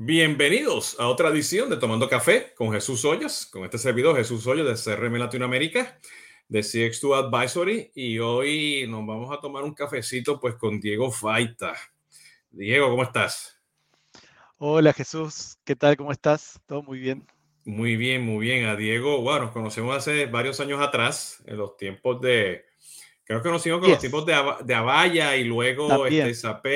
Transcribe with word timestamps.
Bienvenidos 0.00 0.94
a 1.00 1.08
otra 1.08 1.28
edición 1.30 1.68
de 1.70 1.76
Tomando 1.76 2.08
Café 2.08 2.54
con 2.54 2.70
Jesús 2.70 3.04
Hoyos, 3.04 3.46
con 3.46 3.64
este 3.64 3.78
servidor 3.78 4.14
Jesús 4.16 4.46
Hoyos 4.46 4.64
de 4.64 4.94
CRM 4.94 5.18
Latinoamérica, 5.18 5.98
de 6.46 6.60
CX2 6.60 7.26
Advisory, 7.26 7.90
y 7.96 8.20
hoy 8.20 8.86
nos 8.88 9.04
vamos 9.04 9.36
a 9.36 9.40
tomar 9.40 9.64
un 9.64 9.74
cafecito 9.74 10.38
pues 10.38 10.54
con 10.54 10.78
Diego 10.78 11.10
Faita. 11.10 11.74
Diego, 12.48 12.90
¿cómo 12.90 13.02
estás? 13.02 13.60
Hola 14.58 14.92
Jesús, 14.92 15.58
¿qué 15.64 15.74
tal? 15.74 15.96
¿Cómo 15.96 16.12
estás? 16.12 16.60
Todo 16.66 16.84
muy 16.84 17.00
bien. 17.00 17.26
Muy 17.64 17.96
bien, 17.96 18.22
muy 18.22 18.46
bien. 18.46 18.66
A 18.66 18.76
Diego, 18.76 19.20
bueno, 19.20 19.46
nos 19.46 19.52
conocemos 19.52 19.96
hace 19.96 20.26
varios 20.26 20.60
años 20.60 20.80
atrás, 20.80 21.42
en 21.44 21.56
los 21.56 21.76
tiempos 21.76 22.20
de, 22.20 22.66
creo 23.24 23.42
que 23.42 23.48
conocimos 23.48 23.80
con 23.80 23.90
los 23.90 23.98
tiempos 23.98 24.24
de, 24.24 24.36
de 24.64 24.74
Avaya 24.76 25.34
y 25.34 25.42
luego 25.42 26.06
este, 26.06 26.34
SAP. 26.34 26.66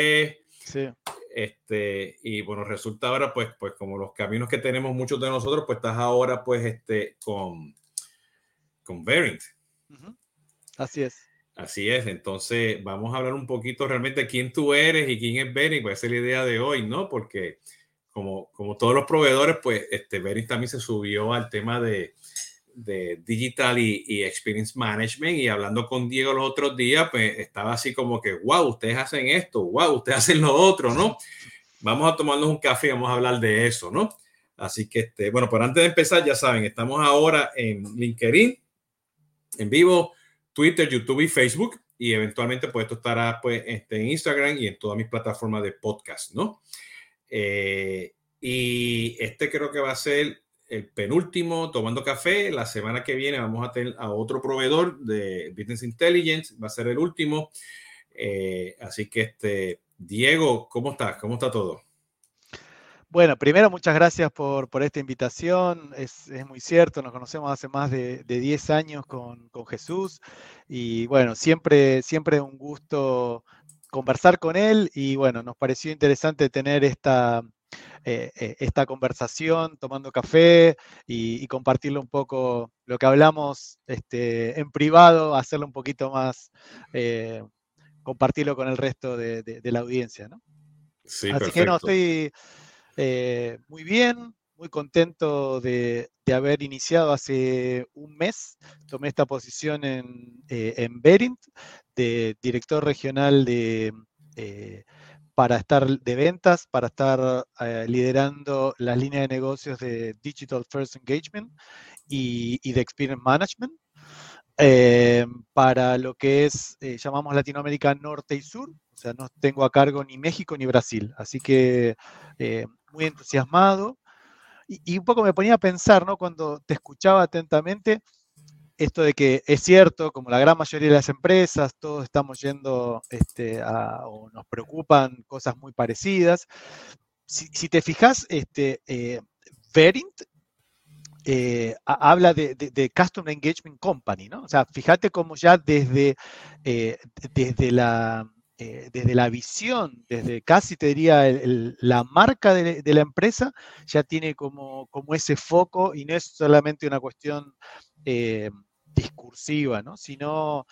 Sí. 0.65 0.89
Este, 1.35 2.19
y 2.23 2.43
bueno, 2.43 2.65
resulta 2.65 3.09
ahora, 3.09 3.33
pues, 3.33 3.49
pues 3.59 3.73
como 3.79 3.97
los 3.97 4.13
caminos 4.13 4.49
que 4.49 4.59
tenemos 4.59 4.95
muchos 4.95 5.21
de 5.21 5.29
nosotros, 5.29 5.65
pues 5.67 5.77
estás 5.77 5.97
ahora, 5.97 6.45
pues, 6.45 6.65
este, 6.65 7.17
con, 7.25 7.75
con 8.83 9.05
Bearing. 9.05 9.39
Así 10.77 11.03
es. 11.03 11.17
Así 11.55 11.91
es, 11.91 12.07
entonces 12.07 12.83
vamos 12.83 13.15
a 13.15 13.19
hablar 13.19 13.35
un 13.35 13.47
poquito 13.47 13.87
realmente 13.87 14.23
de 14.23 14.27
quién 14.27 14.53
tú 14.53 14.73
eres 14.73 15.09
y 15.09 15.19
quién 15.19 15.47
es 15.47 15.53
Bearing, 15.53 15.83
pues 15.83 15.99
esa 15.99 16.07
es 16.07 16.13
la 16.13 16.19
idea 16.19 16.45
de 16.47 16.59
hoy, 16.59 16.87
¿no? 16.87 17.09
Porque 17.09 17.59
como, 18.11 18.51
como 18.53 18.77
todos 18.79 18.95
los 18.95 19.05
proveedores, 19.05 19.57
pues 19.63 19.87
este 19.91 20.19
Bearing 20.19 20.47
también 20.47 20.69
se 20.69 20.81
subió 20.81 21.35
al 21.35 21.51
tema 21.51 21.79
de, 21.79 22.15
de 22.75 23.23
digital 23.25 23.79
y, 23.79 24.23
experience 24.23 24.73
management 24.77 25.39
y 25.39 25.49
hablando 25.49 25.87
con 25.87 26.09
Diego 26.09 26.33
los 26.33 26.51
otros 26.51 26.77
días, 26.77 27.09
pues 27.11 27.39
estaba 27.39 27.73
así 27.73 27.93
como 27.93 28.21
que, 28.21 28.35
wow, 28.35 28.69
ustedes 28.69 28.97
hacen 28.97 29.29
esto, 29.29 29.65
wow, 29.65 29.93
ustedes 29.95 30.19
hacen 30.19 30.41
lo 30.41 30.55
otro, 30.55 30.95
¿no? 30.95 31.17
Vamos 31.81 32.13
a 32.13 32.17
tomarnos 32.17 32.49
un 32.49 32.59
café 32.59 32.89
y 32.89 32.91
vamos 32.91 33.11
a 33.11 33.15
hablar 33.15 33.41
de 33.41 33.67
eso, 33.67 33.91
¿no? 33.91 34.09
Así 34.57 34.89
que, 34.89 35.01
este, 35.01 35.31
bueno, 35.31 35.49
pero 35.51 35.65
antes 35.65 35.83
de 35.83 35.89
empezar, 35.89 36.25
ya 36.25 36.35
saben, 36.35 36.65
estamos 36.65 37.01
ahora 37.05 37.51
en 37.57 37.83
LinkedIn, 37.97 38.59
en 39.59 39.71
vivo, 39.71 40.13
Twitter, 40.53 40.89
YouTube 40.89 41.21
y 41.21 41.29
Facebook 41.29 41.81
y 41.99 42.13
eventualmente 42.15 42.67
pues 42.67 42.85
esto 42.85 42.97
estará 42.97 43.39
pues 43.41 43.63
este, 43.65 43.97
en 43.97 44.09
Instagram 44.09 44.59
y 44.59 44.67
en 44.67 44.77
todas 44.77 44.97
mis 44.97 45.07
plataformas 45.07 45.63
de 45.63 45.73
podcast, 45.73 46.35
¿no? 46.35 46.61
Eh, 47.29 48.15
y 48.41 49.17
este 49.21 49.49
creo 49.49 49.71
que 49.71 49.79
va 49.79 49.93
a 49.93 49.97
ser 49.97 50.43
el 50.73 50.89
penúltimo 50.89 51.71
tomando 51.71 52.03
café. 52.03 52.51
La 52.51 52.65
semana 52.65 53.05
que 53.05 53.15
viene 53.15 53.39
vamos 53.39 53.69
a 53.69 53.71
tener 53.71 53.95
a 53.99 54.11
otro 54.11 54.41
proveedor 54.41 54.99
de 55.01 55.53
Business 55.57 55.83
Intelligence, 55.83 56.55
va 56.61 56.69
a 56.69 56.71
ser 56.71 56.89
el 56.89 56.99
último. 56.99 57.51
Eh, 58.11 58.77
así 58.81 59.11
que, 59.11 59.21
este, 59.21 59.81
Diego, 59.99 60.69
¿cómo 60.71 60.93
estás? 60.93 61.17
¿Cómo 61.17 61.35
está 61.35 61.51
todo? 61.51 61.83
Bueno, 63.11 63.37
primero 63.37 63.71
muchas 63.71 63.95
gracias 63.95 64.33
por, 64.33 64.67
esta 64.83 64.99
invitación. 64.99 65.91
Es, 65.95 66.31
muy 66.49 66.61
cierto, 66.61 67.03
nos 67.03 67.13
conocemos 67.13 67.53
hace 67.53 67.69
más 67.69 67.91
de, 67.91 68.25
10 68.25 68.71
años 68.71 69.05
con, 69.05 69.51
con, 69.51 69.67
Jesús 69.67 70.23
y 70.67 71.07
bueno, 71.07 71.35
siempre, 71.35 72.01
siempre 72.01 72.39
es 72.39 72.43
un 72.43 72.57
gusto 72.57 73.45
conversar 73.91 74.39
con 74.39 74.57
él 74.57 74.91
y 74.95 75.17
bueno, 75.17 75.43
nos 75.43 75.55
pareció 75.55 75.93
interesante 75.93 76.49
tener 76.49 76.85
esta, 76.85 77.43
eh, 78.05 78.33
eh, 78.35 78.57
esta 78.59 78.85
conversación 78.85 79.77
tomando 79.77 80.11
café 80.11 80.77
y, 81.07 81.47
compartirlo 81.47 82.01
un 82.01 82.09
poco, 82.09 82.73
lo 82.85 82.99
que 82.99 83.07
hablamos 83.07 83.79
este, 83.87 84.59
en 84.59 84.73
privado, 84.73 85.37
hacerlo 85.37 85.67
un 85.67 85.73
poquito 85.73 86.11
más, 86.11 86.51
eh, 86.93 87.45
compartirlo 88.03 88.57
con 88.57 88.67
el 88.67 88.77
resto 88.77 89.17
de, 89.17 89.61
la 89.63 89.81
audiencia. 89.81 90.27
¿no? 90.27 90.43
Sí, 91.05 91.31
Así 91.31 91.53
que 91.53 91.65
no, 91.65 91.77
estoy 91.77 92.33
muy 93.69 93.85
bien, 93.85 94.35
muy 94.57 94.69
contento 94.69 95.61
de, 95.61 96.11
haber 96.33 96.63
iniciado 96.63 97.13
hace 97.13 97.87
un 97.93 98.17
mes. 98.17 98.57
Tomé 98.87 99.09
esta 99.09 99.27
posición 99.27 99.85
en, 99.85 100.43
en 100.49 101.03
Berint, 101.03 101.39
de 101.95 102.37
director 102.43 102.85
regional 102.85 103.45
de 103.45 103.93
para 105.35 105.57
estar 105.57 105.87
de 105.87 106.15
ventas, 106.15 106.67
para 106.71 106.89
estar 106.89 107.47
eh, 107.61 107.87
liderando 107.89 108.75
las 108.79 108.99
líneas 108.99 109.29
de 109.29 109.35
negocios 109.35 109.79
de 109.79 110.15
Digital 110.23 110.65
First 110.69 110.97
Engagement 110.97 111.53
y, 112.09 112.73
de 112.73 112.81
Experience 112.81 113.23
Management. 113.23 113.73
Eh, 114.59 115.27
para 115.55 115.97
lo 115.99 116.15
que 116.15 116.45
es, 116.47 116.77
eh, 116.81 116.99
llamamos 116.99 117.35
Latinoamérica 117.35 117.95
Norte 117.95 118.35
y 118.35 118.43
Sur, 118.43 118.71
o 118.71 118.97
sea, 118.97 119.15
no 119.15 119.29
tengo 119.41 119.65
a 119.65 119.71
cargo 119.71 120.05
ni 120.05 120.19
México 120.19 120.57
ni 120.57 120.67
Brasil, 120.67 121.13
así 121.17 121.41
que 121.41 121.97
muy 122.93 123.07
entusiasmado. 123.07 123.99
Y, 124.69 124.81
y, 124.85 124.99
un 124.99 125.05
poco 125.05 125.23
me 125.23 125.35
ponía 125.35 125.55
a 125.55 125.59
pensar, 125.59 126.07
¿no? 126.07 126.17
Cuando 126.17 126.61
te 126.61 126.75
escuchaba 126.75 127.23
atentamente, 127.23 128.01
esto 128.85 129.03
de 129.03 129.13
que 129.15 129.43
es 129.47 129.63
cierto, 129.63 130.13
como 130.13 130.31
la 130.31 130.39
gran 130.39 130.59
mayoría 130.59 130.89
de 130.89 130.95
las 130.95 131.09
empresas, 131.09 131.75
todos 131.79 132.05
estamos 132.05 132.41
yendo 132.41 133.03
este, 133.11 133.63
a, 133.63 134.07
o 134.07 134.31
nos 134.31 134.47
preocupan 134.47 135.25
cosas 135.27 135.57
muy 135.57 135.73
parecidas. 135.73 136.47
Si, 137.27 137.69
te 137.69 137.81
fijas, 137.81 138.27
este, 138.29 138.83
eh, 138.87 139.21
Verint 139.73 140.23
eh, 141.25 141.75
habla 141.87 142.35
de, 142.35 142.55
de, 142.55 142.91
Customer 142.91 143.33
Engagement 143.33 143.79
Company, 143.79 144.29
¿no? 144.29 144.43
O 144.43 144.49
sea, 144.49 144.67
fíjate 144.67 145.11
cómo 145.11 145.37
ya 145.37 145.57
desde, 145.57 146.17
eh, 146.65 146.99
desde, 147.33 147.71
la, 147.71 148.29
desde 148.59 149.15
la 149.15 149.31
visión, 149.31 150.05
desde 150.09 150.43
casi 150.43 150.77
te 150.77 150.87
diría 150.87 151.25
la 151.81 152.05
marca 152.05 152.53
de, 152.53 152.83
la 152.85 153.01
empresa, 153.01 153.53
ya 153.87 154.03
tiene 154.03 154.35
como, 154.35 154.89
como 154.89 155.15
ese 155.15 155.37
foco 155.37 155.95
y 155.95 156.05
no 156.05 156.15
es 156.15 156.25
solamente 156.25 156.87
una 156.87 157.01
cuestión 157.01 157.55
discursiva, 158.95 159.83
¿no? 159.83 159.97
Sino, 159.97 160.67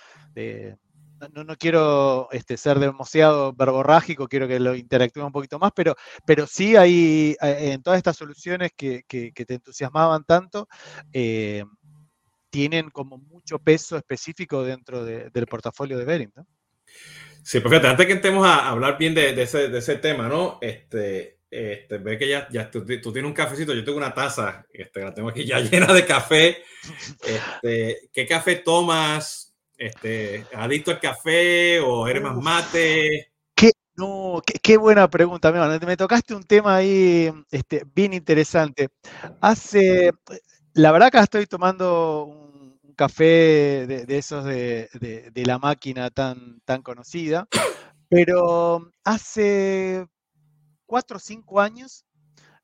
no, 1.34 1.44
no, 1.44 1.56
quiero 1.56 2.28
este, 2.32 2.56
ser 2.56 2.78
demasiado 2.78 3.52
verborrágico, 3.52 4.28
quiero 4.28 4.48
que 4.48 4.58
lo 4.58 4.74
interactúe 4.74 5.24
un 5.24 5.32
poquito 5.32 5.58
más, 5.58 5.72
pero, 5.74 5.94
pero 6.24 6.46
sí 6.46 6.76
hay 6.76 7.36
eh, 7.42 7.72
en 7.72 7.82
todas 7.82 7.98
estas 7.98 8.16
soluciones 8.16 8.72
que, 8.76 9.04
te 9.06 9.54
entusiasmaban 9.54 10.24
tanto, 10.24 10.68
eh, 11.12 11.64
tienen 12.50 12.90
como 12.90 13.18
mucho 13.18 13.58
peso 13.58 13.96
específico 13.96 14.64
dentro 14.64 15.04
del 15.04 15.46
portafolio 15.46 15.98
de 15.98 16.04
Bering, 16.04 16.32
¿no? 16.34 16.46
Sí, 17.42 17.60
perfecto. 17.60 17.88
Antes 17.88 18.06
que 18.06 18.12
entremos 18.12 18.46
a 18.46 18.68
hablar 18.68 18.98
bien 18.98 19.14
de, 19.14 19.40
ese, 19.40 19.68
de 19.68 19.78
ese 19.78 19.96
tema, 19.96 20.28
¿no? 20.28 20.58
Este, 20.60 21.39
este, 21.50 21.98
ve 21.98 22.16
que 22.16 22.28
ya, 22.28 22.48
ya 22.50 22.70
tú, 22.70 22.84
tienes 22.84 23.24
un 23.24 23.32
cafecito, 23.32 23.74
yo 23.74 23.84
tengo 23.84 23.98
una 23.98 24.14
taza, 24.14 24.64
este, 24.72 25.00
la 25.00 25.12
tengo 25.12 25.30
aquí 25.30 25.44
ya 25.44 25.58
llena 25.60 25.92
de 25.92 26.06
café. 26.06 26.62
Este, 27.26 28.08
¿Qué 28.12 28.26
café 28.26 28.56
tomas? 28.56 29.54
Este, 29.76 30.46
¿Adicto 30.54 30.90
al 30.90 31.00
café 31.00 31.80
o 31.80 32.06
eres 32.06 32.22
más 32.22 32.36
mate? 32.36 33.32
Qué, 33.54 33.72
no, 33.96 34.40
qué, 34.62 34.76
buena 34.76 35.08
pregunta, 35.08 35.50
me 35.52 35.96
tocaste 35.96 36.34
un 36.34 36.44
tema 36.44 36.76
ahí 36.76 37.32
este, 37.50 37.84
bien 37.94 38.12
interesante. 38.12 38.88
Hace, 39.40 40.12
la 40.74 40.92
verdad 40.92 41.10
que 41.10 41.18
estoy 41.18 41.46
tomando 41.46 42.24
un, 42.24 42.50
café 42.94 43.86
de, 43.86 44.18
esos 44.18 44.44
de, 44.44 44.90
de, 44.92 45.46
la 45.46 45.58
máquina 45.58 46.10
tan, 46.10 46.60
tan 46.66 46.82
conocida, 46.82 47.48
pero 48.10 48.90
hace 49.04 50.06
cuatro 50.90 51.18
o 51.18 51.20
cinco 51.20 51.60
años, 51.60 52.04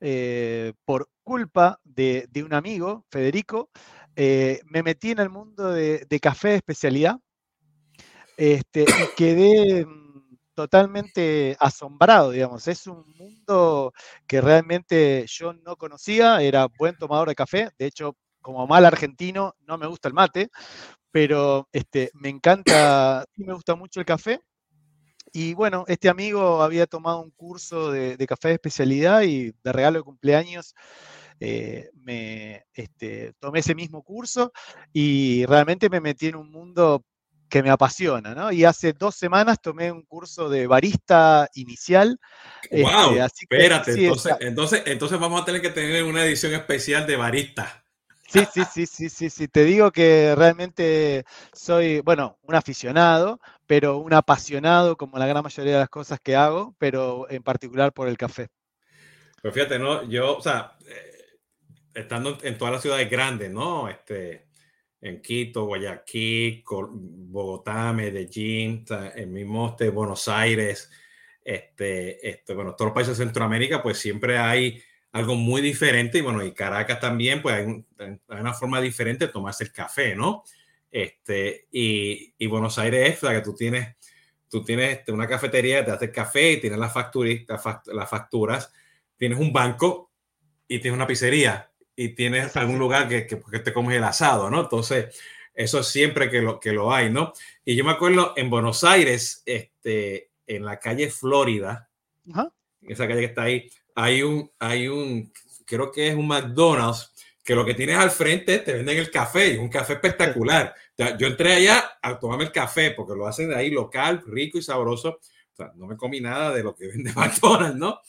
eh, 0.00 0.72
por 0.84 1.08
culpa 1.22 1.78
de, 1.84 2.28
un 2.44 2.54
amigo, 2.54 3.06
Federico, 3.08 3.70
eh, 4.16 4.60
me 4.64 4.82
metí 4.82 5.12
en 5.12 5.20
el 5.20 5.30
mundo 5.30 5.70
de, 5.70 6.04
café 6.20 6.48
de 6.48 6.56
especialidad 6.56 7.20
este, 8.36 8.82
y 8.82 9.16
quedé 9.16 9.86
mm, 9.86 10.38
totalmente 10.54 11.56
asombrado, 11.60 12.32
digamos. 12.32 12.66
Es 12.66 12.88
un 12.88 13.04
mundo 13.16 13.92
que 14.26 14.40
realmente 14.40 15.24
yo 15.28 15.52
no 15.52 15.76
conocía, 15.76 16.42
era 16.42 16.66
buen 16.66 16.96
tomador 16.96 17.28
de 17.28 17.36
café, 17.36 17.68
de 17.78 17.86
hecho, 17.86 18.16
como 18.42 18.66
mal 18.66 18.84
argentino, 18.84 19.54
no 19.60 19.78
me 19.78 19.86
gusta 19.86 20.08
el 20.08 20.14
mate, 20.14 20.48
pero 21.12 21.68
este, 21.70 22.10
me 22.14 22.28
encanta, 22.28 23.24
me 23.36 23.54
gusta 23.54 23.76
mucho 23.76 24.00
el 24.00 24.06
café 24.06 24.40
y 25.36 25.52
bueno, 25.52 25.84
este 25.86 26.08
amigo 26.08 26.62
había 26.62 26.86
tomado 26.86 27.20
un 27.20 27.30
curso 27.30 27.90
de, 27.90 28.16
café 28.26 28.48
de 28.48 28.54
especialidad 28.54 29.20
y 29.20 29.52
de 29.62 29.72
regalo 29.72 29.98
de 29.98 30.02
cumpleaños 30.02 30.74
eh, 31.40 31.90
me 31.92 32.64
este, 32.72 33.34
tomé 33.38 33.58
ese 33.58 33.74
mismo 33.74 34.02
curso 34.02 34.50
y 34.94 35.44
realmente 35.44 35.90
me 35.90 36.00
metí 36.00 36.28
en 36.28 36.36
un 36.36 36.50
mundo 36.50 37.04
que 37.50 37.62
me 37.62 37.68
apasiona, 37.68 38.34
¿no? 38.34 38.50
Y 38.50 38.64
hace 38.64 38.94
dos 38.94 39.14
semanas 39.14 39.60
tomé 39.60 39.92
un 39.92 40.04
curso 40.04 40.48
de 40.48 40.66
barista 40.66 41.50
inicial. 41.52 42.18
¡Wow! 42.70 43.16
Este, 43.22 43.42
espérate, 43.42 43.90
entonces, 43.92 44.36
entonces, 44.40 44.82
entonces 44.86 45.20
vamos 45.20 45.42
a 45.42 45.44
tener 45.44 45.60
que 45.60 45.68
tener 45.68 46.02
una 46.04 46.24
edición 46.24 46.54
especial 46.54 47.06
de 47.06 47.16
barista. 47.16 47.84
Sí, 48.28 48.40
sí, 48.52 48.62
sí, 48.72 48.86
sí, 48.86 49.08
sí, 49.08 49.30
sí. 49.30 49.48
Te 49.48 49.64
digo 49.64 49.92
que 49.92 50.34
realmente 50.36 51.24
soy, 51.52 52.00
bueno, 52.00 52.38
un 52.42 52.54
aficionado, 52.54 53.40
pero 53.66 53.98
un 53.98 54.12
apasionado 54.12 54.96
como 54.96 55.18
la 55.18 55.26
gran 55.26 55.42
mayoría 55.42 55.74
de 55.74 55.78
las 55.80 55.88
cosas 55.88 56.18
que 56.22 56.36
hago, 56.36 56.74
pero 56.78 57.30
en 57.30 57.42
particular 57.42 57.92
por 57.92 58.08
el 58.08 58.16
café. 58.16 58.48
Pues 59.40 59.54
fíjate, 59.54 59.78
¿no? 59.78 60.08
Yo, 60.08 60.38
o 60.38 60.42
sea, 60.42 60.76
eh, 60.86 61.38
estando 61.94 62.38
en 62.42 62.58
todas 62.58 62.74
las 62.74 62.82
ciudades 62.82 63.08
grandes, 63.08 63.50
¿no? 63.50 63.88
Este, 63.88 64.48
en 65.00 65.22
Quito, 65.22 65.66
Guayaquil, 65.66 66.64
Bogotá, 66.66 67.92
Medellín, 67.92 68.84
el 69.14 69.28
mismo 69.28 69.76
Buenos 69.92 70.26
Aires, 70.28 70.90
este, 71.44 72.28
este, 72.28 72.54
bueno, 72.54 72.74
todos 72.74 72.88
los 72.88 72.94
países 72.94 73.16
de 73.16 73.24
Centroamérica, 73.24 73.82
pues 73.82 73.98
siempre 73.98 74.36
hay 74.36 74.82
algo 75.16 75.34
muy 75.34 75.62
diferente 75.62 76.18
y 76.18 76.20
bueno, 76.20 76.44
y 76.44 76.52
Caracas 76.52 77.00
también, 77.00 77.40
pues 77.40 77.54
hay, 77.54 77.84
una 78.28 78.52
forma 78.52 78.80
diferente 78.80 79.26
de 79.26 79.32
tomarse 79.32 79.64
el 79.64 79.72
café, 79.72 80.14
¿no? 80.14 80.44
Este, 80.90 81.66
y, 81.72 82.34
y 82.36 82.46
Buenos 82.46 82.78
Aires 82.78 83.14
es 83.14 83.22
la 83.22 83.32
que 83.32 83.40
tú 83.40 83.54
tienes, 83.54 83.96
tú 84.48 84.62
tienes 84.62 84.98
este, 84.98 85.12
una 85.12 85.26
cafetería, 85.26 85.84
te 85.84 85.90
hace 85.90 86.12
café 86.12 86.52
y 86.52 86.60
tienes 86.60 86.78
las, 86.78 86.92
las 87.86 88.10
facturas, 88.10 88.70
tienes 89.16 89.38
un 89.38 89.52
banco 89.52 90.12
y 90.68 90.80
tienes 90.80 90.96
una 90.96 91.06
pizzería 91.06 91.70
y 91.94 92.10
tienes 92.10 92.54
algún 92.56 92.78
lugar 92.78 93.08
que, 93.08 93.26
que, 93.26 93.58
te 93.58 93.72
comes 93.72 93.96
el 93.96 94.04
asado, 94.04 94.50
¿no? 94.50 94.60
Entonces, 94.60 95.18
eso 95.54 95.82
siempre 95.82 96.28
que 96.28 96.42
lo, 96.42 96.60
que 96.60 96.72
lo 96.72 96.92
hay, 96.92 97.08
¿no? 97.08 97.32
Y 97.64 97.74
yo 97.74 97.84
me 97.84 97.92
acuerdo 97.92 98.34
en 98.36 98.50
Buenos 98.50 98.84
Aires, 98.84 99.42
este, 99.46 100.30
en 100.46 100.66
la 100.66 100.78
calle 100.78 101.08
Florida, 101.08 101.88
esa 102.82 103.08
calle 103.08 103.20
que 103.20 103.26
está 103.26 103.44
ahí, 103.44 103.70
hay 103.96 104.22
un, 104.22 104.52
hay 104.58 104.86
un, 104.88 105.32
creo 105.64 105.90
que 105.90 106.08
es 106.08 106.14
un 106.14 106.28
McDonald's, 106.28 107.12
que 107.42 107.54
lo 107.54 107.64
que 107.64 107.74
tienes 107.74 107.96
al 107.96 108.10
frente 108.10 108.58
te 108.58 108.74
venden 108.74 108.98
el 108.98 109.10
café, 109.10 109.54
y 109.54 109.56
un 109.56 109.68
café 109.68 109.94
espectacular. 109.94 110.74
Yo 111.18 111.26
entré 111.26 111.54
allá 111.54 111.98
a 112.02 112.18
tomarme 112.18 112.44
el 112.44 112.52
café, 112.52 112.90
porque 112.90 113.14
lo 113.14 113.26
hacen 113.26 113.48
de 113.48 113.56
ahí 113.56 113.70
local, 113.70 114.22
rico 114.26 114.58
y 114.58 114.62
sabroso. 114.62 115.20
O 115.52 115.56
sea, 115.56 115.72
no 115.74 115.86
me 115.86 115.96
comí 115.96 116.20
nada 116.20 116.52
de 116.52 116.62
lo 116.62 116.74
que 116.74 116.86
vende 116.92 117.12
McDonald's, 117.14 117.78
¿no? 117.78 118.00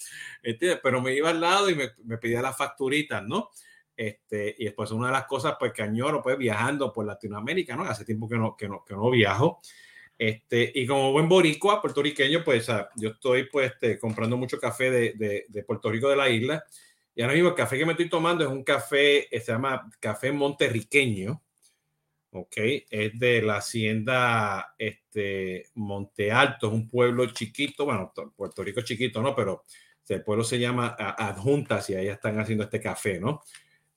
Este, 0.44 0.76
pero 0.78 1.02
me 1.02 1.14
iba 1.14 1.30
al 1.30 1.40
lado 1.40 1.70
y 1.70 1.76
me, 1.76 1.92
me 2.04 2.18
pedía 2.18 2.42
las 2.42 2.58
facturitas, 2.58 3.24
¿no? 3.24 3.50
Este, 3.96 4.56
y 4.60 4.66
después 4.66 4.92
una 4.92 5.08
de 5.08 5.14
las 5.14 5.26
cosas 5.26 5.56
pues 5.58 5.74
que 5.74 5.82
añoro 5.82 6.22
pues 6.22 6.38
viajando 6.38 6.92
por 6.92 7.06
Latinoamérica, 7.06 7.76
¿no? 7.76 7.84
Hace 7.84 8.06
tiempo 8.06 8.28
que 8.28 8.38
no, 8.38 8.56
que 8.58 8.68
no, 8.68 8.84
que 8.86 8.94
no 8.94 9.10
viajo. 9.10 9.62
Este, 10.18 10.72
y 10.74 10.88
como 10.88 11.12
buen 11.12 11.30
boricua, 11.30 11.82
puertorriqueño, 11.82 12.44
pues 12.44 12.68
yo 12.96 13.10
estoy 13.10 13.44
pues 13.46 13.74
este, 13.74 14.00
comprando 14.00 14.36
mucho 14.36 14.60
café 14.60 14.90
de, 14.90 15.64
Puerto 15.66 15.92
Rico 15.92 16.10
de 16.10 16.16
la 16.16 16.30
isla. 16.30 16.64
Y 17.14 17.22
ahora 17.22 17.34
mismo 17.34 17.50
el 17.50 17.56
café 17.56 17.78
que 17.78 17.86
me 17.86 17.92
estoy 17.94 18.10
tomando 18.10 18.44
es 18.44 18.50
un 18.50 18.64
café, 18.64 19.36
eh, 19.36 19.40
se 19.40 19.52
llama 19.52 19.90
café 20.00 20.32
monterriqueño. 20.32 21.42
Ok, 22.32 22.58
es 22.90 23.18
de 23.18 23.42
la 23.42 23.58
hacienda 23.58 24.76
este, 24.78 25.66
Monte 25.76 26.32
Alto, 26.32 26.68
es 26.68 26.74
un 26.74 26.88
pueblo 26.88 27.26
chiquito, 27.28 27.86
bueno, 27.86 28.14
Puerto 28.36 28.64
Rico 28.64 28.82
chiquito, 28.82 29.22
¿no? 29.22 29.34
Pero 29.34 29.64
el 30.10 30.24
pueblo 30.24 30.44
se 30.44 30.60
llama 30.60 30.96
Adjuntas 30.98 31.90
y 31.90 31.96
ahí 31.96 32.08
están 32.08 32.40
haciendo 32.40 32.64
este 32.64 32.80
café, 32.80 33.20
¿no? 33.20 33.42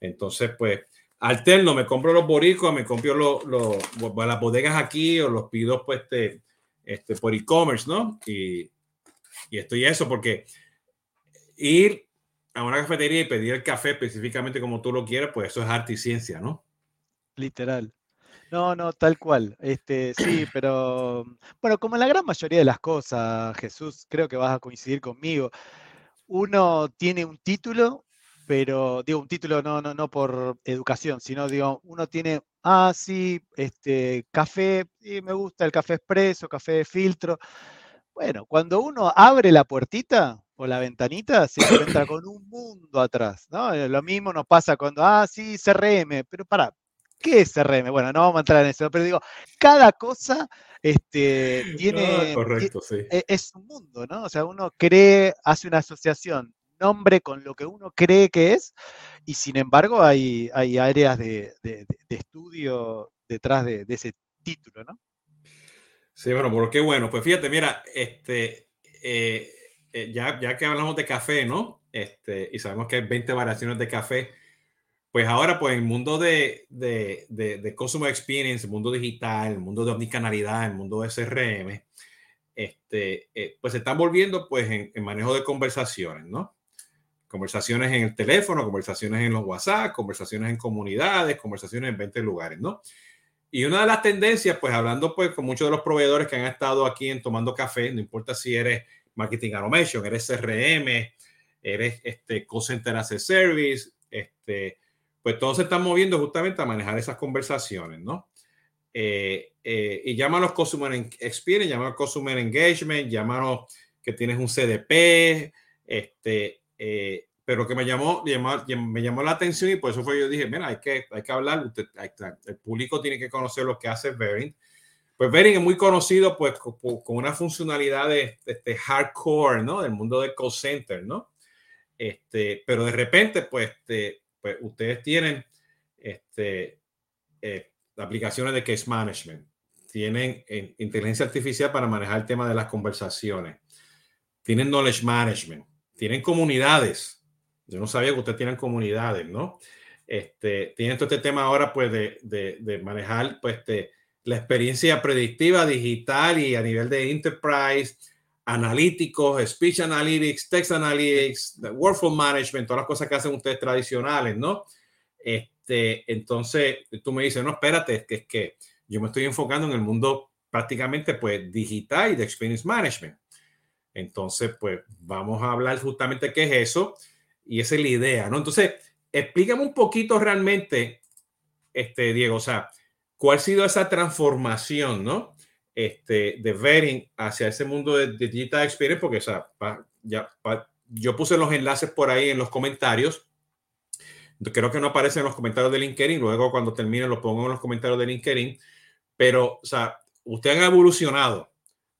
Entonces, 0.00 0.52
pues, 0.56 0.80
alterno, 1.20 1.74
me 1.74 1.86
compro 1.86 2.12
los 2.12 2.26
boricos, 2.26 2.72
me 2.72 2.84
compro 2.84 3.14
los, 3.14 3.44
los, 3.44 3.76
las 4.16 4.40
bodegas 4.40 4.76
aquí 4.76 5.20
o 5.20 5.28
los 5.28 5.48
pido 5.50 5.84
pues 5.84 6.00
este, 6.02 6.42
este 6.84 7.14
por 7.16 7.34
e-commerce, 7.34 7.88
¿no? 7.88 8.18
Y, 8.26 8.70
y 9.50 9.58
estoy 9.58 9.84
eso 9.84 10.08
porque 10.08 10.46
ir 11.56 12.08
a 12.54 12.64
una 12.64 12.78
cafetería 12.78 13.20
y 13.20 13.26
pedir 13.26 13.54
el 13.54 13.62
café 13.62 13.90
específicamente 13.90 14.60
como 14.60 14.80
tú 14.80 14.92
lo 14.92 15.04
quieras, 15.04 15.30
pues 15.32 15.50
eso 15.50 15.62
es 15.62 15.68
arte 15.68 15.92
y 15.92 15.96
ciencia, 15.96 16.40
¿no? 16.40 16.64
Literal. 17.36 17.92
No, 18.50 18.74
no, 18.74 18.92
tal 18.92 19.18
cual. 19.18 19.56
Este, 19.60 20.14
sí, 20.14 20.44
pero 20.52 21.24
bueno, 21.60 21.78
como 21.78 21.96
la 21.96 22.08
gran 22.08 22.24
mayoría 22.24 22.58
de 22.58 22.64
las 22.64 22.80
cosas, 22.80 23.56
Jesús, 23.58 24.06
creo 24.08 24.26
que 24.26 24.36
vas 24.36 24.54
a 24.54 24.58
coincidir 24.58 25.00
conmigo. 25.00 25.50
Uno 26.26 26.88
tiene 26.88 27.24
un 27.24 27.38
título 27.38 28.04
pero 28.50 29.04
digo, 29.04 29.20
un 29.20 29.28
título 29.28 29.62
no, 29.62 29.80
no, 29.80 29.94
no 29.94 30.10
por 30.10 30.58
educación, 30.64 31.20
sino 31.20 31.46
digo, 31.46 31.80
uno 31.84 32.08
tiene, 32.08 32.40
ah, 32.64 32.90
sí, 32.92 33.40
este, 33.56 34.26
café, 34.32 34.86
y 34.98 35.22
me 35.22 35.32
gusta 35.32 35.64
el 35.64 35.70
café 35.70 35.94
expreso, 35.94 36.48
café 36.48 36.72
de 36.72 36.84
filtro. 36.84 37.38
Bueno, 38.12 38.46
cuando 38.46 38.80
uno 38.80 39.12
abre 39.14 39.52
la 39.52 39.62
puertita 39.62 40.42
o 40.56 40.66
la 40.66 40.80
ventanita, 40.80 41.46
se 41.46 41.62
encuentra 41.62 42.04
con 42.06 42.26
un 42.26 42.48
mundo 42.48 43.00
atrás, 43.00 43.46
¿no? 43.50 43.72
Eh, 43.72 43.88
lo 43.88 44.02
mismo 44.02 44.32
nos 44.32 44.46
pasa 44.46 44.76
cuando, 44.76 45.04
ah, 45.04 45.28
sí, 45.28 45.56
CRM, 45.56 46.24
pero 46.28 46.44
para, 46.44 46.74
¿qué 47.20 47.42
es 47.42 47.52
CRM? 47.52 47.92
Bueno, 47.92 48.12
no 48.12 48.18
vamos 48.18 48.38
a 48.38 48.40
entrar 48.40 48.64
en 48.64 48.70
eso, 48.70 48.90
pero 48.90 49.04
digo, 49.04 49.20
cada 49.60 49.92
cosa 49.92 50.48
este, 50.82 51.66
tiene, 51.78 52.34
correcto, 52.34 52.80
sí. 52.80 52.96
E, 53.12 53.22
es 53.28 53.54
un 53.54 53.64
mundo, 53.68 54.08
¿no? 54.08 54.24
O 54.24 54.28
sea, 54.28 54.44
uno 54.44 54.74
cree, 54.76 55.34
hace 55.44 55.68
una 55.68 55.78
asociación 55.78 56.52
nombre 56.80 57.20
con 57.20 57.44
lo 57.44 57.54
que 57.54 57.66
uno 57.66 57.92
cree 57.94 58.28
que 58.30 58.54
es, 58.54 58.74
y 59.24 59.34
sin 59.34 59.56
embargo 59.56 60.02
hay, 60.02 60.50
hay 60.54 60.78
áreas 60.78 61.18
de, 61.18 61.52
estudio 62.08 63.12
detrás 63.28 63.64
de, 63.64 63.84
ese 63.88 64.12
título, 64.42 64.84
¿no? 64.84 64.98
Sí, 66.14 66.32
bueno, 66.32 66.50
pero 66.50 66.70
qué 66.70 66.80
bueno. 66.80 67.08
Pues 67.08 67.22
fíjate, 67.22 67.48
mira, 67.48 67.82
este, 67.94 68.68
eh, 69.02 69.50
eh, 69.92 70.12
ya, 70.12 70.38
ya 70.40 70.56
que 70.56 70.66
hablamos 70.66 70.96
de 70.96 71.06
café, 71.06 71.44
¿no? 71.46 71.82
Este, 71.92 72.50
y 72.52 72.58
sabemos 72.58 72.86
que 72.86 72.96
hay 72.96 73.06
20 73.06 73.32
variaciones 73.32 73.78
de 73.78 73.88
café, 73.88 74.30
pues 75.10 75.26
ahora, 75.26 75.58
pues 75.58 75.74
el 75.74 75.82
mundo 75.82 76.18
de, 76.18 76.66
de, 76.68 77.26
de, 77.28 77.74
Consumer 77.74 78.10
Experience, 78.10 78.66
el 78.66 78.70
mundo 78.70 78.92
digital, 78.92 79.52
el 79.52 79.58
mundo 79.58 79.84
de 79.84 79.90
omnicanalidad, 79.90 80.66
el 80.66 80.74
mundo 80.74 81.00
de 81.00 81.08
CRM, 81.08 81.82
este, 82.54 83.30
eh, 83.34 83.58
pues 83.60 83.72
se 83.72 83.78
están 83.78 83.98
volviendo 83.98 84.48
pues 84.48 84.70
en, 84.70 84.92
en, 84.94 85.02
manejo 85.02 85.34
de 85.34 85.42
conversaciones, 85.42 86.26
¿no? 86.26 86.54
Conversaciones 87.30 87.92
en 87.92 88.02
el 88.02 88.14
teléfono, 88.16 88.64
conversaciones 88.64 89.24
en 89.24 89.32
los 89.32 89.44
WhatsApp, 89.44 89.92
conversaciones 89.92 90.50
en 90.50 90.56
comunidades, 90.56 91.36
conversaciones 91.36 91.90
en 91.90 91.96
20 91.96 92.20
lugares, 92.22 92.58
¿no? 92.58 92.82
Y 93.52 93.64
una 93.64 93.82
de 93.82 93.86
las 93.86 94.02
tendencias, 94.02 94.58
pues 94.58 94.74
hablando 94.74 95.14
pues 95.14 95.30
con 95.30 95.44
muchos 95.44 95.68
de 95.68 95.70
los 95.70 95.82
proveedores 95.82 96.26
que 96.26 96.34
han 96.34 96.46
estado 96.46 96.84
aquí 96.84 97.08
en 97.08 97.22
Tomando 97.22 97.54
Café, 97.54 97.92
no 97.92 98.00
importa 98.00 98.34
si 98.34 98.56
eres 98.56 98.82
Marketing 99.14 99.54
Automation, 99.54 100.04
eres 100.04 100.26
CRM, 100.26 100.88
eres 101.62 102.00
este 102.02 102.44
Call 102.44 102.62
Center 102.62 102.96
as 102.96 103.12
a 103.12 103.18
Service, 103.20 103.90
este, 104.10 104.78
pues 105.22 105.38
todos 105.38 105.58
se 105.58 105.62
están 105.64 105.82
moviendo 105.82 106.18
justamente 106.18 106.60
a 106.60 106.66
manejar 106.66 106.98
esas 106.98 107.16
conversaciones, 107.16 108.00
¿no? 108.00 108.28
Eh, 108.92 109.52
eh, 109.62 110.02
y 110.04 110.16
llámanos 110.16 110.52
Customer 110.52 110.92
Experience, 111.20 111.68
llámanos 111.68 111.94
Customer 111.94 112.36
Engagement, 112.38 113.08
llámanos 113.08 113.72
que 114.02 114.14
tienes 114.14 114.38
un 114.38 114.48
CDP, 114.48 115.52
este, 115.86 116.59
eh, 116.82 117.28
pero 117.44 117.66
que 117.66 117.74
me 117.74 117.84
llamó, 117.84 118.24
me 118.24 119.02
llamó 119.02 119.22
la 119.22 119.32
atención 119.32 119.70
y 119.70 119.76
por 119.76 119.90
eso 119.90 120.02
fue 120.02 120.18
yo 120.18 120.30
dije, 120.30 120.46
mira, 120.46 120.68
hay 120.68 120.80
que, 120.80 121.04
hay 121.10 121.22
que 121.22 121.32
hablar, 121.32 121.70
el 122.46 122.56
público 122.56 123.02
tiene 123.02 123.18
que 123.18 123.28
conocer 123.28 123.64
lo 123.64 123.78
que 123.78 123.88
hace 123.88 124.12
Bering. 124.12 124.56
Pues 125.14 125.30
Bering 125.30 125.56
es 125.56 125.60
muy 125.60 125.76
conocido 125.76 126.38
pues 126.38 126.58
con, 126.58 126.78
una 127.08 127.34
funcionalidad 127.34 128.08
de, 128.08 128.38
este 128.46 128.76
hardcore, 128.76 129.62
¿no? 129.62 129.82
Del 129.82 129.92
mundo 129.92 130.22
del 130.22 130.34
call 130.34 130.50
center, 130.50 131.04
¿no? 131.04 131.32
Este, 131.98 132.62
pero 132.66 132.86
de 132.86 132.92
repente, 132.92 133.42
pues, 133.42 133.72
este, 133.72 134.22
pues 134.40 134.56
ustedes 134.62 135.02
tienen 135.02 135.44
este, 135.98 136.80
eh, 137.42 137.72
aplicaciones 137.98 138.54
de 138.54 138.64
case 138.64 138.88
management, 138.88 139.46
tienen 139.92 140.42
eh, 140.48 140.74
inteligencia 140.78 141.26
artificial 141.26 141.70
para 141.70 141.86
manejar 141.86 142.20
el 142.20 142.26
tema 142.26 142.48
de 142.48 142.54
las 142.54 142.68
conversaciones, 142.68 143.58
tienen 144.42 144.70
knowledge 144.70 145.04
management, 145.04 145.66
tienen 146.00 146.22
comunidades. 146.22 147.22
Yo 147.66 147.78
no 147.78 147.86
sabía 147.86 148.14
que 148.14 148.20
ustedes 148.20 148.38
tienen 148.38 148.56
comunidades, 148.56 149.28
¿no? 149.28 149.58
Este, 150.06 150.72
tienen 150.74 150.96
todo 150.96 151.10
este 151.10 151.18
tema 151.18 151.42
ahora, 151.42 151.74
pues, 151.74 151.92
de, 151.92 152.16
de, 152.22 152.78
manejar, 152.78 153.38
pues, 153.42 153.58
este, 153.58 153.90
la 154.24 154.36
experiencia 154.36 155.02
predictiva 155.02 155.66
digital 155.66 156.38
y 156.38 156.56
a 156.56 156.62
nivel 156.62 156.88
de 156.88 157.10
enterprise, 157.10 157.96
analíticos, 158.46 159.46
speech 159.46 159.80
analytics, 159.80 160.48
text 160.48 160.72
analytics, 160.72 161.60
workflow 161.74 162.10
management, 162.10 162.66
todas 162.66 162.80
las 162.80 162.86
cosas 162.86 163.06
que 163.06 163.16
hacen 163.16 163.34
ustedes 163.34 163.60
tradicionales, 163.60 164.38
¿no? 164.38 164.64
Este, 165.18 166.10
entonces, 166.10 166.78
tú 167.04 167.12
me 167.12 167.24
dices, 167.24 167.44
no, 167.44 167.50
espérate, 167.50 168.06
que 168.06 168.14
es 168.14 168.26
que 168.26 168.56
yo 168.88 169.02
me 169.02 169.08
estoy 169.08 169.26
enfocando 169.26 169.66
en 169.66 169.74
el 169.74 169.82
mundo 169.82 170.30
prácticamente, 170.48 171.12
pues, 171.12 171.52
digital 171.52 172.12
y 172.12 172.16
de 172.16 172.24
experience 172.24 172.66
management. 172.66 173.19
Entonces, 173.94 174.54
pues 174.58 174.80
vamos 175.00 175.42
a 175.42 175.52
hablar 175.52 175.78
justamente 175.80 176.32
qué 176.32 176.44
es 176.44 176.70
eso 176.70 176.96
y 177.44 177.60
esa 177.60 177.74
es 177.74 177.80
la 177.80 177.88
idea, 177.88 178.30
¿no? 178.30 178.38
Entonces, 178.38 178.74
explícame 179.12 179.62
un 179.62 179.74
poquito 179.74 180.18
realmente, 180.18 181.00
este, 181.72 182.12
Diego, 182.12 182.36
o 182.36 182.40
sea, 182.40 182.68
cuál 183.16 183.38
ha 183.38 183.40
sido 183.40 183.64
esa 183.64 183.88
transformación, 183.88 185.04
¿no? 185.04 185.34
Este, 185.74 186.36
de 186.40 186.52
Vering 186.52 187.10
hacia 187.16 187.48
ese 187.48 187.64
mundo 187.64 187.96
de, 187.96 188.16
Digital 188.28 188.64
Experience, 188.64 189.00
porque, 189.00 189.18
o 189.18 189.20
sea, 189.20 189.46
ya, 190.02 190.30
yo 190.88 191.16
puse 191.16 191.36
los 191.36 191.52
enlaces 191.52 191.90
por 191.90 192.10
ahí 192.10 192.30
en 192.30 192.38
los 192.38 192.50
comentarios. 192.50 193.26
Creo 194.52 194.70
que 194.70 194.80
no 194.80 194.88
aparecen 194.88 195.20
en 195.20 195.26
los 195.26 195.34
comentarios 195.34 195.72
de 195.72 195.78
LinkedIn. 195.78 196.18
Luego, 196.18 196.50
cuando 196.50 196.72
termine, 196.72 197.06
lo 197.06 197.20
pongo 197.20 197.44
en 197.44 197.50
los 197.50 197.60
comentarios 197.60 197.98
de 197.98 198.06
LinkedIn. 198.06 198.58
Pero, 199.16 199.60
o 199.62 199.66
sea, 199.66 199.98
ustedes 200.24 200.58
han 200.58 200.64
evolucionado 200.64 201.49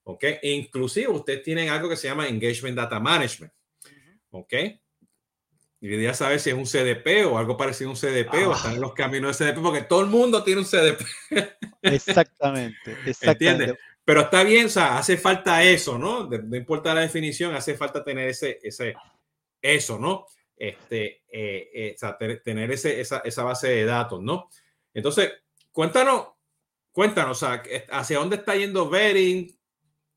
¿ok? 0.04 0.24
E 0.42 0.52
inclusive 0.52 1.08
ustedes 1.08 1.42
tienen 1.42 1.68
algo 1.68 1.88
que 1.88 1.96
se 1.96 2.08
llama 2.08 2.28
Engagement 2.28 2.76
Data 2.76 3.00
Management, 3.00 3.52
¿ok? 4.30 4.54
Y 5.82 6.02
ya 6.02 6.12
saber 6.12 6.38
si 6.40 6.50
es 6.50 6.56
un 6.56 6.66
CDP 6.66 7.24
o 7.26 7.38
algo 7.38 7.56
parecido 7.56 7.88
a 7.88 7.92
un 7.94 7.98
CDP 7.98 8.46
o 8.46 8.52
están 8.54 8.74
en 8.74 8.82
los 8.82 8.92
caminos 8.92 9.38
de 9.38 9.46
CDP, 9.46 9.62
porque 9.62 9.82
todo 9.82 10.02
el 10.02 10.08
mundo 10.08 10.44
tiene 10.44 10.60
un 10.60 10.66
CDP. 10.66 11.00
Exactamente, 11.80 12.96
exactamente. 13.06 13.78
Pero 14.04 14.22
está 14.22 14.44
bien, 14.44 14.66
o 14.66 14.68
sea, 14.68 14.98
hace 14.98 15.16
falta 15.16 15.62
eso, 15.62 15.96
¿no? 15.96 16.28
No 16.28 16.56
importa 16.56 16.92
la 16.92 17.00
definición, 17.02 17.54
hace 17.54 17.76
falta 17.76 18.04
tener 18.04 18.28
ese, 18.28 18.58
ese, 18.62 18.94
eso, 19.62 19.98
¿no? 19.98 20.26
Este, 20.56 21.22
eh, 21.30 21.70
eh, 21.72 21.92
o 21.94 21.98
sea, 21.98 22.18
tener 22.18 22.70
ese, 22.72 23.00
esa, 23.00 23.20
esa 23.24 23.44
base 23.44 23.68
de 23.68 23.84
datos, 23.84 24.20
¿no? 24.20 24.50
Entonces, 24.92 25.32
cuéntanos, 25.72 26.28
cuéntanos, 26.92 27.42
o 27.42 27.46
sea, 27.46 27.62
hacia 27.92 28.18
dónde 28.18 28.36
está 28.36 28.54
yendo 28.54 28.90
Bering, 28.90 29.58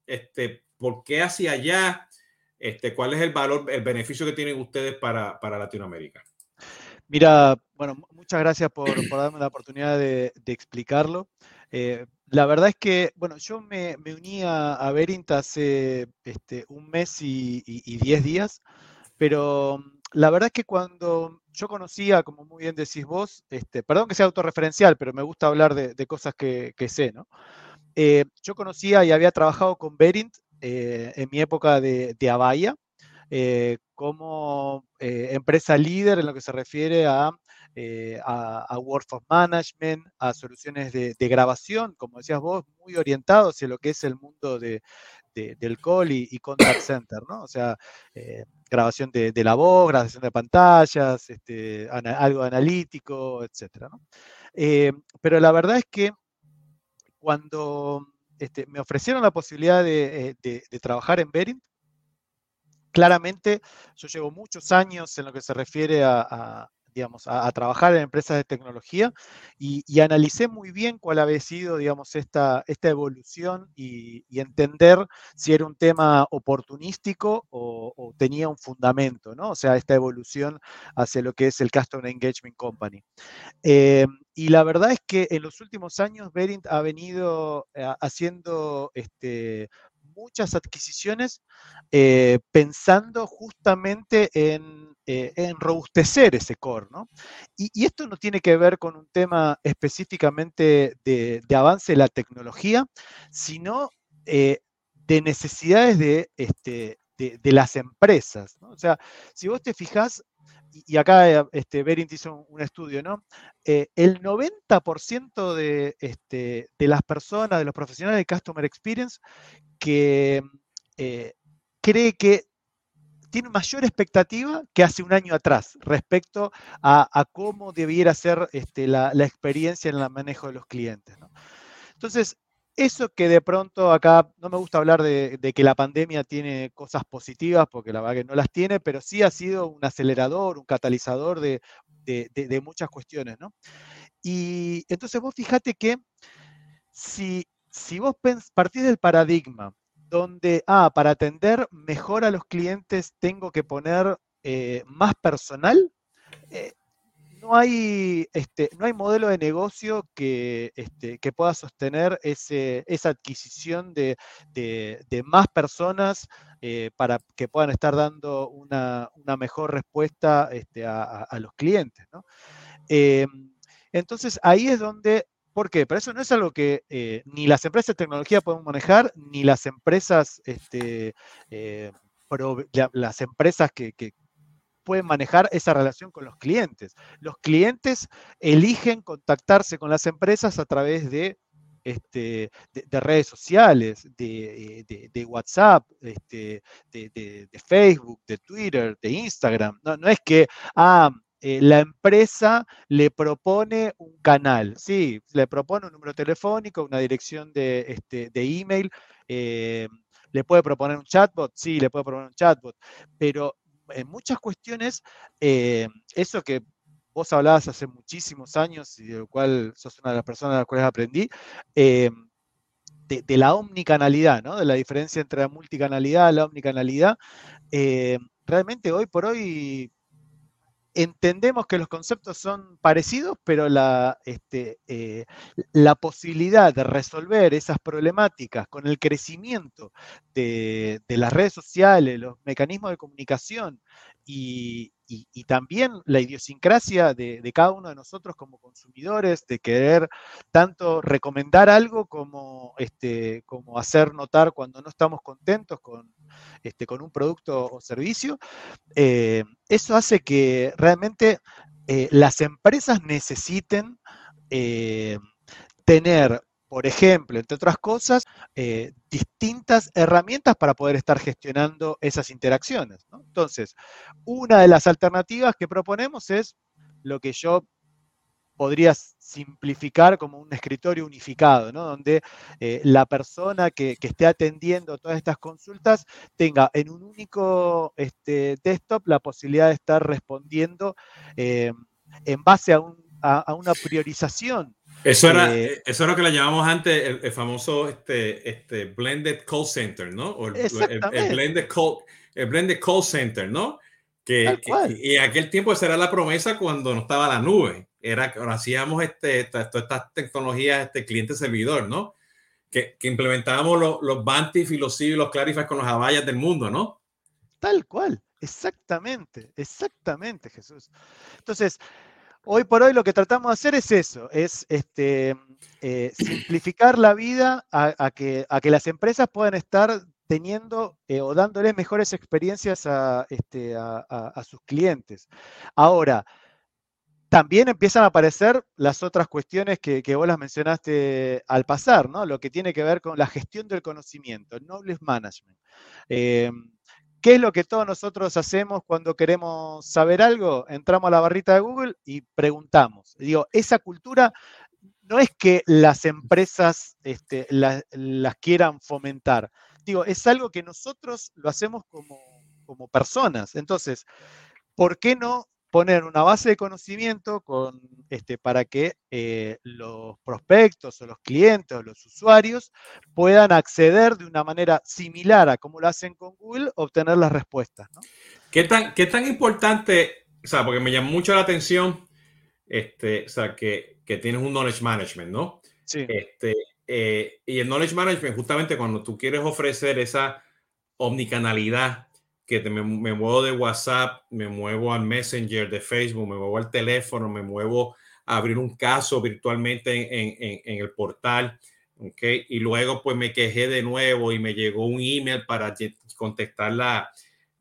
este, 0.07 0.63
por 0.77 1.03
qué 1.03 1.21
hacia 1.21 1.51
allá, 1.53 2.07
este, 2.59 2.93
cuál 2.93 3.13
es 3.13 3.21
el 3.21 3.31
valor, 3.31 3.69
el 3.69 3.81
beneficio 3.81 4.25
que 4.25 4.33
tienen 4.33 4.59
ustedes 4.59 4.95
para, 4.95 5.39
para 5.39 5.57
Latinoamérica. 5.57 6.23
Mira, 7.07 7.57
bueno, 7.73 7.97
muchas 8.11 8.39
gracias 8.39 8.69
por, 8.69 8.89
por 9.09 9.19
darme 9.19 9.39
la 9.39 9.47
oportunidad 9.47 9.99
de, 9.99 10.31
de 10.35 10.53
explicarlo. 10.53 11.27
Eh, 11.71 12.05
la 12.27 12.45
verdad 12.45 12.69
es 12.69 12.75
que, 12.75 13.11
bueno, 13.15 13.37
yo 13.37 13.61
me, 13.61 13.95
me 13.97 14.13
uní 14.13 14.43
a, 14.43 14.73
a 14.73 14.91
Verint 14.91 15.29
hace 15.31 16.07
este, 16.23 16.65
un 16.67 16.89
mes 16.89 17.21
y, 17.21 17.63
y, 17.65 17.97
diez 17.97 18.23
días, 18.23 18.61
pero 19.17 19.83
la 20.11 20.29
verdad 20.29 20.47
es 20.47 20.53
que 20.53 20.63
cuando 20.63 21.41
yo 21.51 21.67
conocía, 21.67 22.23
como 22.23 22.45
muy 22.45 22.63
bien 22.63 22.75
decís 22.75 23.05
vos, 23.05 23.43
este, 23.49 23.83
perdón 23.83 24.07
que 24.07 24.15
sea 24.15 24.25
autorreferencial, 24.25 24.97
pero 24.97 25.13
me 25.13 25.21
gusta 25.21 25.47
hablar 25.47 25.75
de, 25.75 25.93
de 25.93 26.07
cosas 26.07 26.33
que, 26.35 26.73
que, 26.75 26.89
sé, 26.89 27.11
¿no? 27.11 27.27
Eh, 27.95 28.25
yo 28.41 28.55
conocía 28.55 29.03
y 29.05 29.11
había 29.11 29.31
trabajado 29.31 29.75
con 29.75 29.97
Verint 29.97 30.35
eh, 30.65 31.11
en 31.17 31.27
mi 31.29 31.41
época 31.41 31.81
de, 31.81 32.15
de 32.17 32.29
Avaya, 32.29 32.73
eh, 33.29 33.79
como 33.95 34.85
eh, 34.97 35.31
empresa 35.31 35.77
líder 35.77 36.19
en 36.19 36.25
lo 36.25 36.33
que 36.33 36.39
se 36.39 36.53
refiere 36.53 37.05
a, 37.05 37.31
a, 38.25 38.65
a 38.69 38.79
Workforce 38.79 39.25
Management, 39.29 40.07
a 40.19 40.33
soluciones 40.33 40.93
de, 40.93 41.15
de, 41.19 41.27
grabación, 41.27 41.95
como 41.97 42.19
decías 42.19 42.39
vos, 42.39 42.63
muy 42.79 42.95
orientados 42.95 43.55
hacia 43.55 43.67
lo 43.67 43.77
que 43.77 43.89
es 43.89 44.05
el 44.05 44.15
mundo 44.15 44.57
de, 44.57 44.81
de, 45.35 45.57
del 45.59 45.77
call 45.79 46.13
y, 46.13 46.39
contact 46.39 46.79
center, 46.79 47.19
¿no? 47.27 47.43
O 47.43 47.47
sea, 47.49 47.75
grabación 48.71 49.11
de, 49.11 49.43
la 49.43 49.55
voz, 49.55 49.89
grabación 49.89 50.21
de 50.21 50.31
pantallas, 50.31 51.29
este, 51.29 51.89
algo 51.89 52.43
analítico, 52.43 53.43
etcétera, 53.43 53.89
pero 55.21 55.41
la 55.41 55.51
verdad 55.51 55.77
es 55.77 55.85
que 55.91 56.11
cuando 57.23 58.05
este, 58.37 58.65
me 58.65 58.81
ofrecieron 58.81 59.23
la 59.23 59.31
posibilidad 59.31 59.81
de, 59.81 60.35
de 60.41 60.79
trabajar 60.81 61.21
en 61.21 61.31
Verint, 61.31 61.63
claramente 62.91 63.61
yo 63.95 64.09
llevo 64.09 64.29
muchos 64.29 64.73
años 64.73 65.17
en 65.17 65.23
lo 65.23 65.31
que 65.31 65.41
se 65.41 65.53
refiere 65.53 66.03
a 66.03 66.69
digamos, 66.93 67.27
a, 67.27 67.47
a, 67.47 67.51
trabajar 67.51 67.95
en 67.95 68.03
empresas 68.03 68.37
de 68.37 68.43
tecnología 68.43 69.13
y, 69.57 69.83
y, 69.87 69.99
analicé 70.01 70.47
muy 70.47 70.71
bien 70.71 70.97
cuál 70.97 71.19
había 71.19 71.39
sido, 71.39 71.77
digamos, 71.77 72.15
esta, 72.15 72.63
esta 72.67 72.89
evolución 72.89 73.69
y, 73.75 74.25
y 74.29 74.39
entender 74.39 75.05
si 75.35 75.53
era 75.53 75.65
un 75.65 75.75
tema 75.75 76.25
oportunístico 76.31 77.45
o, 77.49 77.93
o, 77.95 78.13
tenía 78.17 78.49
un 78.49 78.57
fundamento, 78.57 79.35
¿no? 79.35 79.51
O 79.51 79.55
sea, 79.55 79.75
esta 79.77 79.95
evolución 79.95 80.59
hacia 80.95 81.21
lo 81.21 81.33
que 81.33 81.47
es 81.47 81.61
el 81.61 81.71
Customer 81.71 82.07
Engagement 82.07 82.55
Company. 82.55 83.03
Eh, 83.63 84.05
y 84.35 84.49
la 84.49 84.63
verdad 84.63 84.91
es 84.91 84.99
que 85.05 85.27
en 85.29 85.43
los 85.43 85.61
últimos 85.61 85.99
años 85.99 86.33
Verint 86.33 86.65
ha 86.67 86.81
venido 86.81 87.67
eh, 87.75 87.87
haciendo 88.01 88.91
este, 88.95 89.69
muchas 90.15 90.55
adquisiciones 90.55 91.41
eh, 91.91 92.39
pensando 92.51 93.27
justamente 93.27 94.29
en, 94.33 94.95
eh, 95.05 95.31
en, 95.35 95.59
robustecer 95.59 96.35
ese 96.35 96.55
core. 96.55 96.87
Y, 97.55 97.85
esto 97.85 98.07
no 98.07 98.17
tiene 98.17 98.39
que 98.39 98.57
ver 98.57 98.79
con 98.79 98.95
un 98.95 99.07
tema 99.11 99.59
específicamente 99.63 100.95
de, 101.05 101.43
avance 101.55 101.91
de 101.93 101.97
la 101.97 102.07
tecnología, 102.07 102.85
sino 103.31 103.89
eh, 104.25 104.59
de 104.93 105.21
necesidades 105.21 105.99
de, 105.99 106.31
este, 106.37 106.99
de, 107.17 107.51
las 107.51 107.75
empresas. 107.75 108.57
O 108.61 108.77
sea, 108.77 108.97
si 109.35 109.47
vos 109.47 109.61
te 109.61 109.73
fijás, 109.73 110.23
y 110.71 110.97
acá 110.97 111.47
este, 111.51 111.83
Berint 111.83 112.11
hizo 112.11 112.47
un, 112.49 112.59
estudio, 112.59 113.03
¿no? 113.03 113.23
El 113.63 114.19
90% 114.21 115.53
de, 115.53 115.95
este, 115.99 116.69
de 116.79 116.87
las 116.87 117.03
personas, 117.03 117.59
de 117.59 117.65
los 117.65 117.73
profesionales 117.75 118.17
de 118.17 118.25
Customer 118.25 118.65
Experience, 118.65 119.19
que 119.83 120.41
eh, 120.95 121.33
cree 121.81 122.13
que 122.13 122.45
tiene 123.29 123.49
mayor 123.49 123.83
expectativa 123.83 124.63
que 124.73 124.81
hace 124.81 125.03
un 125.03 125.11
año 125.11 125.35
atrás 125.35 125.77
respecto 125.81 126.53
a, 126.81 127.25
cómo 127.33 127.73
debiera 127.73 128.13
ser 128.13 128.47
este, 128.53 128.87
la, 128.87 129.11
experiencia 129.25 129.89
en 129.89 129.97
el 129.97 130.09
manejo 130.09 130.47
de 130.47 130.53
los 130.53 130.65
clientes. 130.67 131.17
Entonces, 131.95 132.37
eso 132.77 133.09
que 133.09 133.27
de 133.27 133.41
pronto 133.41 133.91
acá, 133.91 134.31
no 134.37 134.49
me 134.49 134.55
gusta 134.55 134.77
hablar 134.77 135.03
de, 135.03 135.51
que 135.53 135.63
la 135.63 135.75
pandemia 135.75 136.23
tiene 136.23 136.71
cosas 136.73 137.03
positivas, 137.03 137.67
porque 137.69 137.91
la 137.91 137.99
verdad 137.99 138.21
que 138.21 138.23
no 138.23 138.35
las 138.35 138.49
tiene, 138.49 138.79
pero 138.79 139.01
sí 139.01 139.21
ha 139.21 139.31
sido 139.31 139.67
un 139.67 139.83
acelerador, 139.83 140.57
un 140.57 140.65
catalizador 140.65 141.41
de, 141.41 141.59
de, 142.05 142.29
de 142.33 142.61
muchas 142.61 142.87
cuestiones, 142.87 143.35
¿no? 143.37 143.53
Y 144.21 144.85
entonces 144.87 145.19
vos 145.19 145.33
fíjate 145.35 145.73
que 145.73 145.97
si, 146.89 147.45
si 147.73 147.99
vos 147.99 148.15
partís 148.53 148.83
del 148.83 148.97
paradigma 148.97 149.73
donde, 149.95 150.63
ah, 150.67 150.91
para 150.93 151.11
atender 151.11 151.67
mejor 151.71 152.23
a 152.23 152.29
los 152.29 152.45
clientes 152.45 153.13
tengo 153.19 153.51
que 153.51 153.63
poner 153.63 154.15
eh, 154.43 154.83
más 154.85 155.13
personal, 155.19 155.91
eh, 156.51 156.73
no 157.41 157.55
hay, 157.55 158.27
este, 158.31 158.69
no 158.77 158.85
hay 158.85 158.93
modelo 158.93 159.27
de 159.27 159.39
negocio 159.39 160.07
que, 160.13 160.71
este, 160.75 161.17
que 161.17 161.31
pueda 161.31 161.53
sostener 161.55 162.19
ese, 162.21 162.83
esa 162.87 163.09
adquisición 163.09 163.93
de, 163.93 164.17
de, 164.53 165.23
más 165.25 165.47
personas 165.47 166.27
eh, 166.61 166.91
para 166.95 167.19
que 167.35 167.47
puedan 167.47 167.71
estar 167.71 167.95
dando 167.95 168.49
una, 168.49 169.09
una 169.15 169.35
mejor 169.35 169.73
respuesta 169.73 170.47
este, 170.51 170.85
a, 170.85 171.03
a, 171.03 171.39
los 171.39 171.53
clientes. 171.55 172.05
¿no? 172.13 172.23
Eh, 172.87 173.25
entonces 173.91 174.39
ahí 174.41 174.67
es 174.67 174.79
donde, 174.79 175.27
¿por 175.53 175.69
qué? 175.69 175.85
Pero 175.85 175.99
eso 175.99 176.13
no 176.13 176.21
es 176.21 176.31
algo 176.31 176.51
que 176.51 176.83
eh, 176.89 177.23
ni 177.25 177.47
las 177.47 177.65
empresas 177.65 177.87
de 177.87 178.03
tecnología 178.03 178.41
pueden 178.41 178.63
manejar, 178.63 179.13
ni 179.15 179.43
las 179.43 179.65
empresas, 179.65 180.41
este, 180.45 181.13
eh, 181.49 181.91
las 182.93 183.21
empresas 183.21 183.71
que, 183.73 183.93
pueden 184.83 185.05
manejar 185.05 185.47
esa 185.53 185.73
relación 185.73 186.11
con 186.11 186.25
los 186.25 186.35
clientes. 186.35 186.93
Los 187.21 187.37
clientes 187.37 188.09
eligen 188.41 189.01
contactarse 189.01 189.77
con 189.77 189.89
las 189.89 190.05
empresas 190.07 190.59
a 190.59 190.65
través 190.65 191.09
de, 191.09 191.37
este, 191.85 192.51
de, 192.73 192.83
de 192.89 192.99
redes 192.99 193.27
sociales, 193.27 194.03
de, 194.17 194.83
de, 194.85 195.09
de 195.13 195.25
WhatsApp, 195.25 195.85
este, 196.01 196.61
de, 196.91 197.49
Facebook, 197.65 198.19
de 198.27 198.37
Twitter, 198.39 198.97
de 199.01 199.09
Instagram. 199.09 199.79
No, 199.83 199.95
no 199.95 200.09
es 200.09 200.19
que, 200.25 200.47
ah, 200.75 201.11
eh, 201.45 201.59
la 201.61 201.79
empresa 201.79 202.65
le 202.87 203.11
propone 203.11 203.91
un 203.97 204.17
canal, 204.21 204.75
sí, 204.77 205.21
le 205.33 205.45
propone 205.45 205.87
un 205.87 205.91
número 205.91 206.13
telefónico, 206.13 206.85
una 206.85 206.99
dirección 206.99 207.51
de, 207.51 207.83
este, 207.89 208.29
de 208.29 208.59
email, 208.61 208.89
eh, 209.27 209.89
le 210.31 210.43
puede 210.45 210.63
proponer 210.63 210.97
un 210.97 211.03
chatbot, 211.03 211.51
sí, 211.53 211.81
le 211.81 211.89
puede 211.89 212.05
proponer 212.05 212.29
un 212.29 212.33
chatbot, 212.33 212.77
pero 213.17 213.57
en 213.89 214.07
muchas 214.07 214.39
cuestiones, 214.39 215.03
eh, 215.41 215.89
eso 216.15 216.41
que 216.41 216.61
vos 217.13 217.33
hablabas 217.33 217.67
hace 217.67 217.87
muchísimos 217.87 218.55
años 218.55 218.97
y 218.97 219.07
de 219.07 219.19
lo 219.19 219.27
cual 219.27 219.73
sos 219.75 219.99
una 219.99 220.11
de 220.11 220.15
las 220.19 220.25
personas 220.25 220.53
de 220.53 220.59
las 220.59 220.65
cuales 220.65 220.85
aprendí, 220.85 221.27
de, 221.75 222.09
la 223.37 223.53
omnicanalidad, 223.53 224.41
¿no? 224.41 224.55
de 224.55 224.63
la 224.63 224.75
diferencia 224.75 225.21
entre 225.21 225.41
la 225.41 225.49
multicanalidad 225.49 226.31
y 226.31 226.35
la 226.35 226.45
omnicanalidad, 226.45 227.17
realmente 228.45 228.93
hoy 228.93 229.07
por 229.07 229.25
hoy 229.25 229.91
entendemos 230.93 231.65
que 231.67 231.77
los 231.77 231.87
conceptos 231.87 232.37
son 232.37 232.77
parecidos, 232.77 233.37
pero 233.43 233.69
la, 233.69 234.19
este, 234.25 234.79
eh, 234.87 235.25
la 235.71 235.95
posibilidad 235.95 236.73
de 236.73 236.83
resolver 236.83 237.53
esas 237.53 237.77
problemáticas 237.79 238.67
con 238.67 238.87
el 238.87 238.99
crecimiento 238.99 239.91
de, 240.33 241.01
las 241.07 241.33
redes 241.33 241.53
sociales, 241.53 242.19
los 242.19 242.37
mecanismos 242.45 242.91
de 242.91 242.97
comunicación 242.97 243.81
y, 244.25 244.91
también 245.45 245.91
la 246.05 246.21
idiosincrasia 246.21 247.13
de, 247.13 247.39
de, 247.41 247.53
cada 247.53 247.71
uno 247.71 247.89
de 247.89 247.95
nosotros 247.95 248.35
como 248.35 248.57
consumidores, 248.57 249.45
de 249.47 249.59
querer 249.59 250.09
tanto 250.51 251.01
recomendar 251.01 251.69
algo 251.69 252.07
como, 252.07 252.73
este, 252.77 253.43
como 253.45 253.77
hacer 253.77 254.13
notar 254.13 254.53
cuando 254.53 254.81
no 254.81 254.89
estamos 254.89 255.19
contentos 255.21 255.79
con, 255.81 256.11
este, 256.63 256.85
con 256.85 257.01
un 257.01 257.11
producto 257.11 257.69
o 257.71 257.81
servicio, 257.81 258.37
eh, 258.95 259.43
eso 259.67 259.95
hace 259.95 260.19
que 260.19 260.73
realmente 260.77 261.39
eh, 261.87 262.07
las 262.11 262.41
empresas 262.41 263.01
necesiten 263.03 263.99
eh, 264.49 265.17
tener 265.85 266.41
por 266.67 266.87
ejemplo, 266.87 267.37
entre 267.37 267.53
otras 267.53 267.77
cosas, 267.77 268.23
distintas 269.07 269.91
herramientas 269.93 270.55
para 270.55 270.73
poder 270.73 270.95
estar 270.95 271.19
gestionando 271.19 271.99
esas 272.01 272.31
interacciones. 272.31 273.05
Entonces, 273.13 273.75
una 274.25 274.59
de 274.59 274.67
las 274.67 274.87
alternativas 274.87 275.53
que 275.55 275.67
proponemos 275.67 276.31
es 276.31 276.55
lo 277.03 277.19
que 277.19 277.31
yo 277.31 277.63
podría 278.55 278.93
simplificar 279.33 280.17
como 280.17 280.39
un 280.39 280.53
escritorio 280.53 281.05
unificado, 281.05 281.71
¿no? 281.71 281.83
donde 281.83 282.21
eh, 282.59 282.81
la 282.83 283.05
persona 283.05 283.71
que, 283.71 283.97
esté 284.01 284.25
atendiendo 284.25 284.97
todas 284.97 285.17
estas 285.17 285.37
consultas 285.37 286.05
tenga 286.35 286.69
en 286.73 286.89
un 286.89 287.03
único 287.03 287.93
este, 287.95 288.57
desktop 288.63 289.07
la 289.07 289.19
posibilidad 289.19 289.69
de 289.69 289.73
estar 289.73 290.05
respondiendo 290.05 290.95
eh, 291.37 291.71
en 292.25 292.43
base 292.43 292.73
a, 292.73 292.81
una 293.55 293.73
priorización. 293.73 294.75
Eso 295.05 295.29
era, 295.29 295.55
eh, 295.55 295.81
eso 295.85 296.03
era 296.03 296.11
lo 296.11 296.17
que 296.17 296.23
le 296.23 296.33
llamamos 296.33 296.67
antes 296.67 297.21
el, 297.23 297.31
famoso 297.31 297.87
este, 297.87 298.49
este 298.49 298.85
blended 298.85 299.45
call 299.45 299.65
center, 299.65 300.13
¿no? 300.13 300.31
O 300.31 300.47
el, 300.47 300.53
blended 300.53 301.69
call, 301.69 301.99
el 302.35 302.47
blended 302.47 302.79
call 302.81 303.01
center, 303.01 303.49
¿no? 303.49 303.79
Que, 304.25 304.59
y 304.99 305.15
en 305.15 305.21
aquel 305.21 305.49
tiempo 305.49 305.71
esa 305.71 305.85
era 305.85 305.95
la 305.95 306.11
promesa 306.11 306.57
cuando 306.57 306.93
no 306.93 307.01
estaba 307.01 307.29
la 307.29 307.39
nube. 307.39 307.87
Era 308.03 308.25
hacíamos 308.49 309.01
este, 309.01 309.45
todas 309.45 309.69
estas 309.73 310.13
tecnologías, 310.13 310.85
este 310.85 311.05
cliente 311.05 311.33
servidor, 311.33 311.87
¿no? 311.87 312.15
Que, 312.69 312.97
que 312.99 313.07
implementábamos 313.07 313.79
los, 313.79 313.97
los 314.01 314.23
Bantif 314.23 314.71
y 314.71 314.77
los 314.77 314.97
CIV 314.97 315.13
y 315.13 315.15
los 315.15 315.31
Clarify 315.31 315.65
con 315.65 315.77
los 315.77 315.87
abayas 315.87 316.25
del 316.25 316.35
mundo, 316.35 316.69
¿no? 316.69 317.01
Tal 317.59 317.85
cual, 317.85 318.21
exactamente, 318.41 319.51
exactamente, 319.55 320.49
Jesús. 320.49 320.91
Entonces, 321.37 321.79
hoy 322.43 322.65
por 322.65 322.83
hoy 322.83 322.91
lo 322.91 323.03
que 323.03 323.13
tratamos 323.13 323.49
de 323.49 323.53
hacer 323.53 323.75
es 323.75 323.91
eso, 323.91 324.29
es 324.31 324.65
este, 324.67 325.37
eh, 325.81 326.11
simplificar 326.17 326.97
la 326.97 327.13
vida 327.13 327.65
a, 327.71 328.11
que, 328.11 328.45
a 328.49 328.59
que 328.59 328.69
las 328.69 328.87
empresas 328.87 329.27
puedan 329.31 329.53
estar 329.53 330.03
teniendo 330.27 330.97
eh, 331.07 331.21
o 331.21 331.33
dándoles 331.33 331.75
mejores 331.75 332.13
experiencias 332.13 332.85
a, 332.85 333.25
este, 333.29 333.75
a, 333.77 334.43
sus 334.45 334.59
clientes. 334.61 335.29
Ahora, 335.75 336.25
también 337.33 337.67
empiezan 337.67 338.03
a 338.03 338.07
aparecer 338.07 338.63
las 338.75 339.01
otras 339.01 339.27
cuestiones 339.27 339.79
que, 339.79 340.03
vos 340.15 340.27
las 340.27 340.37
mencionaste 340.37 341.43
al 341.47 341.63
pasar, 341.63 342.07
¿no? 342.07 342.27
Lo 342.27 342.39
que 342.39 342.51
tiene 342.51 342.73
que 342.73 342.83
ver 342.83 343.01
con 343.01 343.17
la 343.17 343.25
gestión 343.25 343.67
del 343.67 343.81
conocimiento, 343.81 344.55
el 344.55 344.67
knowledge 344.67 344.99
management. 345.01 345.57
Eh, 346.09 346.51
¿Qué 347.21 347.33
es 347.33 347.41
lo 347.41 347.51
que 347.51 347.63
todos 347.63 347.87
nosotros 347.87 348.37
hacemos 348.37 348.81
cuando 348.85 349.15
queremos 349.15 349.83
saber 349.83 350.21
algo? 350.21 350.67
Entramos 350.69 351.07
a 351.07 351.11
la 351.11 351.21
barrita 351.21 351.55
de 351.55 351.61
Google 351.61 351.95
y 352.05 352.21
preguntamos. 352.21 353.15
Digo, 353.17 353.47
esa 353.51 353.79
cultura 353.79 354.31
no 355.01 355.17
es 355.17 355.31
que 355.35 355.63
las 355.65 356.05
empresas 356.05 356.97
este, 357.03 357.47
las 357.49 358.35
quieran 358.41 358.79
fomentar, 358.79 359.49
digo, 359.83 360.05
es 360.05 360.27
algo 360.27 360.51
que 360.51 360.61
nosotros 360.61 361.31
lo 361.33 361.49
hacemos 361.49 361.83
como, 361.89 362.19
como 362.63 362.87
personas. 362.89 363.55
Entonces, 363.55 364.05
¿por 364.75 364.99
qué 364.99 365.15
no 365.15 365.47
poner 365.73 366.03
una 366.03 366.21
base 366.21 366.49
de 366.49 366.55
conocimiento 366.55 367.41
con, 367.41 367.81
este, 368.11 368.37
para 368.37 368.63
que 368.63 368.93
eh, 369.09 369.57
los 369.63 370.17
prospectos 370.23 371.01
o 371.01 371.07
los 371.07 371.17
clientes 371.17 371.75
o 371.75 371.81
los 371.81 372.05
usuarios 372.05 372.71
puedan 373.15 373.51
acceder 373.51 374.15
de 374.15 374.27
una 374.27 374.43
manera 374.43 374.83
similar 374.85 375.49
a 375.49 375.57
como 375.57 375.79
lo 375.79 375.87
hacen 375.87 376.13
con 376.13 376.35
Google, 376.35 376.69
obtener 376.75 377.17
las 377.17 377.31
respuestas. 377.31 377.87
¿Qué, 378.51 378.65
tan, 378.65 378.93
¿Qué 378.93 379.07
tan 379.07 379.25
importante, 379.25 380.27
o 380.43 380.47
sea, 380.47 380.63
porque 380.63 380.79
me 380.79 380.91
llama 380.91 381.09
mucho 381.09 381.33
la 381.33 381.41
atención, 381.41 382.07
este, 382.67 383.25
o 383.25 383.29
sea, 383.29 383.55
que, 383.55 383.97
que 384.05 384.17
tienes 384.17 384.43
un 384.43 384.51
knowledge 384.51 384.83
management, 384.83 385.31
¿no? 385.31 385.59
Sí. 385.85 386.05
Este, 386.07 386.53
eh, 386.85 387.41
y 387.47 387.57
el 387.57 387.65
knowledge 387.65 387.95
management, 387.95 388.35
justamente 388.35 388.77
cuando 388.77 389.01
tú 389.01 389.17
quieres 389.17 389.41
ofrecer 389.41 389.97
esa 389.97 390.43
omnicanalidad, 390.97 392.09
que 392.45 392.59
me, 392.61 392.81
muevo 392.81 393.41
de 393.41 393.51
WhatsApp, 393.51 394.23
me 394.29 394.47
muevo 394.47 394.93
al 394.93 395.01
Messenger 395.01 395.69
de 395.69 395.79
Facebook, 395.79 396.27
me 396.27 396.35
muevo 396.35 396.57
al 396.57 396.69
teléfono, 396.69 397.29
me 397.29 397.41
muevo 397.41 397.95
a 398.25 398.37
abrir 398.37 398.57
un 398.57 398.75
caso 398.75 399.21
virtualmente 399.21 399.91
en, 399.91 400.61
en, 400.65 400.81
el 400.81 400.91
portal, 400.91 401.59
¿ok? 401.97 402.21
Y 402.49 402.59
luego 402.59 403.01
pues 403.01 403.15
me 403.15 403.33
quejé 403.33 403.67
de 403.67 403.81
nuevo 403.81 404.31
y 404.31 404.39
me 404.39 404.53
llegó 404.53 404.85
un 404.85 404.99
email 405.01 405.45
para 405.45 405.73
contestar 406.15 406.73
la, 406.73 407.09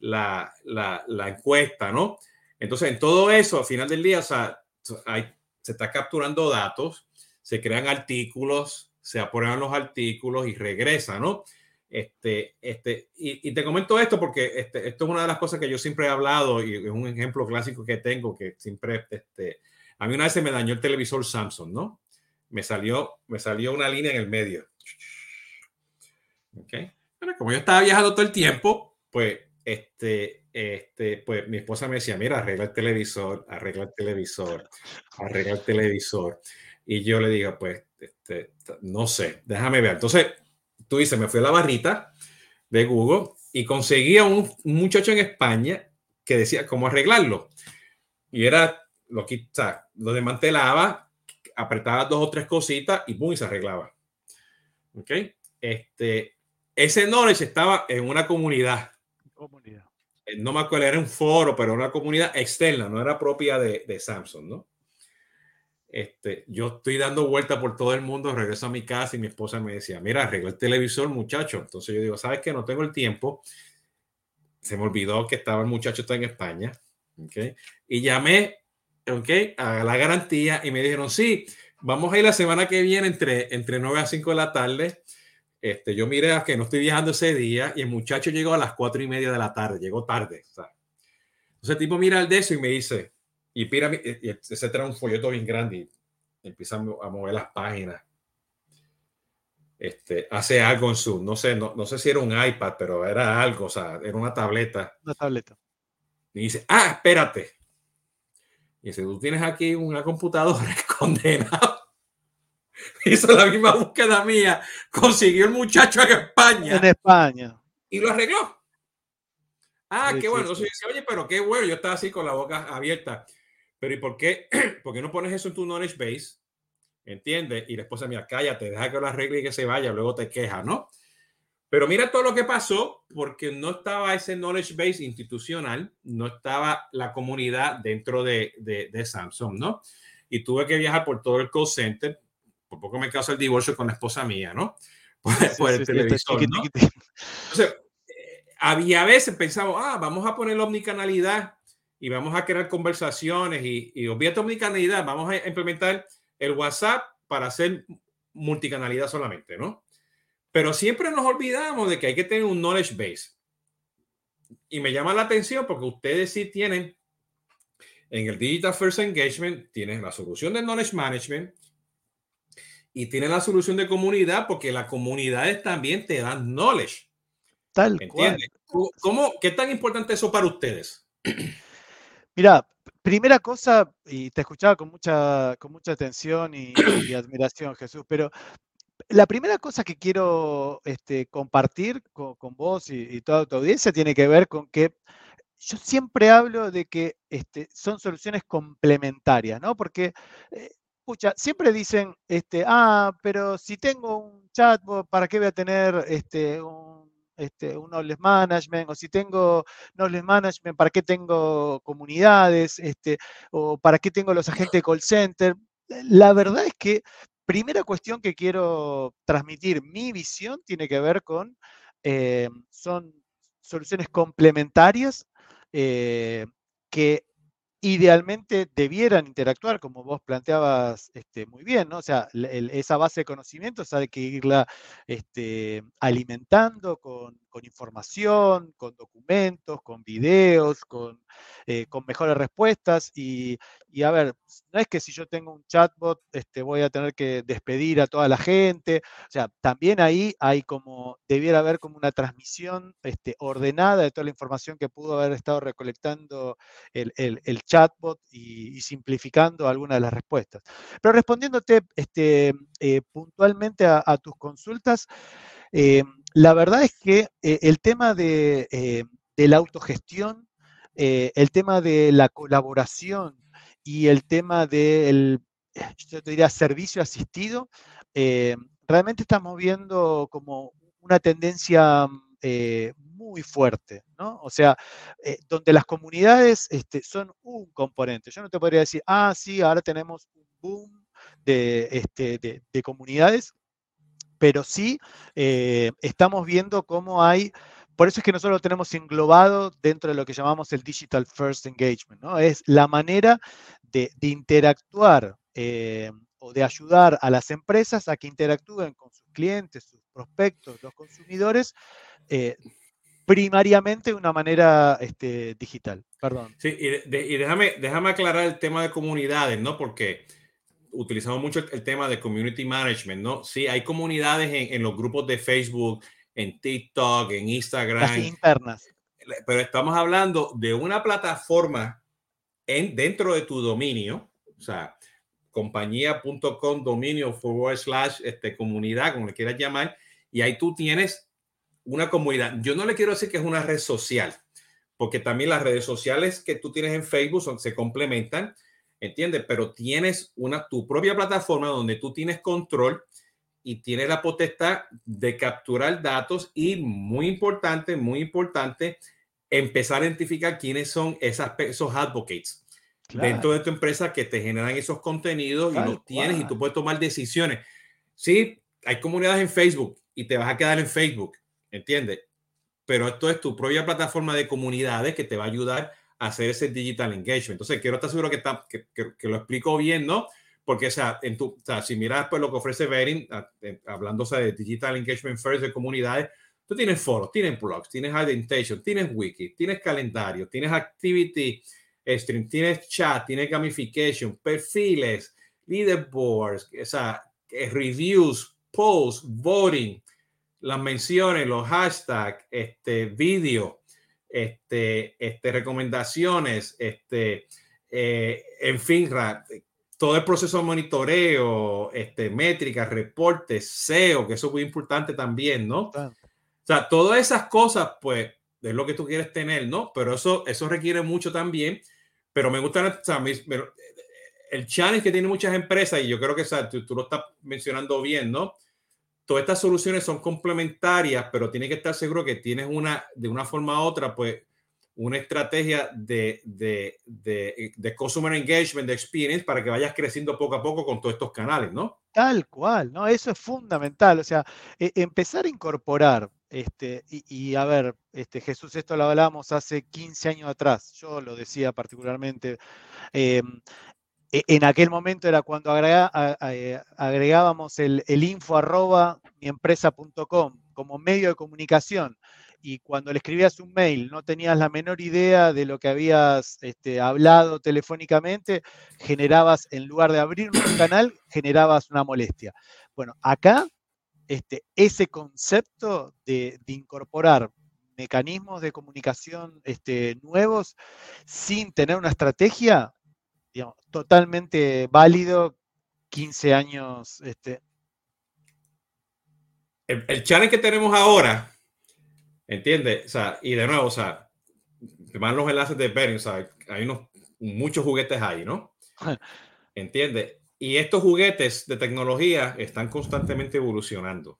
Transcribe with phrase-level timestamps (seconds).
[0.00, 2.18] la, la, la encuesta, ¿no?
[2.58, 4.62] Entonces, en todo eso, al final del día, o sea,
[5.06, 7.06] hay, se está capturando datos,
[7.40, 11.44] se crean artículos, se aprueban los artículos y regresa, ¿no?
[11.92, 15.68] Este, este, y, te comento esto porque este, esto es una de las cosas que
[15.68, 19.60] yo siempre he hablado y es un ejemplo clásico que tengo que siempre, este,
[19.98, 22.00] a mí una vez se me dañó el televisor Samsung, ¿no?
[22.48, 24.68] Me salió, me salió una línea en el medio.
[26.56, 26.72] ¿Ok?
[27.20, 31.96] Bueno, como yo estaba viajando todo el tiempo, pues, este, este, pues mi esposa me
[31.96, 34.66] decía, mira, arregla el televisor, arregla el televisor,
[35.18, 36.40] arregla el televisor.
[36.86, 39.92] Y yo le digo, pues, este, no sé, déjame ver.
[39.92, 40.26] Entonces,
[40.92, 42.12] tú dices, me fui a la barrita
[42.68, 45.88] de Google y conseguí a un, muchacho en España
[46.22, 47.48] que decía cómo arreglarlo.
[48.30, 48.78] Y era
[49.08, 49.48] lo que
[49.94, 51.10] lo desmantelaba,
[51.56, 53.32] apretaba dos o tres cositas y ¡pum!
[53.32, 53.94] y se arreglaba.
[54.92, 55.10] ¿Ok?
[55.58, 56.36] Este,
[56.76, 58.92] ese knowledge estaba en una comunidad.
[59.32, 59.86] comunidad.
[60.26, 63.86] Eh, no me acuerdo, era un foro, pero una comunidad externa, no era propia de,
[63.88, 64.68] de Samsung, ¿no?
[65.92, 69.26] Este, yo estoy dando vuelta por todo el mundo, regreso a mi casa y mi
[69.26, 71.58] esposa me decía, mira, arregla el televisor, muchacho.
[71.58, 72.50] Entonces yo digo, ¿sabes qué?
[72.54, 73.42] No tengo el tiempo.
[74.58, 76.72] Se me olvidó que estaba el muchacho está en España.
[77.22, 77.54] ¿okay?
[77.86, 78.56] Y llamé
[79.06, 79.54] ¿okay?
[79.58, 81.44] a la garantía y me dijeron, sí,
[81.82, 85.02] vamos a ir la semana que viene entre, entre 9 a 5 de la tarde.
[85.60, 88.58] Este, yo miré a que no estoy viajando ese día y el muchacho llegó a
[88.58, 90.42] las 4 y media de la tarde, llegó tarde.
[90.46, 93.12] Entonces el tipo mira el de eso y me dice,
[93.54, 98.02] y Pirámide, y ese trae un folleto bien grande y empieza a mover las páginas.
[99.78, 103.04] Este, hace algo en su, no sé, no, no sé si era un iPad, pero
[103.06, 104.96] era algo, o sea, era una tableta.
[105.02, 105.58] Una tableta.
[106.34, 107.52] Y dice, ah, espérate.
[108.80, 111.80] Y dice, tú tienes aquí una computadora condenado.
[113.04, 114.62] Hizo la misma búsqueda mía.
[114.90, 116.76] Consiguió el muchacho en España.
[116.76, 117.60] En España.
[117.90, 118.58] Y lo arregló.
[119.90, 120.44] Ah, qué bueno.
[120.44, 121.66] Entonces dice, oye, pero qué bueno.
[121.66, 123.26] Yo estaba así con la boca abierta.
[123.82, 124.46] Pero ¿y por qué?
[124.84, 126.36] ¿Por qué no pones eso en tu knowledge base?
[127.04, 127.64] ¿Entiendes?
[127.66, 130.28] Y la esposa, mira, cállate, deja que lo arregle y que se vaya, luego te
[130.28, 130.86] queja, ¿no?
[131.68, 136.90] Pero mira todo lo que pasó porque no estaba ese knowledge base institucional, no estaba
[136.92, 139.82] la comunidad dentro de, de, Samsung, ¿no?
[140.28, 142.20] Y tuve que viajar por todo el call center,
[142.68, 144.76] por poco me causó el divorcio con la esposa mía, ¿no?
[145.58, 146.62] Por, el televisor, ¿no?
[146.62, 147.76] Entonces,
[148.08, 151.54] eh, había veces pensaba, ah, vamos a poner la omnicanalidad
[152.02, 156.04] y vamos a crear conversaciones y, y olvídate omnicanalidad, vamos a implementar
[156.36, 157.86] el WhatsApp para hacer
[158.32, 159.84] multicanalidad solamente, ¿no?
[160.50, 163.36] Pero siempre nos olvidamos de que hay que tener un knowledge base.
[164.68, 166.96] Y me llama la atención porque ustedes sí tienen
[168.10, 171.54] en el Digital First Engagement, tienen la solución de knowledge management
[172.92, 177.08] y tienen la solución de comunidad porque las comunidades también te dan knowledge.
[177.70, 178.38] Tal cual.
[179.00, 181.06] ¿Cómo, ¿Qué tan importante eso para ustedes?
[182.34, 182.66] Mira,
[183.02, 186.72] primera cosa, y te escuchaba con mucha, con mucha atención y,
[187.14, 188.30] admiración, Jesús, pero
[189.08, 194.28] la primera cosa que quiero este, compartir con, vos y, toda tu audiencia tiene que
[194.28, 194.94] ver con que
[195.58, 199.76] yo siempre hablo de que este, son soluciones complementarias, ¿no?
[199.76, 200.14] Porque,
[200.52, 200.70] eh,
[201.36, 206.62] siempre dicen, este, ah, pero si tengo un chatbot, ¿para qué voy a tener este,
[206.62, 206.91] un
[207.36, 209.64] este, un knowledge management, o si tengo
[209.94, 212.78] knowledge management, ¿para qué tengo comunidades?
[212.78, 213.18] Este,
[213.50, 215.54] o ¿para qué tengo los agentes de call center?
[216.08, 217.02] La verdad es que
[217.46, 221.56] primera cuestión que quiero transmitir, mi visión tiene que ver con,
[222.02, 223.14] eh, son
[223.60, 225.26] soluciones complementarias
[225.72, 226.46] eh,
[226.90, 227.24] que
[227.82, 231.98] idealmente debieran interactuar, como vos planteabas este, muy bien, ¿no?
[231.98, 234.66] O sea, esa base de conocimientos hay que irla
[235.08, 241.20] este, alimentando con, información, con documentos, con videos, con,
[241.66, 243.12] eh, con mejores respuestas.
[243.14, 243.58] Y,
[243.90, 244.34] y, a ver,
[244.72, 248.06] no es que si yo tengo un chatbot este, voy a tener que despedir a
[248.06, 249.02] toda la gente.
[249.04, 254.24] O sea, también ahí hay como, debiera haber como una transmisión este, ordenada de toda
[254.24, 256.56] la información que pudo haber estado recolectando
[256.92, 260.62] el, el, el chatbot y, simplificando algunas de las respuestas.
[261.00, 265.06] Pero respondiéndote este, eh, puntualmente a, tus consultas,
[265.72, 266.02] eh,
[266.34, 270.48] la verdad es que eh, el tema de, la autogestión,
[270.94, 273.36] el tema de la colaboración
[273.82, 275.40] y el tema del,
[275.96, 277.68] yo te diría, servicio asistido,
[278.14, 282.08] realmente estamos viendo como una tendencia
[283.22, 284.40] muy fuerte, ¿no?
[284.42, 284.76] O sea,
[285.24, 288.30] eh, donde las comunidades este, son un componente.
[288.30, 291.06] Yo no te podría decir, ah, sí, ahora tenemos un boom
[291.44, 293.54] de, este, de, comunidades,
[294.42, 294.98] pero sí
[295.36, 297.52] eh, estamos viendo cómo hay,
[297.94, 301.26] por eso es que nosotros lo tenemos englobado dentro de lo que llamamos el Digital
[301.26, 302.40] First Engagement, ¿no?
[302.40, 303.38] Es la manera
[303.84, 309.84] de, interactuar eh, o de ayudar a las empresas a que interactúen con sus clientes,
[309.84, 311.72] sus prospectos, los consumidores,
[313.24, 316.04] primariamente de una manera este, digital.
[316.20, 316.52] Perdón.
[316.58, 319.78] Sí, y, déjame, déjame aclarar el tema de comunidades, ¿no?
[319.78, 320.26] Porque
[320.92, 323.44] utilizamos mucho el tema de community management, ¿no?
[323.44, 328.00] Sí, hay comunidades en, los grupos de Facebook, en TikTok, en Instagram.
[328.02, 328.88] Las internas.
[329.46, 332.02] Pero estamos hablando de una plataforma
[332.66, 334.96] en, dentro de tu dominio, o sea,
[335.50, 339.96] compañía.com, dominio forward slash este, comunidad, como le quieras llamar,
[340.30, 341.28] y ahí tú tienes
[341.84, 342.56] una comunidad.
[342.60, 344.34] Yo no le quiero decir que es una red social,
[344.96, 348.54] porque también las redes sociales que tú tienes en Facebook son, se complementan,
[349.02, 349.44] ¿entiendes?
[349.46, 353.02] Pero tienes una, tu propia plataforma donde tú tienes control
[353.64, 358.98] y tienes la potestad de capturar datos y muy importante, muy importante,
[359.50, 362.64] empezar a identificar quiénes son esas, esos advocates
[363.12, 366.72] dentro de tu empresa que te generan esos contenidos y los tienes y tú puedes
[366.72, 367.58] tomar decisiones.
[368.14, 371.36] Sí, hay comunidades en Facebook y te vas a quedar en Facebook
[371.72, 372.20] ¿entiendes?
[372.84, 376.68] Pero esto es tu propia plataforma de comunidades que te va a ayudar hacer ese
[376.68, 377.52] digital engagement.
[377.52, 380.28] Entonces, quiero estar seguro que, está, que, que, lo explico bien, ¿no?
[380.64, 383.26] Porque, o sea, en tu, o sea, si miras pues, lo que ofrece Verin,
[383.86, 386.30] hablando de digital engagement first de comunidades,
[386.64, 391.60] tú tienes foros, tienes blogs, tienes identification, tienes wiki, tienes calendario, tienes activity
[392.06, 395.34] stream, tienes chat, tienes gamification, perfiles,
[395.66, 400.00] leaderboards, o sea, reviews, posts, voting,
[400.60, 403.81] las menciones, los hashtags, este, vídeo,
[404.32, 407.46] este, este, recomendaciones, este,
[407.90, 409.10] eh, en fin,
[409.98, 415.68] todo el proceso de monitoreo, este, métricas, reportes, SEO, que eso es muy importante también,
[415.68, 415.90] ¿no?
[415.90, 416.12] O
[416.64, 419.92] sea, todas esas cosas, pues, es lo que tú quieres tener, ¿no?
[419.94, 421.80] Pero eso, eso requiere mucho también.
[422.32, 423.22] Pero me gusta, o sea,
[424.50, 427.22] el challenge que tienen muchas empresas, y yo creo que o tú, tú, lo estás
[427.42, 428.54] mencionando bien, ¿no?
[429.32, 433.44] Todas estas soluciones son complementarias, pero tienes que estar seguro que tienes una, de una
[433.44, 434.42] forma u otra, pues,
[434.96, 440.56] una estrategia de, de, de, de customer engagement, de experience, para que vayas creciendo poco
[440.56, 442.02] a poco con todos estos canales, ¿no?
[442.12, 443.06] Tal cual, ¿no?
[443.06, 444.18] Eso es fundamental.
[444.18, 444.44] O sea,
[444.78, 450.28] e, empezar a incorporar, este, y, a ver, este, Jesús, esto lo hablamos hace 15
[450.28, 452.58] años atrás, yo lo decía particularmente,
[453.14, 453.62] em,
[454.32, 462.16] en aquel momento era cuando agregábamos el, info arroba miempresa.com como medio de comunicación
[462.62, 466.56] y cuando le escribías un mail no tenías la menor idea de lo que habías
[466.62, 468.62] este, hablado telefónicamente,
[468.98, 472.54] generabas, en lugar de abrir un canal, generabas una molestia.
[472.94, 473.66] Bueno, acá
[474.28, 477.50] este, ese concepto de, incorporar
[477.98, 480.76] mecanismos de comunicación este, nuevos
[481.26, 482.94] sin tener una estrategia,
[483.90, 485.56] totalmente válido
[486.10, 487.20] 15 años.
[487.20, 487.60] Este.
[489.86, 491.52] El, el challenge que tenemos ahora
[492.52, 493.06] ¿Entiendes?
[493.06, 494.28] O sea, y de nuevo, o sea,
[495.10, 498.74] te mandan los enlaces de Bering, o sea, hay unos, muchos juguetes ahí, ¿no?
[499.74, 500.36] ¿Entiendes?
[500.58, 504.38] Y estos juguetes de tecnología están constantemente evolucionando.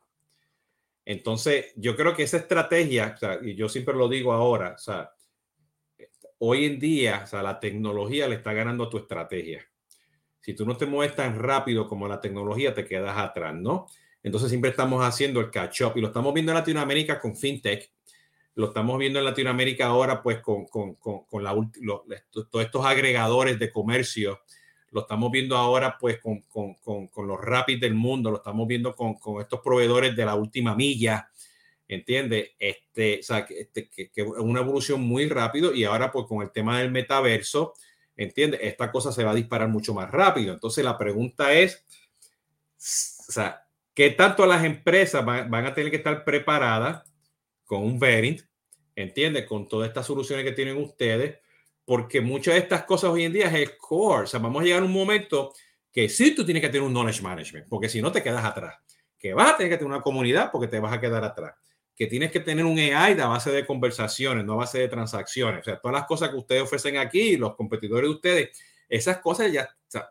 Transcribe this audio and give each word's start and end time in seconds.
Entonces, 1.06 1.72
yo 1.76 1.96
creo 1.96 2.14
que 2.14 2.24
esa 2.24 2.36
estrategia, 2.36 3.14
o 3.16 3.18
sea, 3.18 3.38
y 3.42 3.54
yo 3.54 3.70
siempre 3.70 3.94
lo 3.94 4.10
digo 4.10 4.34
ahora, 4.34 4.74
o 4.74 4.78
sea, 4.78 5.10
hoy 6.44 6.64
en 6.64 6.80
día, 6.80 7.20
o 7.22 7.26
sea, 7.28 7.40
la 7.40 7.60
tecnología 7.60 8.26
le 8.26 8.34
está 8.34 8.52
ganando 8.52 8.84
a 8.84 8.90
tu 8.90 8.98
estrategia. 8.98 9.64
Si 10.40 10.54
tú 10.54 10.66
no 10.66 10.76
te 10.76 10.86
mueves 10.86 11.14
tan 11.14 11.38
rápido 11.38 11.86
como 11.86 12.08
la 12.08 12.20
tecnología, 12.20 12.74
te 12.74 12.84
quedas 12.84 13.16
atrás, 13.16 13.54
¿no? 13.54 13.86
Entonces 14.24 14.48
siempre 14.48 14.70
estamos 14.70 15.04
haciendo 15.04 15.38
el 15.38 15.52
catch 15.52 15.82
up 15.82 15.92
y 15.94 16.00
lo 16.00 16.08
estamos 16.08 16.34
viendo 16.34 16.50
en 16.50 16.58
Latinoamérica 16.58 17.20
con 17.20 17.36
FinTech, 17.36 17.92
lo 18.56 18.66
estamos 18.66 18.98
viendo 18.98 19.20
en 19.20 19.24
Latinoamérica 19.24 19.86
ahora 19.86 20.20
pues 20.20 20.40
con, 20.40 20.66
con, 20.66 20.96
con, 20.96 21.44
la, 21.44 21.54
todos 22.30 22.64
estos 22.64 22.84
agregadores 22.84 23.60
de 23.60 23.70
comercio, 23.70 24.40
lo 24.90 25.02
estamos 25.02 25.30
viendo 25.30 25.56
ahora 25.56 25.96
pues 25.96 26.18
con, 26.20 26.44
los 27.28 27.40
Rapid 27.40 27.80
del 27.80 27.94
mundo, 27.94 28.32
lo 28.32 28.38
estamos 28.38 28.66
viendo 28.66 28.96
con, 28.96 29.16
estos 29.40 29.60
proveedores 29.60 30.16
de 30.16 30.24
la 30.24 30.34
última 30.34 30.74
milla, 30.74 31.30
¿entiendes? 31.94 32.50
Este, 32.58 33.20
o 33.20 33.22
sea, 33.22 33.46
este, 33.48 33.88
que, 33.88 34.10
que, 34.10 34.22
una 34.22 34.60
evolución 34.60 35.00
muy 35.00 35.28
rápido 35.28 35.74
y 35.74 35.84
ahora 35.84 36.10
pues 36.10 36.26
con 36.26 36.42
el 36.42 36.50
tema 36.50 36.80
del 36.80 36.90
metaverso, 36.90 37.74
¿entiendes? 38.16 38.60
Esta 38.62 38.90
cosa 38.90 39.12
se 39.12 39.24
va 39.24 39.32
a 39.32 39.34
disparar 39.34 39.68
mucho 39.68 39.94
más 39.94 40.10
rápido. 40.10 40.52
Entonces 40.52 40.84
la 40.84 40.98
pregunta 40.98 41.52
es, 41.52 41.84
o 43.28 43.32
sea, 43.32 43.66
¿qué 43.94 44.10
tanto 44.10 44.46
las 44.46 44.64
empresas 44.64 45.24
van, 45.24 45.50
van 45.50 45.66
a 45.66 45.74
tener 45.74 45.90
que 45.90 45.98
estar 45.98 46.24
preparadas? 46.24 47.12
con 47.72 47.84
un 47.84 47.98
Verint, 47.98 48.42
¿entiendes? 48.94 49.46
Con 49.46 49.66
todas 49.66 49.88
estas 49.88 50.04
soluciones 50.04 50.44
que 50.44 50.52
tienen 50.52 50.76
ustedes, 50.76 51.38
porque 51.86 52.20
muchas 52.20 52.52
de 52.52 52.60
estas 52.60 52.84
cosas 52.84 53.08
hoy 53.08 53.24
en 53.24 53.32
día 53.32 53.46
es 53.46 53.54
el 53.54 53.78
core. 53.78 54.24
O 54.24 54.26
sea, 54.26 54.40
vamos 54.40 54.60
a 54.60 54.64
llegar 54.66 54.82
a 54.82 54.84
un 54.84 54.92
momento 54.92 55.54
que 55.90 56.10
sí 56.10 56.34
tú 56.34 56.44
tienes 56.44 56.62
que 56.62 56.68
tener 56.68 56.82
un 56.82 56.92
knowledge 56.92 57.22
management, 57.22 57.68
porque 57.70 57.88
si 57.88 58.02
no 58.02 58.12
te 58.12 58.22
quedas 58.22 58.44
atrás. 58.44 58.76
Que 59.18 59.32
vas 59.32 59.54
a 59.54 59.56
tener 59.56 59.72
que 59.72 59.78
tener 59.78 59.90
una 59.90 60.02
comunidad 60.02 60.50
porque 60.52 60.68
te 60.68 60.80
vas 60.80 60.92
a 60.92 61.00
quedar 61.00 61.24
atrás. 61.24 61.54
Que 61.96 62.06
tienes 62.06 62.32
que 62.32 62.40
tener 62.40 62.64
un 62.64 62.78
AI 62.78 63.14
de 63.14 63.22
base 63.22 63.50
de 63.50 63.66
conversaciones, 63.66 64.44
no 64.44 64.54
a 64.54 64.56
base 64.56 64.78
de 64.78 64.88
transacciones. 64.88 65.60
O 65.60 65.64
sea, 65.64 65.78
todas 65.78 65.94
las 65.94 66.06
cosas 66.06 66.30
que 66.30 66.36
ustedes 66.36 66.62
ofrecen 66.62 66.96
aquí, 66.96 67.36
los 67.36 67.54
competidores 67.54 68.08
de 68.08 68.14
ustedes, 68.14 68.62
esas 68.88 69.18
cosas 69.18 69.52
ya, 69.52 69.68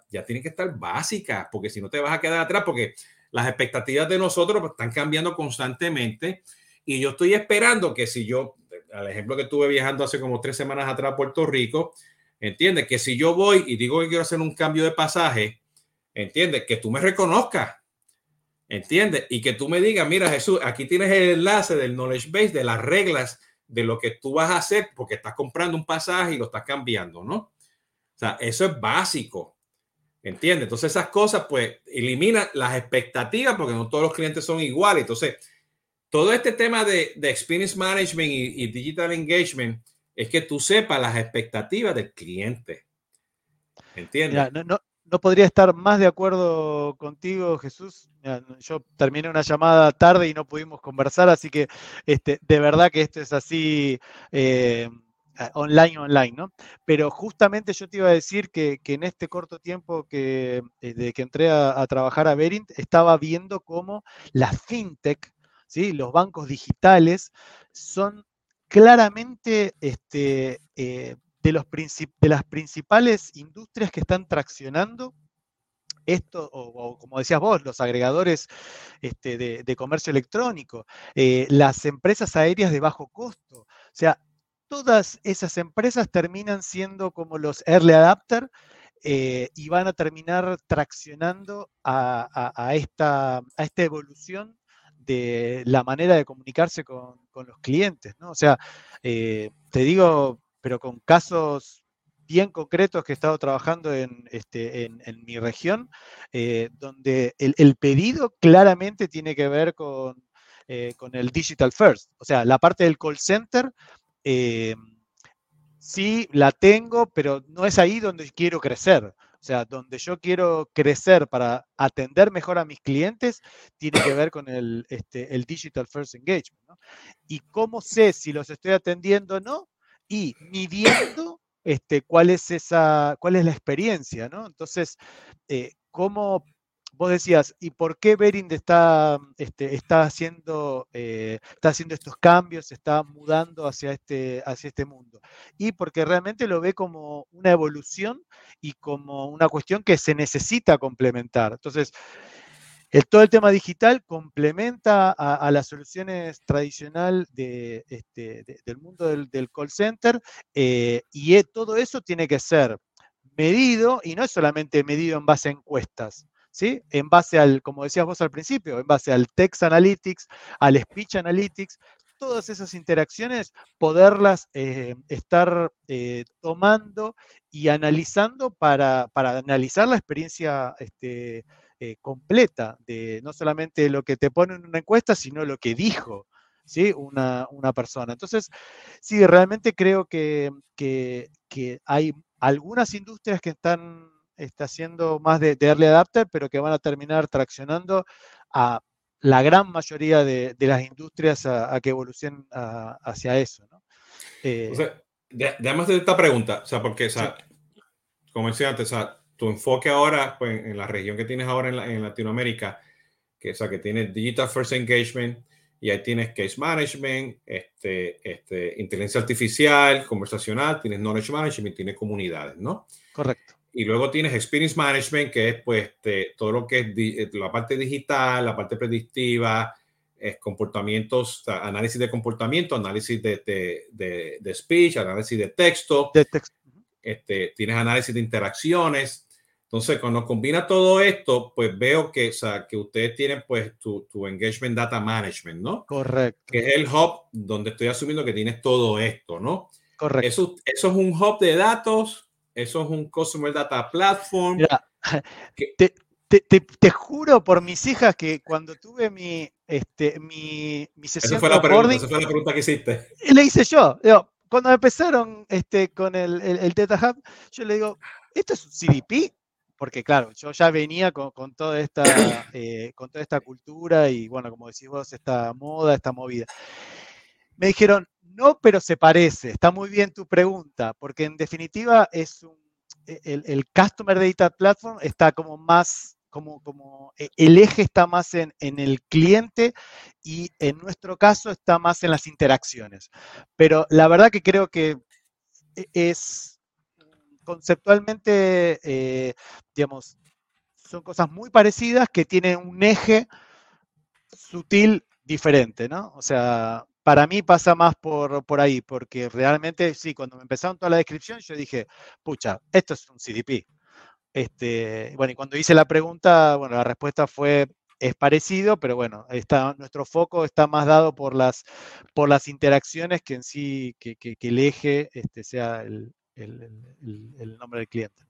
ya 0.09 0.25
tienen 0.25 0.41
que 0.41 0.49
estar 0.49 0.77
básicas, 0.77 1.47
porque 1.51 1.69
si 1.69 1.81
no 1.81 1.89
te 1.89 1.99
vas 1.99 2.13
a 2.13 2.21
quedar 2.21 2.39
atrás, 2.39 2.63
porque 2.65 2.95
las 3.31 3.47
expectativas 3.47 4.07
de 4.09 4.17
nosotros 4.17 4.63
están 4.71 4.91
cambiando 4.91 5.35
constantemente. 5.35 6.43
Y 6.85 6.99
yo 6.99 7.11
estoy 7.11 7.33
esperando 7.33 7.93
que 7.93 8.07
si 8.07 8.25
yo, 8.25 8.55
al 8.93 9.07
ejemplo 9.07 9.35
que 9.35 9.43
estuve 9.43 9.67
viajando 9.67 10.03
hace 10.03 10.19
como 10.19 10.41
tres 10.41 10.57
semanas 10.57 10.89
atrás 10.89 11.13
a 11.13 11.15
Puerto 11.15 11.45
Rico, 11.45 11.93
entiende 12.39 12.87
que 12.87 12.99
si 12.99 13.17
yo 13.17 13.35
voy 13.35 13.63
y 13.67 13.77
digo 13.77 14.01
que 14.01 14.07
quiero 14.07 14.23
hacer 14.23 14.39
un 14.39 14.55
cambio 14.55 14.83
de 14.83 14.91
pasaje, 14.91 15.61
entiende 16.13 16.65
que 16.65 16.77
tú 16.77 16.91
me 16.91 16.99
reconozcas, 16.99 17.75
entiende 18.71 19.27
y 19.29 19.41
que 19.41 19.51
tú 19.51 19.67
me 19.67 19.81
digas, 19.81 20.07
mira 20.07 20.29
Jesús, 20.29 20.59
aquí 20.63 20.85
tienes 20.85 21.11
el 21.11 21.31
enlace 21.31 21.75
del 21.75 21.93
knowledge 21.93 22.29
base, 22.31 22.49
de 22.49 22.63
las 22.63 22.79
reglas 22.79 23.39
de 23.67 23.83
lo 23.83 23.99
que 23.99 24.11
tú 24.11 24.33
vas 24.33 24.49
a 24.49 24.57
hacer 24.57 24.91
porque 24.95 25.15
estás 25.15 25.35
comprando 25.35 25.75
un 25.75 25.85
pasaje 25.85 26.35
y 26.35 26.37
lo 26.37 26.45
estás 26.45 26.63
cambiando, 26.63 27.21
¿no? 27.21 27.35
O 27.35 27.51
sea, 28.15 28.37
eso 28.39 28.65
es 28.65 28.79
básico. 28.79 29.57
¿Entiendes? 30.23 30.63
Entonces 30.63 30.91
esas 30.91 31.09
cosas 31.09 31.47
pues 31.49 31.79
elimina 31.85 32.49
las 32.53 32.77
expectativas 32.77 33.55
porque 33.55 33.73
no 33.73 33.89
todos 33.89 34.03
los 34.03 34.13
clientes 34.13 34.45
son 34.45 34.59
iguales. 34.61 35.01
Entonces, 35.01 35.35
todo 36.09 36.31
este 36.31 36.51
tema 36.51 36.85
de, 36.85 37.13
experience 37.23 37.75
management 37.75 38.31
y, 38.31 38.67
digital 38.67 39.11
engagement 39.11 39.83
es 40.15 40.29
que 40.29 40.41
tú 40.41 40.59
sepas 40.59 41.01
las 41.01 41.17
expectativas 41.17 41.95
del 41.95 42.13
cliente. 42.13 42.85
¿Entiendes? 43.95 44.51
no, 44.53 44.79
podría 45.19 45.45
estar 45.45 45.73
más 45.73 45.99
de 45.99 46.07
acuerdo 46.07 46.95
contigo, 46.95 47.57
Jesús. 47.57 48.09
yo 48.59 48.81
terminé 48.95 49.29
una 49.29 49.41
llamada 49.41 49.91
tarde 49.91 50.29
y 50.29 50.33
no 50.33 50.45
pudimos 50.45 50.79
conversar, 50.81 51.29
así 51.29 51.49
que 51.49 51.67
este, 52.05 52.39
de 52.41 52.59
verdad 52.59 52.91
que 52.91 53.01
esto 53.01 53.19
es 53.19 53.33
así. 53.33 53.99
Eh, 54.31 54.89
online, 55.53 55.97
online, 55.97 56.33
¿no? 56.37 56.53
Pero 56.85 57.09
justamente 57.09 57.73
yo 57.73 57.87
te 57.87 57.97
iba 57.97 58.09
a 58.09 58.13
decir 58.13 58.51
que, 58.51 58.79
en 58.85 59.03
este 59.03 59.27
corto 59.27 59.59
tiempo 59.59 60.03
que, 60.07 60.61
desde 60.81 61.07
eh, 61.07 61.13
que 61.13 61.21
entré 61.21 61.49
a, 61.49 61.85
trabajar 61.87 62.27
a 62.27 62.35
Verint, 62.35 62.69
estaba 62.77 63.17
viendo 63.17 63.61
cómo 63.61 64.03
la 64.33 64.51
fintech 64.51 65.31
los 65.93 66.11
bancos 66.11 66.47
digitales 66.47 67.31
son 67.71 68.25
claramente 68.67 69.73
este, 69.79 70.59
eh, 70.75 71.15
de, 71.41 71.53
las 71.53 72.43
principales 72.45 73.31
industrias 73.35 73.91
que 73.91 74.01
están 74.01 74.27
traccionando 74.27 75.13
esto, 76.05 76.49
o, 76.51 76.97
como 76.97 77.19
decías 77.19 77.39
vos, 77.39 77.63
los 77.63 77.79
agregadores 77.79 78.47
este, 79.01 79.37
de, 79.37 79.75
comercio 79.75 80.11
electrónico, 80.11 80.85
eh, 81.15 81.47
las 81.49 81.85
empresas 81.85 82.35
aéreas 82.35 82.71
de 82.71 82.79
bajo 82.79 83.07
costo. 83.07 83.61
O 83.61 83.67
sea, 83.93 84.19
todas 84.67 85.19
esas 85.23 85.57
empresas 85.57 86.09
terminan 86.09 86.63
siendo 86.63 87.11
como 87.11 87.37
los 87.37 87.63
early 87.67 87.93
adapter 87.93 88.49
eh, 89.03 89.49
y 89.55 89.69
van 89.69 89.87
a 89.87 89.93
terminar 89.93 90.57
traccionando 90.67 91.69
a, 91.83 92.71
esta, 92.73 93.37
a 93.37 93.63
esta 93.63 93.83
evolución 93.83 94.57
de 94.97 95.63
la 95.65 95.83
manera 95.83 96.15
de 96.15 96.25
comunicarse 96.25 96.83
con, 96.83 97.19
los 97.33 97.57
clientes, 97.59 98.13
¿no? 98.19 98.31
O 98.31 98.35
sea, 98.35 98.57
eh, 99.03 99.51
te 99.71 99.79
digo, 99.79 100.40
pero 100.61 100.79
con 100.79 100.99
casos 100.99 101.83
bien 102.27 102.49
concretos 102.49 103.03
que 103.03 103.11
he 103.11 103.15
estado 103.15 103.37
trabajando 103.37 103.93
en, 103.93 104.23
este, 104.31 104.85
en, 104.85 105.25
mi 105.25 105.37
región, 105.37 105.89
eh, 106.31 106.69
donde 106.73 107.35
el, 107.37 107.75
pedido 107.75 108.35
claramente 108.39 109.07
tiene 109.09 109.35
que 109.35 109.49
ver 109.49 109.73
con, 109.73 110.23
eh, 110.67 110.93
con, 110.97 111.13
el 111.15 111.29
digital 111.29 111.73
first. 111.73 112.09
O 112.19 112.25
sea, 112.25 112.45
la 112.45 112.57
parte 112.57 112.85
del 112.85 112.97
call 112.97 113.17
center, 113.17 113.73
sí 115.81 116.29
la 116.31 116.51
tengo, 116.51 117.07
pero 117.07 117.43
no 117.47 117.65
es 117.65 117.79
ahí 117.79 117.99
donde 117.99 118.29
quiero 118.31 118.59
crecer. 118.59 119.13
O 119.41 119.43
sea, 119.43 119.65
donde 119.65 119.97
yo 119.97 120.19
quiero 120.19 120.69
crecer 120.71 121.27
para 121.27 121.65
atender 121.75 122.29
mejor 122.29 122.59
a 122.59 122.65
mis 122.65 122.79
clientes, 122.79 123.41
tiene 123.77 123.99
que 124.03 124.13
ver 124.13 124.29
con 124.29 124.47
el, 124.47 124.85
este, 124.87 125.33
el 125.33 125.45
Digital 125.45 125.87
First 125.87 126.13
Engagement. 126.13 126.61
¿no? 126.67 126.77
Y 127.27 127.39
cómo 127.49 127.81
sé 127.81 128.13
si 128.13 128.33
los 128.33 128.51
estoy 128.51 128.73
atendiendo 128.73 129.37
o 129.37 129.39
no, 129.39 129.67
y 130.11 130.35
midiendo 130.41 131.39
este, 131.63 132.01
cuál, 132.01 132.31
es 132.31 132.51
esa, 132.51 133.15
cuál 133.17 133.37
es 133.37 133.45
la 133.45 133.51
experiencia. 133.51 134.27
¿no? 134.27 134.45
Entonces, 134.45 134.97
eh, 135.47 135.71
cómo 135.89 136.43
vos 136.91 137.09
decías, 137.09 137.55
¿y 137.61 137.69
por 137.71 137.97
qué 137.97 138.17
Berind 138.17 138.51
está, 138.51 139.19
este, 139.37 139.73
está, 139.73 140.01
haciendo, 140.01 140.89
eh, 140.91 141.39
está 141.53 141.69
haciendo 141.69 141.95
estos 141.95 142.17
cambios, 142.17 142.73
está 142.73 143.03
mudando 143.03 143.65
hacia 143.65 143.93
este, 143.93 144.43
hacia 144.45 144.67
este 144.67 144.83
mundo? 144.83 145.21
Y 145.57 145.71
porque 145.71 146.03
realmente 146.03 146.45
lo 146.45 146.59
ve 146.59 146.73
como 146.73 147.25
una 147.31 147.51
evolución 147.51 148.21
y 148.59 148.73
como 148.73 149.27
una 149.27 149.47
cuestión 149.47 149.81
que 149.81 149.97
se 149.97 150.13
necesita 150.13 150.77
complementar. 150.77 151.53
Entonces, 151.53 151.93
todo 153.09 153.21
el 153.21 153.29
tema 153.29 153.51
digital 153.51 154.03
complementa 154.03 155.11
a, 155.11 155.49
las 155.51 155.67
soluciones 155.67 156.41
tradicional 156.45 157.25
de, 157.31 157.85
este, 157.87 158.43
del 158.65 158.77
mundo 158.77 159.07
del, 159.07 159.49
call 159.49 159.69
center 159.69 160.21
eh, 160.53 161.03
y 161.11 161.35
e, 161.35 161.43
todo 161.45 161.77
eso 161.77 162.01
tiene 162.01 162.27
que 162.27 162.39
ser 162.39 162.77
medido 163.37 164.01
y 164.03 164.15
no 164.15 164.23
es 164.23 164.31
solamente 164.31 164.83
medido 164.83 165.17
en 165.17 165.25
base 165.25 165.47
a 165.47 165.53
encuestas, 165.53 166.27
¿sí? 166.51 166.81
En 166.89 167.07
base 167.07 167.39
al, 167.39 167.61
como 167.61 167.85
decías 167.85 168.05
vos 168.05 168.19
al 168.19 168.29
principio, 168.29 168.79
en 168.79 168.87
base 168.87 169.13
al 169.13 169.27
text 169.33 169.63
analytics, 169.63 170.27
al 170.59 170.77
speech 170.77 171.15
analytics, 171.15 171.79
todas 172.21 172.49
esas 172.49 172.75
interacciones, 172.75 173.51
poderlas 173.79 174.47
eh, 174.53 174.95
estar 175.07 175.71
eh, 175.87 176.25
tomando 176.39 177.15
y 177.49 177.69
analizando 177.69 178.51
para, 178.51 179.09
analizar 179.15 179.87
la 179.87 179.95
experiencia 179.95 180.75
este, 180.77 181.45
eh, 181.83 181.95
completa 181.99 182.77
de 182.85 183.21
no 183.23 183.33
solamente 183.33 183.89
lo 183.89 184.03
que 184.03 184.15
te 184.15 184.29
pone 184.29 184.53
en 184.53 184.67
una 184.67 184.77
encuesta, 184.77 185.15
sino 185.15 185.45
lo 185.45 185.57
que 185.57 185.73
dijo 185.73 186.27
¿sí? 186.63 186.93
una, 186.95 187.47
persona. 187.73 188.13
Entonces, 188.13 188.51
sí, 189.01 189.25
realmente 189.25 189.73
creo 189.73 190.05
que, 190.05 190.51
hay 191.85 192.13
algunas 192.39 192.93
industrias 192.93 193.41
que 193.41 193.49
están 193.49 194.11
está 194.37 194.65
haciendo 194.65 195.19
más 195.19 195.39
de, 195.39 195.57
early 195.59 195.87
adapter, 195.87 196.27
pero 196.31 196.49
que 196.49 196.59
van 196.59 196.73
a 196.73 196.77
terminar 196.77 197.27
traccionando 197.27 198.05
a 198.53 198.81
la 199.19 199.41
gran 199.41 199.71
mayoría 199.71 200.23
de, 200.23 200.55
las 200.59 200.83
industrias 200.83 201.47
a, 201.47 201.79
que 201.81 201.89
evolucionen 201.89 202.45
hacia 202.51 203.39
eso. 203.39 203.65
¿no? 203.71 203.81
Eh, 204.43 204.71
además 205.57 205.87
de 205.87 205.97
esta 205.97 206.15
pregunta, 206.15 206.61
o 206.63 206.65
sea, 206.67 206.79
porque, 206.79 207.07
o 207.07 207.09
sea, 207.09 207.35
como 208.33 208.49
decía 208.49 208.69
antes, 208.69 208.91
o 208.91 208.95
sea, 208.95 209.20
tu 209.41 209.49
enfoque 209.49 209.89
ahora, 209.89 210.37
pues, 210.37 210.65
en 210.65 210.77
la 210.77 210.85
región 210.85 211.17
que 211.17 211.25
tienes 211.25 211.47
ahora 211.47 211.69
en, 211.69 212.03
Latinoamérica, 212.03 212.79
que, 213.39 213.49
o 213.49 213.55
sea, 213.55 213.67
que 213.67 213.79
tienes 213.79 214.13
Digital 214.13 214.47
First 214.47 214.73
Engagement, 214.73 215.39
y 215.79 215.89
ahí 215.89 216.03
tienes 216.03 216.27
Case 216.27 216.57
Management, 216.59 217.37
este, 217.43 218.19
este, 218.21 218.75
inteligencia 218.77 219.19
artificial, 219.19 220.05
conversacional, 220.05 220.79
tienes 220.79 220.99
Knowledge 220.99 221.31
Management, 221.31 221.75
tienes 221.75 221.95
comunidades, 221.95 222.55
¿no? 222.57 222.85
Correcto. 223.11 223.55
Y 223.73 223.83
luego 223.83 224.11
tienes 224.11 224.31
Experience 224.35 224.75
Management, 224.75 225.31
que 225.31 225.49
es 225.49 225.61
pues 225.63 225.85
este, 225.85 226.35
todo 226.37 226.51
lo 226.51 226.67
que 226.67 226.79
es 226.81 226.87
eh, 226.95 227.29
la 227.33 227.51
parte 227.51 227.75
digital, 227.77 228.45
la 228.45 228.55
parte 228.55 228.75
predictiva, 228.75 229.73
es 230.19 230.37
comportamientos, 230.37 231.41
análisis 231.47 231.97
de 231.97 232.11
comportamiento, 232.11 232.75
análisis 232.75 233.19
de, 233.19 233.41
de, 233.91 234.37
de, 234.39 234.53
speech, 234.53 234.97
análisis 234.97 235.35
de 235.35 235.47
texto. 235.47 236.11
De 236.13 236.25
texto. 236.25 236.55
Este, 237.01 237.53
tienes 237.57 237.75
análisis 237.75 238.13
de 238.13 238.19
interacciones. 238.19 239.27
Entonces, 239.71 239.99
cuando 239.99 240.25
combina 240.25 240.67
todo 240.67 240.99
esto, 240.99 241.53
pues 241.55 241.79
veo 241.79 242.11
que, 242.11 242.27
o 242.27 242.33
sea, 242.33 242.67
que 242.67 242.75
ustedes 242.75 243.15
tienen 243.15 243.45
pues 243.47 243.79
tu, 243.79 244.05
tu, 244.11 244.27
engagement 244.27 244.75
data 244.75 244.99
management, 244.99 245.61
¿no? 245.61 245.85
Correcto. 245.85 246.41
Que 246.45 246.59
es 246.59 246.75
el 246.75 246.85
hub 246.89 247.21
donde 247.31 247.69
estoy 247.69 247.87
asumiendo 247.87 248.25
que 248.25 248.33
tienes 248.33 248.61
todo 248.61 248.99
esto, 248.99 249.39
¿no? 249.39 249.69
Correcto. 249.95 250.27
Eso, 250.27 250.55
eso 250.65 250.89
es 250.89 250.93
un 250.93 251.13
hub 251.13 251.39
de 251.39 251.55
datos, 251.55 252.29
eso 252.53 252.83
es 252.83 252.89
un 252.89 253.09
Customer 253.09 253.53
Data 253.53 253.89
Platform. 253.89 254.59
te, 255.55 255.95
te, 256.27 256.59
te, 256.59 256.89
juro 256.89 257.41
por 257.41 257.61
mis 257.61 257.85
hijas 257.85 258.13
que 258.17 258.41
cuando 258.41 258.75
tuve 258.75 259.09
mi, 259.09 259.49
este, 259.65 260.19
mi, 260.19 260.85
mi 260.95 261.07
sesión 261.07 261.35
esa 261.35 261.39
fue, 261.39 261.49
la 261.49 261.61
pregunta, 261.61 261.95
esa 261.95 262.09
fue 262.09 262.19
la 262.19 262.27
pregunta 262.27 262.53
que 262.53 262.59
hiciste. 262.59 263.07
Le 263.29 263.43
hice 263.43 263.63
yo. 263.63 263.97
cuando 264.49 264.69
empezaron 264.69 265.45
este, 265.47 265.91
con 265.91 266.13
el, 266.13 266.41
el, 266.41 266.57
el 266.57 266.73
Data 266.73 266.99
Hub, 267.01 267.23
yo 267.53 267.63
le 267.63 267.75
digo, 267.75 267.97
¿esto 268.35 268.53
es 268.53 268.65
un 268.65 268.71
CDP? 268.71 269.33
Porque 269.81 270.03
claro, 270.03 270.29
yo 270.35 270.51
ya 270.51 270.69
venía 270.69 271.11
con, 271.11 271.55
toda 271.55 271.79
esta, 271.79 272.03
eh, 272.53 272.91
con 272.93 273.09
toda 273.09 273.23
esta 273.23 273.39
cultura 273.39 274.09
y 274.09 274.27
bueno, 274.27 274.51
como 274.51 274.67
decís 274.67 274.87
vos, 274.87 275.11
esta 275.11 275.55
moda, 275.55 275.95
esta 275.95 276.11
movida. 276.11 276.45
Me 277.57 277.65
dijeron, 277.65 278.07
no, 278.21 278.59
pero 278.61 278.79
se 278.79 278.95
parece, 278.95 279.49
está 279.49 279.71
muy 279.71 279.89
bien 279.89 280.13
tu 280.13 280.27
pregunta, 280.27 280.93
porque 280.99 281.23
en 281.23 281.35
definitiva 281.35 282.07
es 282.11 282.43
un, 282.43 282.55
e, 283.07 283.21
el, 283.23 283.65
Customer 283.73 284.19
Data 284.19 284.51
Platform 284.51 284.99
está 285.01 285.31
como 285.31 285.57
más, 285.57 286.15
como, 286.29 286.61
como 286.61 287.11
e, 287.17 287.29
el 287.35 287.57
eje 287.57 287.81
está 287.81 288.05
más 288.05 288.35
en, 288.35 288.53
en 288.59 288.77
el 288.77 289.01
cliente 289.01 289.73
y 290.23 290.51
en 290.59 290.77
nuestro 290.77 291.17
caso 291.17 291.49
está 291.49 291.79
más 291.79 292.03
en 292.03 292.11
las 292.11 292.27
interacciones. 292.27 293.09
Pero 293.55 293.87
la 293.89 294.07
verdad 294.07 294.29
que 294.29 294.43
creo 294.43 294.67
que 294.67 294.99
e, 295.75 295.87
es 295.95 296.50
conceptualmente, 297.43 298.79
eh, 298.83 299.33
digamos, 299.75 300.17
son 300.75 301.01
cosas 301.03 301.29
muy 301.31 301.49
parecidas 301.49 302.07
que 302.11 302.25
tienen 302.25 302.57
un 302.57 302.83
eje 302.83 303.27
sutil 304.31 305.05
diferente, 305.23 305.87
¿no? 305.89 306.11
O 306.15 306.21
sea, 306.21 306.85
para 307.03 307.27
mí 307.27 307.41
pasa 307.41 307.75
más 307.75 307.95
por, 307.95 308.43
por 308.45 308.61
ahí, 308.61 308.81
porque 308.81 309.29
realmente, 309.29 309.93
sí, 309.93 310.13
cuando 310.13 310.37
me 310.37 310.43
empezaron 310.43 310.77
toda 310.77 310.89
la 310.89 310.97
descripción, 310.97 311.39
yo 311.39 311.55
dije, 311.55 311.87
pucha, 312.23 312.59
esto 312.71 312.93
es 312.93 313.09
un 313.09 313.17
CDP. 313.17 313.65
Este, 314.33 315.13
bueno, 315.17 315.33
y 315.33 315.35
cuando 315.35 315.57
hice 315.57 315.73
la 315.73 315.85
pregunta, 315.85 316.55
bueno, 316.55 316.75
la 316.77 316.83
respuesta 316.83 317.27
fue, 317.27 317.67
es 317.99 318.15
parecido, 318.15 318.77
pero 318.77 318.95
bueno, 318.95 319.25
está, 319.29 319.75
nuestro 319.77 320.05
foco 320.05 320.45
está 320.45 320.67
más 320.67 320.85
dado 320.87 321.13
por 321.15 321.35
las, 321.35 321.63
por 322.13 322.29
las 322.29 322.47
interacciones 322.47 323.21
que 323.21 323.35
en 323.35 323.43
sí, 323.43 323.95
que, 323.99 324.17
el 324.39 324.59
eje 324.59 325.09
este, 325.13 325.43
sea 325.43 325.81
el, 325.83 326.13
el, 326.35 327.57
nombre 327.57 327.79
del 327.79 327.87
cliente. 327.87 328.23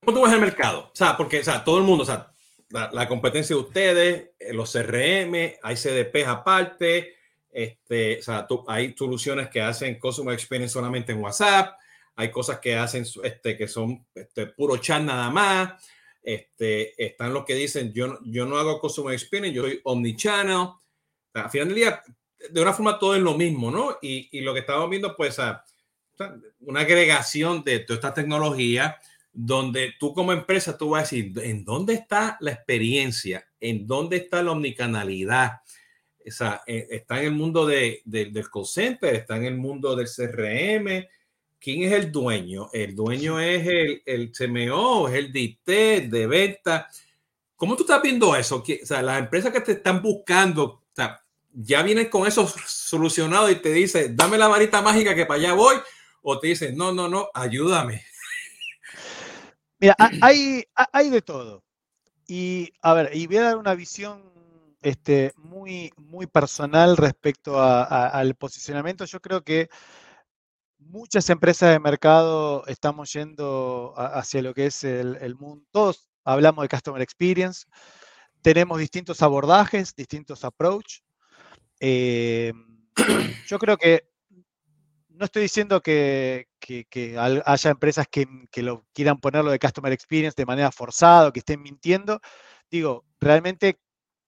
¿Cómo 0.00 0.18
tú 0.18 0.24
ves 0.24 0.34
el 0.34 0.40
mercado? 0.40 0.90
O 0.92 0.96
sea, 0.96 1.16
porque 1.16 1.40
o 1.40 1.44
sea, 1.44 1.64
todo 1.64 1.78
el 1.78 1.84
mundo, 1.84 2.02
o 2.02 2.06
sea, 2.06 2.30
la, 2.70 3.08
competencia 3.08 3.54
de 3.56 3.62
ustedes, 3.62 4.30
eh, 4.38 4.52
los 4.52 4.72
CRM, 4.72 5.54
hay 5.62 5.76
CDPs 5.76 6.26
aparte, 6.26 7.14
este, 7.50 8.18
o 8.18 8.22
sea, 8.22 8.46
hay 8.66 8.94
soluciones 8.96 9.48
que 9.48 9.62
hacen 9.62 9.98
Customer 9.98 10.34
Experience 10.34 10.72
solamente 10.72 11.12
en 11.12 11.22
WhatsApp, 11.22 11.78
hay 12.16 12.30
cosas 12.30 12.58
que 12.60 12.76
hacen 12.76 13.04
este, 13.22 13.56
que 13.56 13.68
son 13.68 14.06
este, 14.14 14.46
puro 14.48 14.76
chat 14.76 15.02
nada 15.02 15.30
más. 15.30 15.84
Este, 16.22 16.94
están 17.04 17.34
los 17.34 17.44
que 17.44 17.54
dicen 17.54 17.92
yo, 17.92 18.18
yo 18.24 18.46
no 18.46 18.56
hago 18.56 18.80
Customer 18.80 19.12
Experience, 19.12 19.54
yo 19.54 19.62
soy 19.62 19.80
Omnichannel. 19.84 20.56
O 20.56 20.80
sea, 21.32 21.44
al 21.44 21.50
final 21.50 21.68
del 21.68 21.76
día, 21.76 22.02
de 22.50 22.60
una 22.60 22.72
forma 22.72 22.98
todo 22.98 23.14
es 23.14 23.22
lo 23.22 23.34
mismo, 23.34 23.70
¿no? 23.70 23.98
Y, 24.02 24.40
lo 24.40 24.52
que 24.54 24.60
estamos 24.60 24.88
viendo, 24.90 25.16
pues, 25.16 25.38
a, 25.38 25.64
una 26.60 26.80
agregación 26.80 27.64
de 27.64 27.80
toda 27.80 27.96
esta 27.96 28.14
tecnología 28.14 28.98
donde 29.32 29.94
tú 29.98 30.14
como 30.14 30.32
empresa 30.32 30.78
tú 30.78 30.90
vas 30.90 31.00
a 31.00 31.16
decir, 31.16 31.32
¿en 31.42 31.64
dónde 31.64 31.94
está 31.94 32.36
la 32.40 32.52
experiencia? 32.52 33.44
¿En 33.60 33.86
dónde 33.86 34.18
está 34.18 34.42
la 34.42 34.52
omnicanalidad? 34.52 35.60
O 36.26 36.30
sea, 36.30 36.62
eh, 36.66 36.86
está 36.90 37.18
en 37.18 37.26
el 37.26 37.32
mundo 37.32 37.66
de, 37.66 38.00
del 38.04 38.48
call 38.48 38.64
center, 38.64 39.14
está 39.14 39.36
en 39.36 39.44
el 39.44 39.56
mundo 39.56 39.96
del 39.96 40.06
CRM. 40.06 41.06
¿Quién 41.58 41.82
es 41.82 41.92
el 41.92 42.12
dueño? 42.12 42.70
El 42.72 42.94
dueño 42.94 43.40
es 43.40 43.66
el, 43.66 44.02
el 44.06 44.30
CMO, 44.30 45.08
es 45.08 45.14
el 45.14 45.32
DT, 45.32 46.08
de 46.08 46.26
venta. 46.28 46.88
¿Cómo 47.56 47.74
tú 47.74 47.82
estás 47.82 48.02
viendo 48.02 48.36
eso? 48.36 48.62
O 48.62 48.86
sea, 48.86 49.02
las 49.02 49.18
empresas 49.18 49.52
que 49.52 49.60
te 49.60 49.72
están 49.72 50.00
buscando, 50.00 50.64
o 50.64 50.82
sea, 50.94 51.23
ya 51.54 51.82
vienes 51.82 52.08
con 52.08 52.26
eso 52.26 52.52
solucionado 52.66 53.48
y 53.50 53.56
te 53.56 53.72
dice, 53.72 54.08
dame 54.10 54.38
la 54.38 54.48
varita 54.48 54.82
mágica 54.82 55.14
que 55.14 55.24
para 55.24 55.38
allá 55.38 55.52
voy, 55.54 55.76
o 56.22 56.38
te 56.38 56.48
dice, 56.48 56.72
no, 56.72 56.92
no, 56.92 57.08
no, 57.08 57.28
ayúdame. 57.32 58.04
Mira, 59.78 59.96
hay, 59.98 60.64
hay 60.74 61.10
de 61.10 61.22
todo. 61.22 61.62
Y 62.26 62.72
a 62.80 62.94
ver, 62.94 63.10
y 63.14 63.26
voy 63.26 63.36
a 63.36 63.42
dar 63.42 63.56
una 63.56 63.74
visión 63.74 64.32
este, 64.82 65.32
muy, 65.36 65.92
muy 65.96 66.26
personal 66.26 66.96
respecto 66.96 67.60
al 67.60 68.34
posicionamiento. 68.34 69.04
Yo 69.04 69.20
creo 69.20 69.42
que 69.42 69.68
muchas 70.78 71.28
empresas 71.30 71.70
de 71.70 71.80
mercado 71.80 72.66
estamos 72.66 73.12
yendo 73.12 73.94
hacia 73.96 74.42
lo 74.42 74.54
que 74.54 74.66
es 74.66 74.82
el, 74.84 75.16
el 75.20 75.36
mundo. 75.36 75.64
Todos 75.70 76.08
hablamos 76.24 76.62
de 76.62 76.68
Customer 76.68 77.02
Experience. 77.02 77.66
Tenemos 78.42 78.78
distintos 78.78 79.22
abordajes, 79.22 79.94
distintos 79.94 80.44
approach. 80.44 81.03
Eh, 81.86 82.50
yo 83.46 83.58
creo 83.58 83.76
que 83.76 84.08
no 85.10 85.26
estoy 85.26 85.42
diciendo 85.42 85.82
que, 85.82 86.46
haya 87.44 87.70
empresas 87.70 88.06
que, 88.10 88.26
quieran 88.94 89.20
ponerlo 89.20 89.50
de 89.50 89.58
Customer 89.58 89.92
Experience 89.92 90.34
de 90.34 90.46
manera 90.46 90.72
forzada 90.72 91.28
o 91.28 91.32
que 91.32 91.40
estén 91.40 91.60
mintiendo. 91.60 92.20
Digo, 92.70 93.04
realmente 93.20 93.78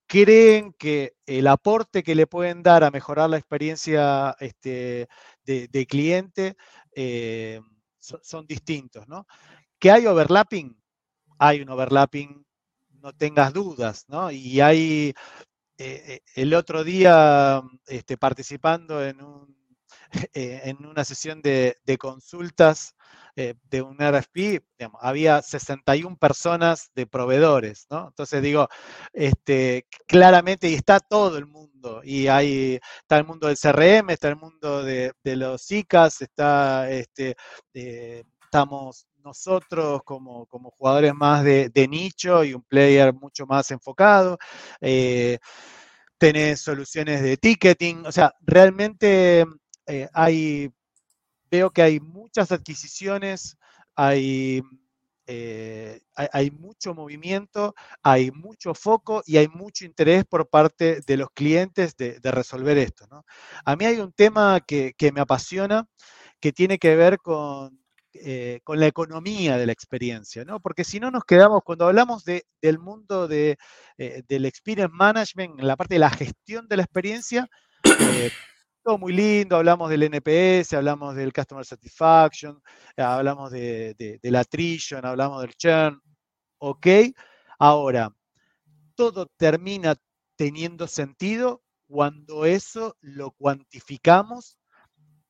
creen 0.06 0.74
que 0.74 1.14
el 1.24 1.46
aporte 1.46 2.02
que 2.02 2.14
le 2.14 2.26
pueden 2.26 2.62
dar 2.62 2.84
a 2.84 2.90
mejorar 2.90 3.30
la 3.30 3.38
experiencia 3.38 4.36
este, 4.38 5.08
de, 5.44 5.86
cliente 5.88 6.56
eh, 6.94 7.62
son, 7.98 8.46
distintos, 8.46 9.08
¿no? 9.08 9.26
Que 9.78 9.90
hay 9.90 10.06
overlapping, 10.06 10.78
hay 11.38 11.62
un 11.62 11.70
overlapping, 11.70 12.44
no 13.00 13.14
tengas 13.14 13.54
dudas, 13.54 14.04
¿no? 14.08 14.30
Y 14.30 14.60
hay 14.60 15.14
eh, 15.78 16.02
eh, 16.06 16.20
el 16.36 16.54
otro 16.54 16.84
día 16.84 17.62
este, 17.86 18.16
participando 18.16 19.04
en, 19.04 19.18
eh, 20.34 20.62
en 20.64 20.86
una 20.86 21.04
sesión 21.04 21.42
de, 21.42 21.76
consultas 21.98 22.94
de 23.36 23.82
un 23.82 23.98
RFP, 24.00 24.64
había 24.98 25.42
61 25.42 26.16
personas 26.16 26.90
de 26.94 27.06
proveedores, 27.06 27.86
¿no? 27.90 28.06
Entonces 28.08 28.40
digo, 28.40 28.66
este, 29.12 29.86
claramente, 30.06 30.70
y 30.70 30.74
está 30.74 31.00
todo 31.00 31.36
el 31.36 31.44
mundo, 31.44 32.00
y 32.02 32.28
hay, 32.28 32.80
está 33.02 33.18
el 33.18 33.26
mundo 33.26 33.48
del 33.48 33.58
CRM, 33.58 34.08
está 34.08 34.28
el 34.28 34.36
mundo 34.36 34.82
de, 34.82 35.12
los 35.22 35.70
ICAs, 35.70 36.22
está, 36.22 36.90
este, 36.90 37.36
estamos 37.74 39.06
nosotros 39.26 40.02
como, 40.04 40.46
como 40.46 40.70
jugadores 40.70 41.14
más 41.14 41.44
de, 41.44 41.88
nicho 41.88 42.44
y 42.44 42.54
un 42.54 42.62
player 42.62 43.12
mucho 43.12 43.44
más 43.46 43.70
enfocado. 43.70 44.38
Eh, 44.80 45.38
tenés 46.18 46.60
soluciones 46.60 47.22
de 47.22 47.36
ticketing, 47.36 48.06
o 48.06 48.12
sea, 48.12 48.32
realmente 48.40 49.44
eh, 49.86 50.08
hay, 50.14 50.70
veo 51.50 51.70
que 51.70 51.82
hay 51.82 52.00
muchas 52.00 52.52
adquisiciones, 52.52 53.56
hay, 53.94 54.62
eh, 55.26 56.00
hay, 56.14 56.50
mucho 56.50 56.94
movimiento, 56.94 57.74
hay 58.02 58.30
mucho 58.30 58.74
foco 58.74 59.22
y 59.26 59.36
hay 59.36 59.48
mucho 59.48 59.84
interés 59.84 60.24
por 60.24 60.48
parte 60.48 61.00
de 61.06 61.16
los 61.16 61.28
clientes 61.30 61.96
de, 61.96 62.18
resolver 62.22 62.78
esto. 62.78 63.06
A 63.64 63.76
mí 63.76 63.84
hay 63.84 63.98
un 63.98 64.12
tema 64.12 64.60
que, 64.60 64.94
me 65.12 65.20
apasiona, 65.20 65.86
que 66.40 66.52
tiene 66.52 66.78
que 66.78 66.96
ver 66.96 67.18
con, 67.18 67.85
eh, 68.22 68.60
con 68.64 68.80
la 68.80 68.86
economía 68.86 69.56
de 69.58 69.66
la 69.66 69.72
experiencia, 69.72 70.44
¿no? 70.44 70.60
Porque 70.60 70.84
si 70.84 71.00
no 71.00 71.10
nos 71.10 71.24
quedamos, 71.24 71.62
cuando 71.64 71.86
hablamos 71.86 72.24
de, 72.24 72.44
del 72.60 72.78
mundo 72.78 73.28
de, 73.28 73.56
del 73.96 74.44
experience 74.44 74.94
management, 74.94 75.60
en 75.60 75.66
la 75.66 75.76
parte 75.76 75.94
de 75.94 76.00
la 76.00 76.10
gestión 76.10 76.68
de 76.68 76.76
la 76.76 76.82
experiencia, 76.82 77.48
todo 78.86 78.98
muy 78.98 79.12
lindo, 79.12 79.56
hablamos 79.56 79.90
del 79.90 80.04
NPS, 80.04 80.74
hablamos 80.74 81.16
del 81.16 81.32
Customer 81.32 81.64
Satisfaction, 81.64 82.62
hablamos 82.96 83.50
de, 83.50 83.94
de, 83.94 84.30
la 84.30 84.40
attrition, 84.40 85.04
hablamos 85.04 85.42
del 85.42 85.56
churn, 85.56 86.00
ok. 86.58 86.86
Ahora, 87.58 88.12
todo 88.94 89.26
termina 89.36 89.96
teniendo 90.36 90.86
sentido 90.86 91.62
cuando 91.88 92.44
eso 92.44 92.96
lo 93.00 93.32
cuantificamos 93.32 94.58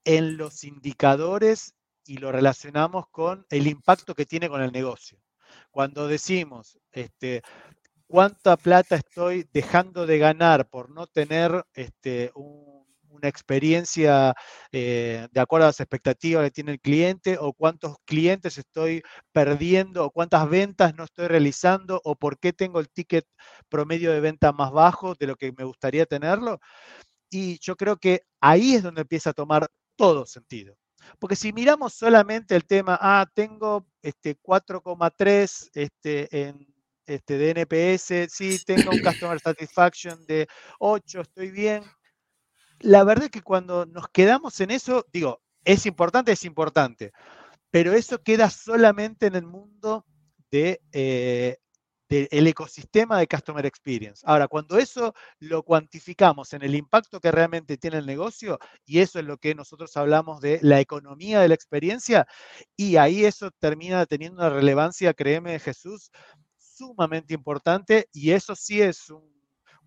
en 0.05 0.37
los 0.37 0.63
indicadores 0.65 1.75
y 2.07 2.19
lo 2.19 2.33
relacionamos 2.33 3.09
con 3.11 3.47
el 3.51 3.67
impacto 3.67 4.15
que 4.15 4.27
tiene 4.27 4.49
con 4.49 4.63
el 4.63 4.73
negocio. 4.73 5.19
Cuando 5.71 6.09
decimos, 6.09 6.79
este, 6.93 7.43
¿cuánta 8.07 8.57
plata 8.57 8.97
estoy 8.97 9.49
dejando 9.53 10.07
de 10.07 10.19
ganar 10.19 10.69
por 10.69 10.91
no 10.91 11.07
tener 11.07 11.65
este, 11.75 12.31
un 12.35 12.77
una 13.17 13.29
experiencia 13.29 14.35
eh, 14.73 15.27
de 15.31 15.41
acuerdo 15.41 15.67
a 15.67 15.69
las 15.69 15.81
expectativas 15.81 16.45
que 16.45 16.51
tiene 16.51 16.73
el 16.73 16.81
cliente 16.81 17.39
o 17.41 17.53
cuántos 17.53 17.97
clientes 18.05 18.59
estoy 18.59 19.03
perdiendo 19.33 20.05
o 20.05 20.11
cuántas 20.11 20.49
ventas 20.49 20.95
no 20.95 21.05
estoy 21.05 21.29
realizando 21.29 22.01
o 22.05 22.17
por 22.17 22.39
qué 22.39 22.53
tengo 22.53 22.81
el 22.81 22.91
ticket 22.91 23.27
promedio 23.69 24.13
de 24.13 24.21
venta 24.21 24.53
más 24.53 24.71
bajo 24.73 25.15
de 25.15 25.27
lo 25.27 25.37
que 25.37 25.53
me 25.57 25.65
gustaría 25.65 26.07
tenerlo. 26.07 26.61
Y 27.31 27.59
yo 27.61 27.77
creo 27.77 27.97
que 27.97 28.23
ahí 28.41 28.75
es 28.75 28.83
donde 28.83 29.03
empieza 29.03 29.31
a 29.31 29.35
tomar 29.35 29.69
todo 29.97 30.27
sentido. 30.27 30.77
Porque 31.19 31.37
si 31.37 31.53
miramos 31.53 31.95
solamente 31.95 32.57
el 32.57 32.65
tema, 32.65 32.99
ah, 33.01 33.27
tengo 33.35 33.87
este 34.03 34.37
4,3 34.37 35.71
este, 35.75 36.49
en 36.49 36.67
este, 37.07 37.39
de 37.39 37.51
NPS, 37.51 38.33
sí, 38.33 38.59
tengo 38.65 38.91
un 38.91 38.99
Customer 39.03 39.41
Satisfaction 39.41 40.25
de 40.27 40.49
8, 40.79 41.21
estoy 41.21 41.51
bien, 41.51 41.85
la 42.81 43.05
verdad 43.05 43.25
es 43.25 43.31
que 43.31 43.43
cuando 43.43 43.87
nos 43.87 44.09
quedamos 44.09 44.61
en 44.61 44.71
eso, 44.71 45.07
digo, 45.13 45.41
es 45.65 45.87
importante, 45.87 46.33
es 46.33 46.45
importante, 46.45 47.13
pero 47.71 47.93
eso 47.93 48.23
queda 48.23 48.51
solamente 48.51 49.27
en 49.27 49.35
el 49.35 49.47
mundo 49.47 50.05
de, 50.51 50.81
eh, 50.93 51.59
del 52.09 52.47
ecosistema 52.47 53.19
de 53.19 53.27
Customer 53.27 53.67
Experience. 53.67 54.23
Ahora, 54.25 54.49
cuando 54.49 54.79
eso 54.79 55.15
lo 55.39 55.63
cuantificamos 55.63 56.53
en 56.53 56.63
el 56.63 56.75
impacto 56.75 57.21
que 57.21 57.33
realmente 57.33 57.77
tiene 57.79 57.99
el 57.99 58.07
negocio, 58.07 58.59
y 58.85 59.01
eso 59.01 59.19
es 59.19 59.25
lo 59.25 59.39
que 59.39 59.55
nosotros 59.55 59.97
hablamos 59.97 60.41
de 60.41 60.59
la 60.63 60.81
economía 60.81 61.41
de 61.41 61.49
la 61.49 61.55
experiencia, 61.55 62.27
y 62.77 62.97
ahí 62.97 63.25
eso 63.25 63.51
termina 63.59 64.07
teniendo 64.07 64.41
una 64.41 64.51
relevancia, 64.51 65.15
créeme 65.15 65.59
Jesús, 65.59 66.11
sumamente 66.59 67.35
importante, 67.35 68.09
y 68.13 68.33
eso 68.33 68.55
sí 68.55 68.81
es 68.83 69.11
un 69.11 69.36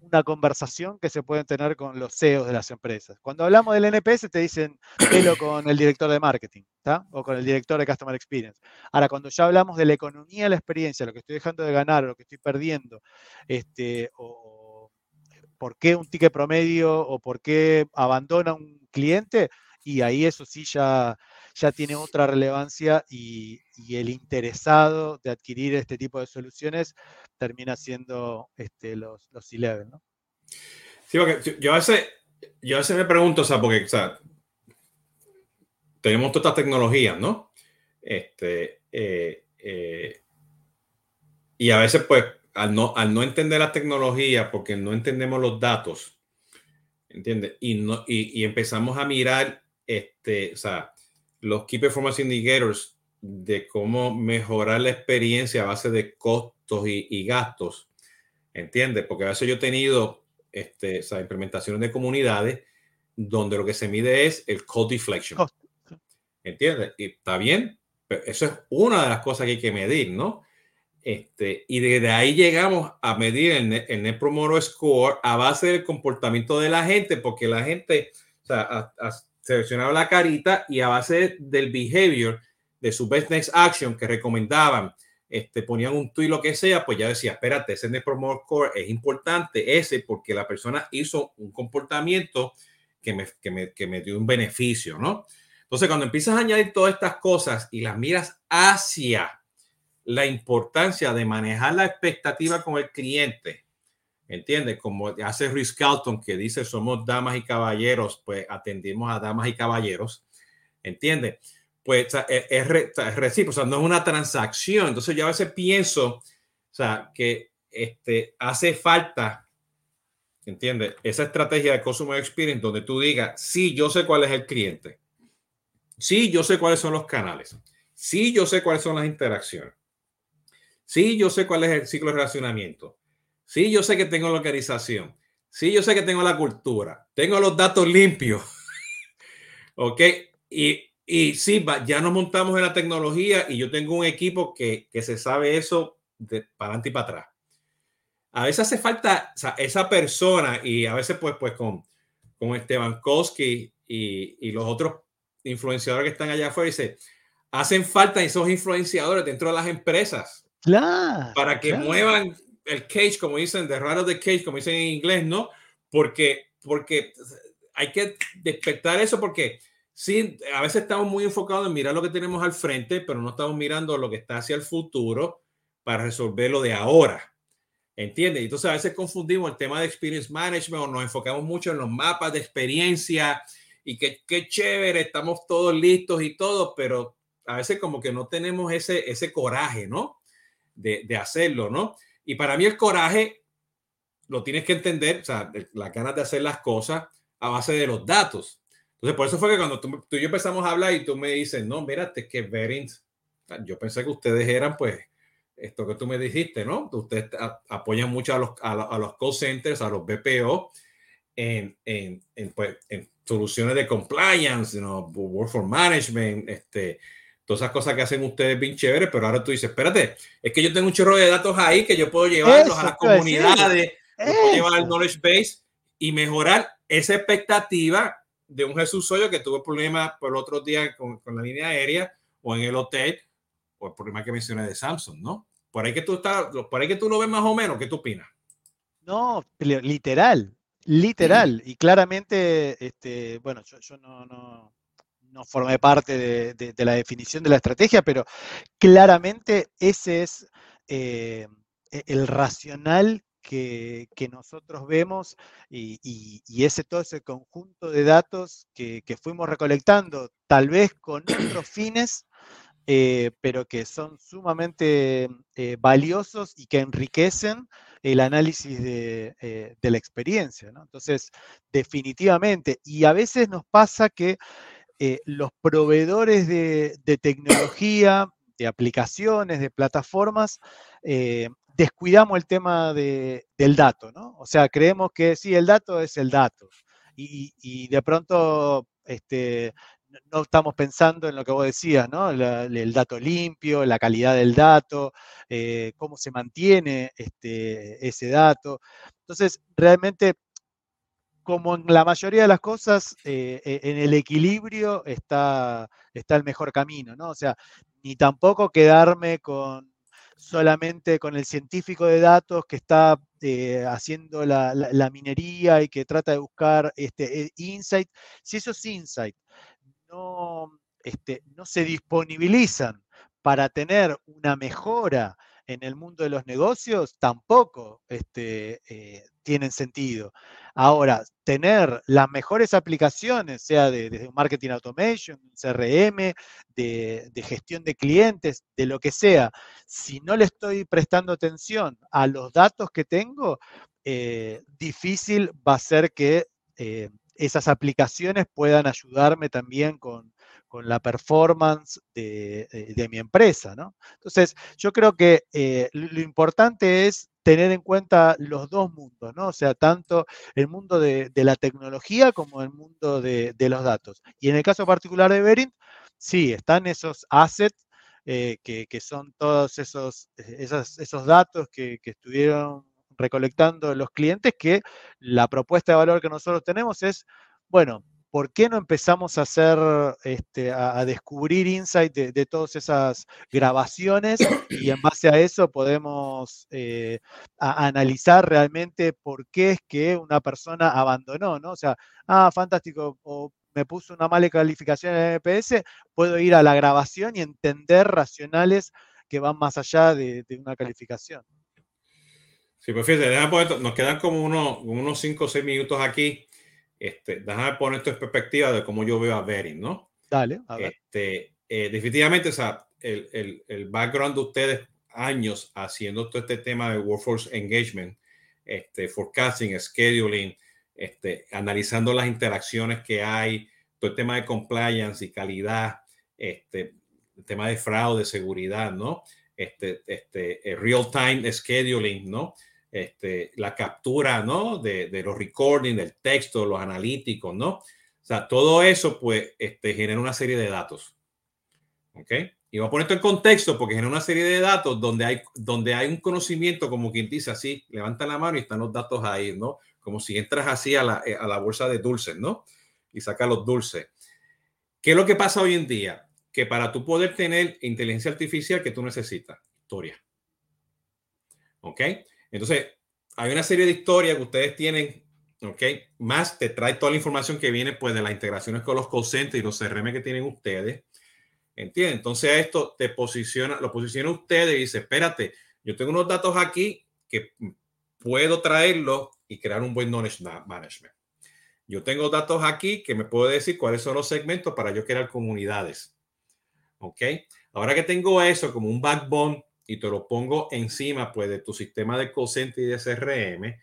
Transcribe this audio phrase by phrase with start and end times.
[0.01, 3.17] una conversación que se pueden tener con los CEOs de las empresas.
[3.21, 4.79] Cuando hablamos del NPS te dicen,
[5.11, 6.63] velo con el director de marketing,
[7.11, 8.59] O con el director de Customer Experience.
[8.91, 11.73] Ahora, cuando ya hablamos de la economía de la experiencia, lo que estoy dejando de
[11.73, 13.01] ganar, lo que estoy perdiendo,
[13.47, 14.91] este, o
[15.57, 19.49] por qué un ticket promedio o por qué abandona un cliente,
[19.83, 21.17] y ahí eso sí ya,
[21.59, 26.95] ya tiene otra relevancia y, el interesado de adquirir este tipo de soluciones
[27.37, 30.01] termina siendo este, los, los C-Level, ¿no?
[31.07, 32.07] Sí, porque yo a, veces,
[32.61, 34.19] yo a veces me pregunto, o sea, porque, o sea,
[36.01, 37.51] tenemos todas estas tecnologías, ¿no?
[38.01, 40.23] Este, eh, eh,
[41.57, 45.59] y a veces, pues, al no, al no entender la tecnología, porque no entendemos los
[45.59, 46.17] datos,
[47.09, 47.55] ¿entiendes?
[47.59, 50.93] Y, no, y, y empezamos a mirar, este, o sea,
[51.41, 57.89] los Key Performance Indicators de cómo mejorar la experiencia a base de costos y, gastos.
[58.53, 59.05] ¿Entiendes?
[59.05, 62.63] Porque a veces yo he tenido este, implementaciones de comunidades
[63.15, 65.47] donde lo que se mide es el cost deflection.
[66.43, 66.93] ¿Entiendes?
[66.97, 67.77] Y está bien,
[68.07, 70.43] pero eso es una de las cosas que hay que medir, ¿no?
[71.01, 75.83] Este, y desde ahí llegamos a medir el, el Net Promoter Score a base del
[75.83, 78.11] comportamiento de la gente, porque la gente,
[78.43, 78.93] o sea,
[79.41, 82.39] seleccionaba la carita y a base del behavior
[82.79, 84.93] de su best next action que recomendaban,
[85.27, 88.71] este, ponían un tweet lo que sea, pues ya decía, espérate, ese Net Promoter Score
[88.75, 92.53] es importante, ese porque la persona hizo un comportamiento
[93.01, 95.25] que me, que me, que me dio un beneficio, ¿no?
[95.63, 99.39] Entonces, cuando empiezas a añadir todas estas cosas y las miras hacia
[100.03, 103.65] la importancia de manejar la expectativa con el cliente,
[104.29, 104.77] ¿Entiendes?
[104.77, 109.53] Como hace Rhys Carlton que dice somos damas y caballeros, pues atendimos a damas y
[109.53, 110.23] caballeros.
[110.83, 111.39] ¿Entiendes?
[111.83, 114.89] Pues es, es, recíproco, o sea, no es una transacción.
[114.89, 116.23] Entonces yo a veces pienso, o
[116.69, 119.49] sea, que este, hace falta,
[120.45, 120.93] ¿entiendes?
[121.01, 124.99] Esa estrategia de Customer Experience donde tú digas, sí, yo sé cuál es el cliente.
[125.97, 127.57] Sí, yo sé cuáles son los canales.
[127.95, 129.73] Sí, yo sé cuáles son las interacciones.
[130.85, 132.98] Sí, yo sé cuál es el ciclo de relacionamiento.
[133.49, 135.15] Sí, yo sé que tengo localización.
[135.49, 137.07] Sí, yo sé que tengo la cultura.
[137.15, 138.43] Tengo los datos limpios.
[139.75, 140.01] ok.
[140.51, 144.87] Y, y sí, ya nos montamos en la tecnología y yo tengo un equipo que,
[144.91, 147.25] que se sabe eso de para adelante y para atrás.
[148.33, 151.83] A veces hace falta esa persona y a veces pues, pues con,
[152.37, 155.01] con Esteban Koski y, y los otros
[155.43, 156.99] influenciadores que están allá afuera, dice,
[157.49, 160.45] hacen falta esos influenciadores dentro de las empresas.
[160.61, 161.33] Claro.
[161.33, 162.35] Para que muevan
[162.65, 165.49] el cage, como dicen, de raro de cage, como dicen en inglés, ¿no?
[165.89, 167.13] Porque, porque
[167.73, 169.59] hay que despertar eso porque
[169.93, 173.29] sí, a veces estamos muy enfocados en mirar lo que tenemos al frente, pero no
[173.29, 175.43] estamos mirando lo que está hacia el futuro
[175.83, 177.33] para resolver lo de ahora.
[177.95, 178.43] ¿Entiendes?
[178.43, 181.89] Entonces a veces confundimos el tema de experience management o nos enfocamos mucho en los
[181.89, 183.41] mapas de experiencia
[183.83, 188.27] y que qué chévere, estamos todos listos y todo, pero a veces como que no
[188.27, 190.21] tenemos ese, ese coraje, ¿no?
[190.75, 191.95] De, de hacerlo, ¿no?
[192.29, 193.41] Y para mí el coraje
[194.27, 197.07] lo tienes que entender, o sea, la ganas de hacer las cosas
[197.39, 198.61] a base de los datos.
[198.93, 201.29] Entonces, por eso fue que cuando tú, y yo empezamos a hablar y tú me
[201.29, 202.91] dices, no, mírate que Verint,
[203.65, 204.99] yo pensé que ustedes eran pues
[205.57, 206.87] esto que tú me dijiste, ¿no?
[206.93, 207.31] Ustedes
[207.67, 210.71] apoyan mucho a los, a, los call centers, a los BPO,
[211.35, 216.99] en, en, en, pues, en soluciones de compliance, you know, workforce management, este,
[217.49, 220.61] todas esas cosas que hacen ustedes bien chéveres, pero ahora tú dices, espérate, es que
[220.61, 224.53] yo tengo un chorro de datos ahí que yo puedo llevarlos a las comunidades, puedo
[224.53, 225.63] llevar al knowledge base
[225.97, 228.15] y mejorar esa expectativa
[228.47, 231.69] de un Jesús Soyo que tuvo problemas por el otro día con, con la línea
[231.69, 233.19] aérea o en el hotel,
[233.79, 235.47] o el problema que mencioné de Samsung, ¿no?
[235.71, 237.87] Por ahí que tú estás, por ahí que tú lo ves más o menos, ¿qué
[237.87, 238.27] tú opinas?
[239.07, 241.63] No, literal, literal.
[241.65, 244.71] Y claramente, este, bueno, yo, yo no, no,
[245.31, 248.25] no, formé parte de, de, la definición de la estrategia, pero
[248.77, 250.47] claramente ese es
[250.87, 251.47] eh,
[251.91, 255.35] e, el racional que, que, nosotros vemos
[255.69, 255.99] y,
[256.45, 261.67] y, ese todo ese conjunto de datos que, que fuimos recolectando, tal vez con otros
[261.69, 262.25] fines,
[262.91, 267.69] eh, pero que son sumamente eh, valiosos y que enriquecen
[268.01, 270.69] el análisis de, eh, la experiencia.
[270.69, 271.29] Entonces,
[271.71, 274.39] definitivamente, y a veces nos pasa que
[275.25, 278.27] los proveedores de, tecnología,
[278.57, 280.59] de aplicaciones, de plataformas,
[281.75, 284.35] descuidamos el tema del dato, ¿no?
[284.37, 286.67] O sea, creemos que sí, el dato es el dato.
[287.15, 289.73] Y, y de pronto este,
[290.31, 292.29] no estamos pensando en lo que vos decías, ¿no?
[292.29, 295.13] el dato limpio, la calidad del dato,
[295.49, 298.79] eh, cómo se mantiene este, ese dato.
[299.21, 300.35] Entonces, realmente,
[301.49, 306.43] como en la mayoría de las cosas, eh, e, en el equilibrio está, está el
[306.43, 307.29] mejor camino, ¿no?
[307.29, 307.55] O sea,
[308.03, 309.91] ni tampoco quedarme con
[310.37, 316.33] solamente con el científico de datos que está eh, haciendo la, minería y que trata
[316.33, 318.09] de buscar este, insight.
[318.43, 319.35] Si eso es insight,
[320.07, 323.03] no, este, no se disponibilizan
[323.41, 325.35] para tener una mejora
[325.65, 330.31] en el mundo de los negocios, tampoco este, eh, tienen sentido.
[330.75, 336.35] Ahora, tener las mejores aplicaciones, sea de, de marketing automation, CRM,
[336.75, 339.49] de, de, gestión de clientes, de lo que sea,
[339.87, 343.57] si no le estoy prestando atención a los datos que tengo,
[344.03, 346.45] eh, difícil va a ser que
[346.77, 350.31] eh, esas aplicaciones puedan ayudarme también con,
[350.83, 353.95] la performance de, mi empresa, ¿no?
[354.13, 359.47] Entonces, yo creo que eh, lo importante es tener en cuenta los dos mundos, ¿no?
[359.47, 364.21] O sea, tanto el mundo de, la tecnología como el mundo de, los datos.
[364.39, 365.73] Y en el caso particular de Verint,
[366.15, 367.87] sí, están esos assets
[368.25, 372.85] eh, que, son todos esos, esos, esos datos que, que estuvieron
[373.17, 374.81] recolectando los clientes que
[375.17, 377.25] la propuesta de valor que nosotros tenemos es,
[377.67, 379.77] bueno, ¿por qué no empezamos a hacer,
[380.23, 387.19] este, a, descubrir insight de, todas esas grabaciones y en base a eso podemos eh,
[387.57, 391.71] analizar realmente por qué es que una persona abandonó, ¿no?
[391.71, 391.95] O sea,
[392.27, 396.75] ah, fantástico, o me puso una mala calificación en el MPS, puedo ir a la
[396.75, 398.91] grabación y entender racionales
[399.27, 401.43] que van más allá de una calificación.
[402.79, 403.35] Sí, pues fíjate,
[403.79, 406.47] nos quedan como unos, unos 5 o 6 minutos aquí.
[406.99, 410.11] Este, déjame poner esto en perspectiva de cómo yo veo a Bering, ¿no?
[410.29, 410.93] Dale, a ver.
[410.93, 416.57] Este, eh, definitivamente, o sea, el, el, el, background de ustedes, años haciendo todo este
[416.57, 418.17] tema de workforce engagement,
[418.65, 420.55] este, forecasting, scheduling,
[420.93, 426.01] este, analizando las interacciones que hay, todo el tema de compliance y calidad,
[426.37, 426.95] este,
[427.37, 429.23] el tema de fraude, seguridad, ¿no?
[429.55, 432.53] Este, este, real time scheduling, ¿no?
[432.91, 434.77] Este, la captura, ¿no?
[434.77, 437.69] De, de los recordings, del texto, los analíticos, ¿no?
[437.69, 437.83] O
[438.21, 441.15] sea, todo eso, pues, este, genera una serie de datos.
[442.13, 442.31] ¿Ok?
[442.71, 445.41] Y voy a poner esto en contexto porque genera una serie de datos donde hay,
[445.55, 449.23] donde hay un conocimiento, como quien dice así, levanta la mano y están los datos
[449.23, 449.79] ahí, ¿no?
[449.99, 452.65] Como si entras así a la, a la bolsa de dulces, ¿no?
[453.11, 454.09] Y sacas los dulces.
[455.01, 456.27] ¿Qué es lo que pasa hoy en día?
[456.51, 459.57] Que para tú poder tener inteligencia artificial, que tú necesitas?
[459.81, 460.21] Historia.
[461.81, 462.01] ¿Ok?
[462.51, 462.87] Entonces,
[463.35, 465.23] hay una serie de historias que ustedes tienen,
[465.61, 465.81] ¿ok?
[466.19, 469.49] Más te trae toda la información que viene pues de las integraciones con los call
[469.53, 471.03] y los CRM que tienen ustedes.
[471.75, 472.17] ¿Entiendes?
[472.17, 477.05] Entonces esto te posiciona, lo posiciona ustedes y dice, espérate, yo tengo unos datos aquí
[477.29, 477.53] que
[478.17, 481.13] puedo traerlo y crear un buen knowledge management.
[481.87, 485.29] Yo tengo datos aquí que me puedo decir cuáles son los segmentos para yo crear
[485.29, 486.15] comunidades.
[486.97, 487.21] ¿Ok?
[487.71, 491.73] Ahora que tengo eso como un backbone y te lo pongo encima pues de tu
[491.73, 493.75] sistema de call center y de CRM,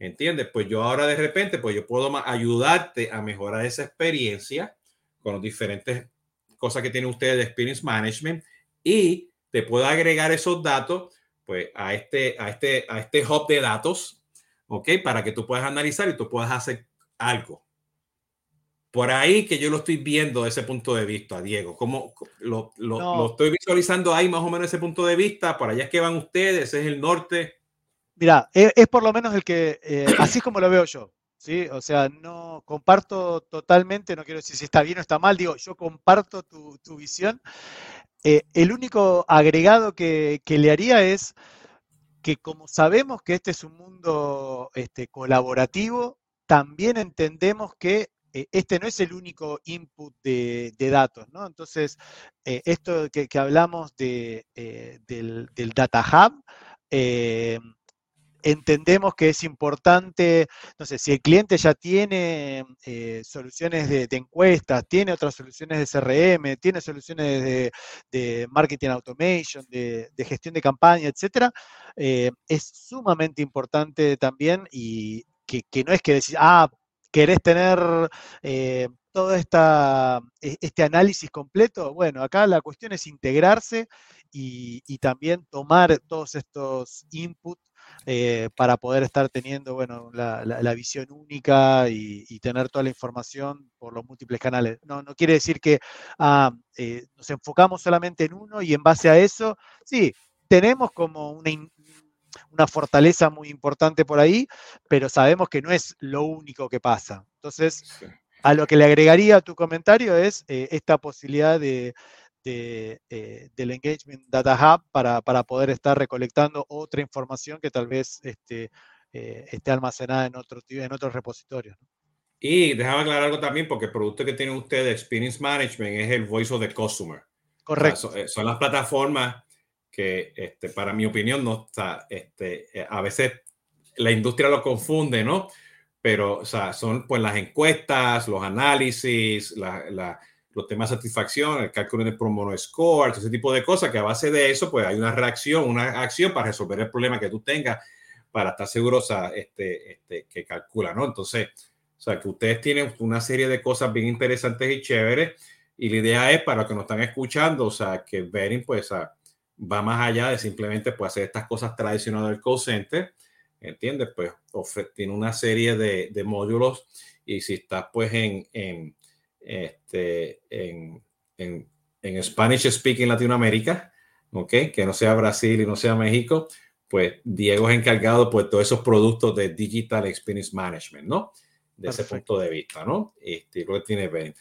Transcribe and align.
¿entiendes? 0.00 0.48
Pues 0.52 0.66
yo 0.66 0.82
ahora 0.82 1.06
de 1.06 1.14
repente 1.14 1.58
pues 1.58 1.76
yo 1.76 1.86
puedo 1.86 2.10
ayudarte 2.26 3.12
a 3.12 3.22
mejorar 3.22 3.64
esa 3.64 3.84
experiencia 3.84 4.76
con 5.22 5.40
diferentes 5.40 6.08
cosas 6.58 6.82
que 6.82 6.90
tiene 6.90 7.06
usted 7.06 7.36
de 7.36 7.44
Experience 7.44 7.84
Management 7.84 8.42
y 8.82 9.30
te 9.52 9.62
puedo 9.62 9.86
agregar 9.86 10.32
esos 10.32 10.60
datos 10.60 11.14
pues 11.44 11.68
a 11.76 11.94
este, 11.94 12.34
a 12.40 12.48
este, 12.48 12.84
a 12.88 12.98
este 12.98 13.24
hub 13.24 13.46
de 13.46 13.60
datos, 13.60 14.24
¿ok? 14.66 14.88
Para 15.04 15.22
que 15.22 15.30
tú 15.30 15.46
puedas 15.46 15.64
analizar 15.64 16.08
y 16.08 16.16
tú 16.16 16.28
puedas 16.28 16.50
hacer 16.50 16.84
algo. 17.16 17.64
Por 18.94 19.10
ahí 19.10 19.44
que 19.44 19.58
yo 19.58 19.70
lo 19.70 19.78
estoy 19.78 19.96
viendo 19.96 20.44
desde 20.44 20.60
ese 20.60 20.68
punto 20.68 20.94
de 20.94 21.04
vista, 21.04 21.42
Diego. 21.42 21.76
¿Cómo 21.76 22.14
lo, 22.38 22.72
lo, 22.76 23.26
estoy 23.30 23.50
visualizando 23.50 24.14
ahí 24.14 24.28
más 24.28 24.40
o 24.40 24.48
menos 24.48 24.68
ese 24.68 24.78
punto 24.78 25.04
de 25.04 25.16
vista? 25.16 25.58
Por 25.58 25.68
allá 25.68 25.82
es 25.82 25.90
que 25.90 25.98
van 25.98 26.16
ustedes, 26.16 26.72
es 26.72 26.86
el 26.86 27.00
norte. 27.00 27.54
Mira, 28.14 28.48
es, 28.52 28.72
por 28.86 29.02
lo 29.02 29.12
menos 29.12 29.34
el 29.34 29.42
que, 29.42 29.80
eh, 29.82 30.06
así 30.20 30.40
como 30.40 30.60
lo 30.60 30.70
veo 30.70 30.84
yo. 30.84 31.12
¿sí? 31.36 31.66
O 31.72 31.82
sea, 31.82 32.08
no 32.08 32.62
comparto 32.64 33.40
totalmente, 33.40 34.14
no 34.14 34.22
quiero 34.22 34.38
decir 34.38 34.54
si 34.54 34.64
está 34.64 34.82
bien 34.82 34.98
o 34.98 35.00
está 35.00 35.18
mal, 35.18 35.36
digo, 35.36 35.56
yo 35.56 35.74
comparto 35.74 36.44
tu, 36.44 36.78
tu 36.78 36.94
visión. 36.94 37.42
Eh, 38.22 38.42
el 38.54 38.70
único 38.70 39.24
agregado 39.26 39.96
que, 39.96 40.40
le 40.46 40.70
haría 40.70 41.02
es 41.02 41.34
que 42.22 42.36
como 42.36 42.68
sabemos 42.68 43.22
que 43.22 43.34
este 43.34 43.50
es 43.50 43.64
un 43.64 43.76
mundo 43.76 44.70
este, 44.76 45.08
colaborativo, 45.08 46.16
también 46.46 46.96
entendemos 46.96 47.74
que 47.76 48.13
este 48.50 48.78
no 48.78 48.86
es 48.86 49.00
el 49.00 49.12
único 49.12 49.60
input 49.64 50.14
de, 50.22 50.72
datos, 50.78 51.26
¿no? 51.30 51.46
Entonces, 51.46 51.96
eh, 52.44 52.62
esto 52.64 53.08
que, 53.10 53.28
hablamos 53.38 53.94
de, 53.96 54.46
del, 55.06 55.72
Data 55.74 56.04
Hub, 56.04 56.44
entendemos 58.44 59.14
que 59.14 59.30
es 59.30 59.42
importante, 59.42 60.46
no 60.78 60.84
sé, 60.84 60.98
si 60.98 61.12
el 61.12 61.20
cliente 61.22 61.56
ya 61.56 61.74
tiene 61.74 62.64
eh, 62.84 63.22
soluciones 63.24 63.88
de, 63.88 64.06
encuestas, 64.10 64.84
tiene 64.86 65.12
otras 65.12 65.34
soluciones 65.34 65.78
de 65.78 65.86
CRM, 65.86 66.56
tiene 66.58 66.80
soluciones 66.80 67.70
de, 68.10 68.46
marketing 68.50 68.90
automation, 68.90 69.64
de, 69.68 70.10
gestión 70.18 70.54
de 70.54 70.60
campaña, 70.60 71.08
etcétera, 71.08 71.50
eh, 71.96 72.30
es 72.46 72.70
sumamente 72.74 73.40
importante 73.42 74.16
también 74.18 74.68
y 74.70 75.24
que, 75.46 75.62
no 75.84 75.92
es 75.92 76.02
que 76.02 76.14
decir, 76.14 76.36
ah, 76.38 76.68
querés 77.14 77.40
tener 77.40 77.78
eh, 78.42 78.88
todo 79.12 79.36
esta, 79.36 80.20
e, 80.40 80.56
este 80.60 80.82
análisis 80.82 81.30
completo, 81.30 81.94
bueno, 81.94 82.24
acá 82.24 82.44
la 82.48 82.60
cuestión 82.60 82.90
es 82.92 83.06
integrarse 83.06 83.86
y, 84.32 84.98
también 84.98 85.46
tomar 85.48 85.96
todos 86.08 86.34
estos 86.34 87.06
inputs 87.12 87.62
eh, 88.06 88.48
para 88.56 88.76
poder 88.76 89.04
estar 89.04 89.28
teniendo 89.28 89.74
bueno, 89.74 90.10
la, 90.12 90.74
visión 90.74 91.06
única 91.12 91.88
y, 91.88 92.40
tener 92.40 92.68
toda 92.68 92.82
la 92.82 92.88
información 92.88 93.70
por 93.78 93.94
los 93.94 94.04
múltiples 94.04 94.40
canales. 94.40 94.80
No, 94.82 95.02
no 95.02 95.14
quiere 95.14 95.34
decir 95.34 95.60
que 95.60 95.78
ah, 96.18 96.50
eh, 96.76 97.06
nos 97.16 97.30
enfocamos 97.30 97.80
solamente 97.80 98.24
en 98.24 98.34
uno 98.34 98.60
y 98.60 98.74
en 98.74 98.82
base 98.82 99.08
a 99.08 99.16
eso, 99.18 99.56
sí, 99.84 100.12
tenemos 100.48 100.90
como 100.92 101.30
una, 101.32 101.50
una 102.50 102.66
fortaleza 102.66 103.30
muy 103.30 103.48
importante 103.48 104.04
por 104.04 104.18
ahí, 104.18 104.46
pero 104.88 105.08
sabemos 105.08 105.48
que 105.48 105.62
no 105.62 105.70
es 105.70 105.96
lo 106.00 106.22
único 106.22 106.68
que 106.68 106.80
pasa. 106.80 107.24
Entonces, 107.36 107.84
a 108.42 108.54
lo 108.54 108.66
que 108.66 108.76
le 108.76 108.84
agregaría 108.84 109.36
a 109.36 109.40
tu 109.40 109.54
comentario 109.54 110.16
es 110.16 110.44
eh, 110.48 110.68
esta 110.70 110.98
posibilidad 110.98 111.58
de, 111.58 111.94
eh, 112.44 112.98
del 113.56 113.70
Engagement 113.70 114.26
Data 114.28 114.54
Hub 114.54 114.84
para, 114.90 115.22
poder 115.44 115.70
estar 115.70 115.98
recolectando 115.98 116.66
otra 116.68 117.00
información 117.00 117.58
que 117.60 117.70
tal 117.70 117.86
vez 117.86 118.20
este, 118.22 118.70
eh, 119.12 119.46
esté 119.50 119.70
almacenada 119.70 120.26
en, 120.26 120.36
otro, 120.36 120.60
en 120.68 120.92
otros 120.92 121.12
repositorios. 121.12 121.76
Y 122.38 122.74
déjame 122.74 123.02
aclarar 123.02 123.22
algo 123.22 123.40
también, 123.40 123.66
porque 123.66 123.86
el 123.86 123.92
producto 123.92 124.24
que 124.24 124.34
tienen 124.34 124.56
ustedes 124.56 124.84
de 124.84 124.90
Experience 124.92 125.40
Management 125.40 126.00
es 126.00 126.10
el 126.10 126.26
Voice 126.26 126.52
of 126.52 126.60
the 126.60 126.74
Customer. 126.74 127.22
Correcto. 127.62 128.14
Eh, 128.14 128.28
son, 128.28 128.44
las 128.44 128.58
plataformas 128.58 129.43
que, 129.94 130.32
este, 130.36 130.70
para 130.70 130.92
mi 130.92 131.06
opinión, 131.06 131.44
no 131.44 131.66
está, 131.66 132.06
este, 132.08 132.66
a 132.88 133.00
veces 133.00 133.32
la 133.96 134.10
industria 134.10 134.48
lo 134.48 134.62
confunde, 134.62 135.22
¿no? 135.22 135.48
Pero, 136.00 136.38
o 136.38 136.44
sea, 136.44 136.72
son 136.72 137.06
pues 137.06 137.22
las 137.22 137.36
encuestas, 137.36 138.28
los 138.28 138.42
análisis, 138.42 139.52
la 139.52 140.18
los 140.54 140.66
temas 140.66 140.90
de 140.90 140.96
satisfacción, 140.96 141.62
el 141.62 141.72
cálculo 141.72 142.04
de 142.04 142.12
promono 142.12 142.56
score, 142.56 143.10
ese 143.10 143.30
tipo 143.30 143.52
de 143.52 143.64
cosas 143.64 143.90
que 143.90 143.98
a 143.98 144.02
base 144.02 144.30
de 144.30 144.50
eso, 144.50 144.70
pues 144.70 144.86
hay 144.86 144.96
una 144.96 145.12
reacción, 145.12 145.64
una 145.64 146.00
acción 146.00 146.32
para 146.32 146.46
resolver 146.46 146.80
el 146.80 146.90
problema 146.90 147.18
que 147.18 147.28
tú 147.28 147.40
tengas, 147.40 147.84
para 148.30 148.50
estar 148.50 148.66
seguro, 148.66 148.98
o 148.98 149.02
sea, 149.02 149.28
este, 149.34 149.92
este, 149.92 150.26
que 150.28 150.44
calcula, 150.44 150.94
¿no? 150.94 151.04
Entonces, 151.04 151.48
o 151.96 152.00
sea, 152.00 152.20
que 152.20 152.28
ustedes 152.28 152.60
tienen 152.60 152.94
una 152.98 153.20
serie 153.20 153.48
de 153.48 153.60
cosas 153.60 153.92
bien 153.92 154.06
interesantes 154.06 154.70
y 154.70 154.80
chéveres, 154.80 155.40
y 155.76 155.88
la 155.88 155.96
idea 155.96 156.30
es 156.30 156.42
para 156.42 156.62
los 156.62 156.68
que 156.68 156.74
nos 156.74 156.84
están 156.84 157.02
escuchando, 157.02 157.66
o 157.66 157.70
sea, 157.70 158.04
que 158.04 158.22
Bering, 158.22 158.64
pues, 158.64 158.92
va 159.58 159.82
más 159.82 160.00
allá 160.00 160.30
de 160.30 160.38
simplemente 160.38 160.92
pues, 160.92 161.12
hacer 161.12 161.24
estas 161.24 161.46
cosas 161.46 161.74
tradicionales 161.76 162.30
del 162.30 162.40
call 162.40 162.58
center, 162.58 163.14
¿entiendes? 163.60 164.08
Pues 164.14 164.32
tiene 164.94 165.12
una 165.12 165.32
serie 165.32 165.76
de, 165.76 166.10
de 166.12 166.24
módulos 166.24 166.86
y 167.24 167.40
si 167.40 167.54
estás 167.54 167.86
pues 167.92 168.12
en, 168.12 168.46
en 168.52 168.94
este, 169.40 170.40
en, 170.50 171.02
en, 171.36 171.68
en 172.02 172.22
Spanish 172.22 172.70
speaking 172.70 173.08
Latinoamérica, 173.08 173.92
¿ok? 174.32 174.50
Que 174.72 174.84
no 174.84 174.92
sea 174.92 175.14
Brasil 175.14 175.60
y 175.60 175.66
no 175.66 175.76
sea 175.76 175.94
México, 175.94 176.48
pues 176.88 177.14
Diego 177.24 177.68
es 177.68 177.76
encargado 177.76 178.30
pues 178.30 178.48
todos 178.50 178.64
esos 178.66 178.80
productos 178.80 179.34
de 179.36 179.50
Digital 179.50 180.06
Experience 180.06 180.54
Management, 180.54 181.08
¿no? 181.08 181.32
De 181.76 181.88
ese 181.88 182.04
punto 182.04 182.38
de 182.38 182.50
vista, 182.50 182.84
¿no? 182.84 183.14
Este, 183.20 183.64
lo 183.64 183.74
que 183.74 183.80
tiene 183.80 184.08
Ben. 184.08 184.34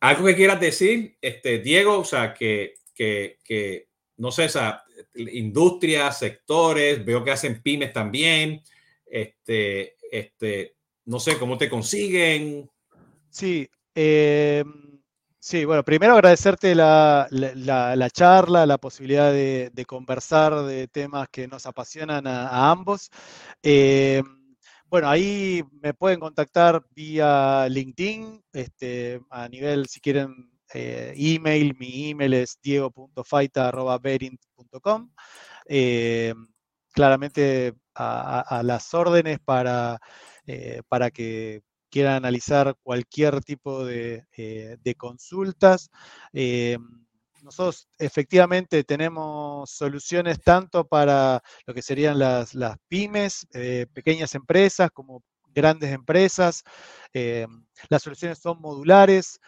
Algo 0.00 0.26
que 0.26 0.36
quieras 0.36 0.60
decir, 0.60 1.16
este, 1.20 1.58
Diego, 1.60 1.98
o 1.98 2.04
sea, 2.04 2.34
que, 2.34 2.74
que, 2.94 3.38
que 3.42 3.88
no 4.18 4.30
sé, 4.30 4.46
esa 4.46 4.84
industrias, 5.14 6.18
sectores, 6.18 7.04
veo 7.04 7.24
que 7.24 7.30
hacen 7.30 7.62
pymes 7.62 7.92
también, 7.92 8.62
este, 9.06 9.96
este, 10.10 10.76
no 11.04 11.18
sé, 11.20 11.38
cómo 11.38 11.56
te 11.56 11.68
consiguen. 11.68 12.68
Sí, 13.30 13.68
eh, 13.94 14.64
sí, 15.38 15.64
bueno, 15.64 15.84
primero 15.84 16.14
agradecerte 16.14 16.74
la, 16.74 17.28
charla, 18.12 18.66
la 18.66 18.78
posibilidad 18.78 19.32
de, 19.32 19.84
conversar 19.86 20.62
de 20.64 20.88
temas 20.88 21.28
que 21.30 21.48
nos 21.48 21.66
apasionan 21.66 22.26
a, 22.26 22.70
ambos. 22.70 23.10
Eh, 23.62 24.22
bueno, 24.88 25.08
ahí 25.08 25.64
me 25.82 25.94
pueden 25.94 26.20
contactar 26.20 26.84
vía 26.94 27.68
LinkedIn, 27.68 28.42
este, 28.52 29.20
a 29.30 29.48
nivel, 29.48 29.86
si 29.86 30.00
quieren, 30.00 30.55
eh, 30.76 31.14
email, 31.16 31.74
mi 31.78 32.10
email 32.10 32.34
es 32.34 32.58
diego.faita.berint.com. 32.62 35.10
claramente 36.92 37.74
a, 37.94 38.62
las 38.64 38.94
órdenes 38.94 39.38
para, 39.40 39.98
para 40.88 41.10
que 41.10 41.62
quiera 41.96 42.16
analizar 42.16 42.76
cualquier 42.82 43.40
tipo 43.40 43.84
de, 43.84 44.26
eh, 44.36 44.94
consultas. 44.98 45.88
Eh, 46.32 46.76
nosotros 47.42 47.88
efectivamente 47.98 48.84
tenemos 48.84 49.70
soluciones 49.70 50.40
tanto 50.42 50.86
para 50.86 51.42
lo 51.64 51.72
que 51.72 51.80
serían 51.80 52.18
las, 52.18 52.54
pymes, 52.88 53.46
eh, 53.54 53.86
pequeñas 53.94 54.34
empresas 54.34 54.90
como 54.90 55.22
grandes 55.54 55.92
empresas. 55.92 56.62
las 57.88 58.02
soluciones 58.02 58.38
son 58.40 58.60
modulares. 58.60 59.40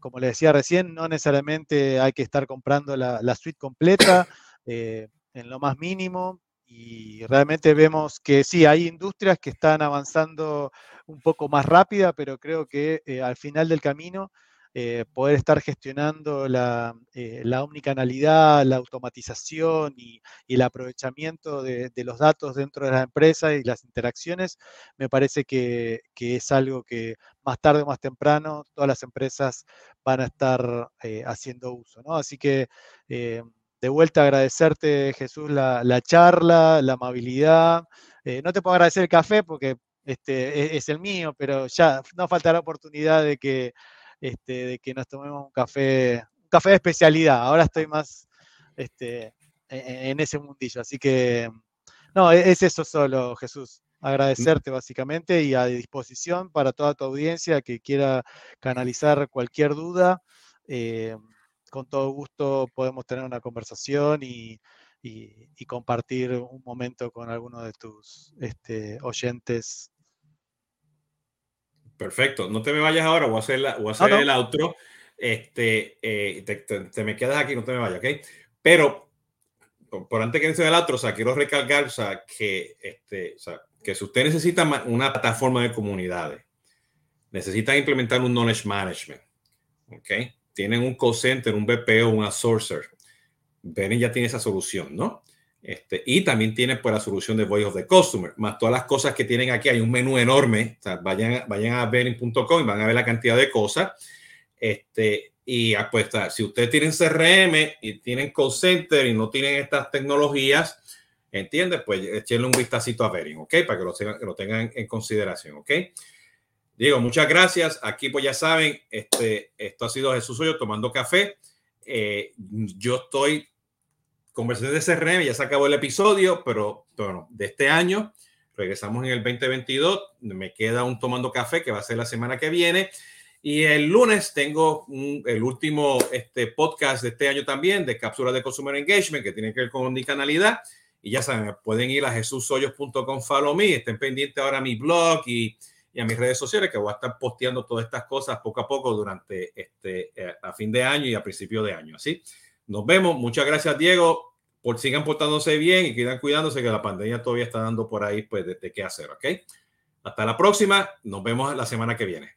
Como 0.00 0.18
les 0.18 0.30
decía 0.30 0.52
recién, 0.52 0.94
no 0.94 1.08
necesariamente 1.08 2.00
hay 2.00 2.12
que 2.12 2.22
estar 2.22 2.46
comprando 2.46 2.96
la, 2.96 3.34
suite 3.34 3.58
completa 3.58 4.26
en 4.66 5.50
lo 5.50 5.58
más 5.58 5.78
mínimo 5.78 6.40
y 6.66 7.24
realmente 7.26 7.74
vemos 7.74 8.18
que 8.18 8.42
sí, 8.42 8.66
hay 8.66 8.88
industrias 8.88 9.38
que 9.38 9.50
están 9.50 9.82
avanzando 9.82 10.72
un 11.06 11.20
poco 11.20 11.48
más 11.48 11.64
rápida, 11.64 12.12
pero 12.12 12.38
creo 12.38 12.66
que 12.66 13.02
eh, 13.06 13.22
al 13.22 13.36
final 13.36 13.68
del 13.68 13.80
camino 13.80 14.32
eh, 14.78 15.06
poder 15.14 15.36
estar 15.36 15.60
gestionando 15.62 16.48
la, 16.48 16.94
eh, 17.14 17.40
la, 17.44 17.62
omnicanalidad, 17.64 18.64
la 18.66 18.76
automatización 18.76 19.94
y, 19.96 20.20
el 20.48 20.60
aprovechamiento 20.62 21.62
de, 21.62 21.90
los 22.04 22.18
datos 22.18 22.54
dentro 22.56 22.84
de 22.84 22.92
las 22.92 23.04
empresas 23.04 23.54
y 23.54 23.62
las 23.64 23.84
interacciones, 23.84 24.58
me 24.98 25.08
parece 25.08 25.44
que, 25.44 26.02
es 26.14 26.52
algo 26.52 26.82
que 26.82 27.16
más 27.44 27.58
tarde 27.60 27.82
o 27.82 27.86
más 27.86 28.00
temprano 28.00 28.64
todas 28.74 28.88
las 28.88 29.02
empresas 29.02 29.64
van 30.04 30.20
a 30.20 30.26
estar 30.26 30.90
haciendo 31.24 31.72
uso. 31.72 32.02
Así 32.12 32.36
que 32.36 32.68
de 33.80 33.88
vuelta 33.88 34.24
agradecerte, 34.24 35.14
Jesús, 35.16 35.50
la, 35.50 36.00
charla, 36.02 36.80
la 36.82 36.94
amabilidad. 36.94 37.84
Eh, 38.24 38.42
no 38.44 38.52
te 38.52 38.62
puedo 38.62 38.74
agradecer 38.74 39.04
el 39.04 39.08
café 39.08 39.42
porque 39.42 39.76
este, 40.04 40.74
e, 40.74 40.76
es, 40.76 40.88
el 40.88 40.98
mío, 41.00 41.34
pero 41.36 41.66
ya 41.66 42.02
no 42.16 42.28
falta 42.28 42.52
la 42.52 42.60
oportunidad 42.60 43.22
de 43.22 43.38
que, 43.38 43.72
este, 44.20 44.66
de 44.66 44.78
que 44.78 44.94
nos 44.94 45.06
tomemos 45.06 45.46
un 45.46 45.52
café, 45.52 46.24
un 46.42 46.48
café 46.48 46.70
de 46.70 46.76
especialidad. 46.76 47.42
Ahora 47.42 47.64
estoy 47.64 47.86
más 47.86 48.28
este, 48.76 49.34
e, 49.68 49.76
e, 49.78 50.10
en, 50.10 50.20
ese 50.20 50.38
mundillo. 50.38 50.80
Así 50.80 50.98
que, 50.98 51.50
no, 52.14 52.30
es 52.32 52.62
eso 52.62 52.84
solo, 52.84 53.36
Jesús. 53.36 53.82
Mm. 54.00 54.06
Agradecerte 54.06 54.70
básicamente 54.70 55.42
y 55.42 55.54
a 55.54 55.66
disposición 55.66 56.50
para 56.50 56.72
toda 56.72 56.94
tu 56.94 57.04
audiencia 57.04 57.62
que 57.62 57.80
quiera 57.80 58.22
canalizar 58.60 59.28
cualquier 59.28 59.74
duda. 59.74 60.22
Eh, 60.68 61.16
con 61.70 61.86
todo 61.86 62.10
gusto 62.10 62.66
podemos 62.74 63.04
tener 63.06 63.24
una 63.24 63.40
conversación 63.40 64.22
y, 64.22 64.60
compartir 65.66 66.32
un 66.32 66.62
momento 66.64 67.10
con 67.10 67.30
alguno 67.30 67.62
de 67.62 67.72
tus 67.72 68.34
este, 68.40 68.98
oyentes. 69.02 69.92
Perfecto, 71.96 72.50
no 72.50 72.62
te 72.62 72.72
me 72.72 72.80
vayas 72.80 73.06
ahora, 73.06 73.26
voy 73.26 73.36
a 73.36 73.38
hacer, 73.40 73.60
voy 73.78 73.88
a 73.88 73.90
hacer 73.92 74.12
el 74.12 74.30
outro. 74.30 74.76
Este, 75.16 75.98
eh, 76.02 76.42
te, 76.42 77.04
me 77.04 77.16
quedas 77.16 77.38
aquí, 77.38 77.56
no 77.56 77.64
te 77.64 77.72
me 77.72 77.78
vayas, 77.78 77.98
¿ok? 77.98 78.26
Pero 78.60 79.08
por, 79.88 80.20
antes 80.20 80.40
que 80.40 80.46
inicie 80.46 80.66
el 80.66 80.74
outro, 80.74 80.96
o 80.96 80.98
sea, 80.98 81.14
quiero 81.14 81.34
recalcar 81.34 81.84
o 81.84 81.90
sea, 81.90 82.24
que, 82.26 82.76
este, 82.82 83.34
o 83.36 83.38
sea, 83.38 83.60
que 83.82 83.94
si 83.94 84.04
usted 84.04 84.24
necesita 84.24 84.64
una 84.86 85.12
plataforma 85.12 85.62
de 85.62 85.72
comunidades, 85.72 86.44
necesita 87.30 87.76
implementar 87.76 88.20
un 88.20 88.32
knowledge 88.32 88.66
management, 88.66 89.22
¿ok? 89.90 90.10
tienen 90.56 90.82
un 90.82 90.94
call 90.94 91.14
center, 91.14 91.54
un 91.54 91.66
BPO, 91.66 92.08
un 92.08 92.24
outsourcer, 92.24 92.88
Benen 93.62 93.98
ya 93.98 94.10
tiene 94.10 94.26
esa 94.26 94.40
solución, 94.40 94.96
¿no? 94.96 95.22
Este, 95.66 96.00
y 96.06 96.20
también 96.20 96.54
tiene 96.54 96.76
pues 96.76 96.94
la 96.94 97.00
solución 97.00 97.36
de 97.36 97.44
Voice 97.44 97.66
of 97.66 97.74
the 97.74 97.88
Customer, 97.88 98.32
más 98.36 98.56
todas 98.56 98.72
las 98.72 98.84
cosas 98.84 99.16
que 99.16 99.24
tienen 99.24 99.50
aquí. 99.50 99.68
Hay 99.68 99.80
un 99.80 99.90
menú 99.90 100.16
enorme. 100.16 100.78
vayan, 101.02 101.42
vayan 101.48 101.74
a 101.74 101.86
Benin.com 101.86 102.60
y 102.60 102.62
van 102.62 102.80
a 102.80 102.86
ver 102.86 102.94
la 102.94 103.04
cantidad 103.04 103.36
de 103.36 103.50
cosas. 103.50 103.90
Este, 104.56 105.32
y 105.44 105.74
pues, 105.90 106.08
si 106.30 106.44
ustedes 106.44 106.70
tienen 106.70 106.92
CRM 106.92 107.78
y 107.80 107.98
tienen 107.98 108.30
call 108.30 108.52
center 108.52 109.06
y 109.06 109.12
no 109.12 109.28
tienen 109.28 109.56
estas 109.56 109.90
tecnologías, 109.90 110.78
¿entiendes? 111.32 111.82
Pues 111.84 112.00
echenle 112.12 112.46
un 112.46 112.52
vistacito 112.52 113.02
a 113.02 113.10
Benin, 113.10 113.38
¿ok? 113.38 113.54
Para 113.66 113.80
que 113.80 113.84
lo, 113.84 113.92
tengan, 113.92 114.18
que 114.20 114.24
lo 114.24 114.36
tengan 114.36 114.70
en 114.72 114.86
consideración, 114.86 115.56
¿ok? 115.56 115.70
Diego, 116.76 117.00
muchas 117.00 117.28
gracias. 117.28 117.80
Aquí, 117.82 118.10
pues 118.10 118.22
ya 118.22 118.34
saben, 118.34 118.80
este, 118.88 119.50
esto 119.58 119.84
ha 119.84 119.88
sido 119.88 120.14
Jesús 120.14 120.38
Hoyo 120.38 120.58
tomando 120.58 120.92
café. 120.92 121.38
Eh, 121.84 122.34
yo 122.36 123.02
estoy 123.02 123.48
conversando 124.36 124.72
de 124.74 124.80
CRM, 124.80 125.24
ya 125.24 125.32
se 125.32 125.42
acabó 125.42 125.66
el 125.66 125.72
episodio, 125.72 126.44
pero 126.44 126.88
bueno, 126.94 127.26
de 127.30 127.46
este 127.46 127.70
año 127.70 128.12
regresamos 128.54 129.02
en 129.06 129.12
el 129.12 129.24
2022. 129.24 129.98
Me 130.20 130.52
queda 130.52 130.84
un 130.84 130.98
tomando 130.98 131.32
café 131.32 131.62
que 131.62 131.72
va 131.72 131.78
a 131.78 131.82
ser 131.82 131.96
la 131.96 132.04
semana 132.04 132.36
que 132.38 132.50
viene. 132.50 132.90
Y 133.40 133.62
el 133.62 133.86
lunes 133.86 134.34
tengo 134.34 134.84
el 135.24 135.42
último 135.42 135.98
este, 136.12 136.48
podcast 136.48 137.02
de 137.02 137.08
este 137.08 137.30
año 137.30 137.46
también 137.46 137.86
de 137.86 137.96
cápsulas 137.96 138.34
de 138.34 138.42
Consumer 138.42 138.76
Engagement 138.76 139.24
que 139.24 139.32
tiene 139.32 139.54
que 139.54 139.60
ver 139.60 139.70
con 139.70 139.94
canalidad. 140.02 140.60
Y 141.00 141.12
ya 141.12 141.22
saben, 141.22 141.56
pueden 141.64 141.88
ir 141.88 142.04
a 142.04 142.12
jesushoyos.com, 142.12 143.22
follow 143.22 143.54
me, 143.54 143.76
estén 143.76 143.98
pendientes 143.98 144.44
ahora 144.44 144.58
a 144.58 144.60
mi 144.60 144.74
blog 144.74 145.22
y 145.26 145.56
y 145.96 146.00
a 146.00 146.04
mis 146.04 146.18
redes 146.18 146.36
sociales 146.36 146.70
que 146.70 146.76
voy 146.76 146.90
a 146.90 146.96
estar 146.96 147.16
posteando 147.18 147.64
todas 147.64 147.86
estas 147.86 148.04
cosas 148.04 148.38
poco 148.44 148.60
a 148.60 148.68
poco 148.68 148.92
durante 148.92 149.58
este 149.58 150.12
eh, 150.14 150.34
a 150.42 150.52
fin 150.52 150.70
de 150.70 150.84
año 150.84 151.06
y 151.06 151.14
a 151.14 151.22
principio 151.22 151.62
de 151.62 151.72
año. 151.72 151.96
Así, 151.96 152.22
nos 152.66 152.86
vemos. 152.86 153.16
Muchas 153.16 153.46
gracias, 153.46 153.76
Diego. 153.78 154.34
Por 154.62 154.78
sigan 154.78 155.04
portándose 155.04 155.58
bien 155.58 155.86
y 155.86 155.94
quedan 155.94 156.18
cuidándose 156.18 156.62
que 156.62 156.68
la 156.68 156.82
pandemia 156.82 157.22
todavía 157.22 157.44
está 157.44 157.60
dando 157.60 157.88
por 157.88 158.04
ahí, 158.04 158.22
pues, 158.22 158.44
de, 158.46 158.56
de 158.56 158.72
qué 158.72 158.82
hacer, 158.82 159.10
¿ok? 159.10 159.24
Hasta 160.02 160.24
la 160.24 160.36
próxima. 160.36 160.88
Nos 161.04 161.22
vemos 161.22 161.54
la 161.56 161.66
semana 161.66 161.96
que 161.96 162.04
viene. 162.04 162.36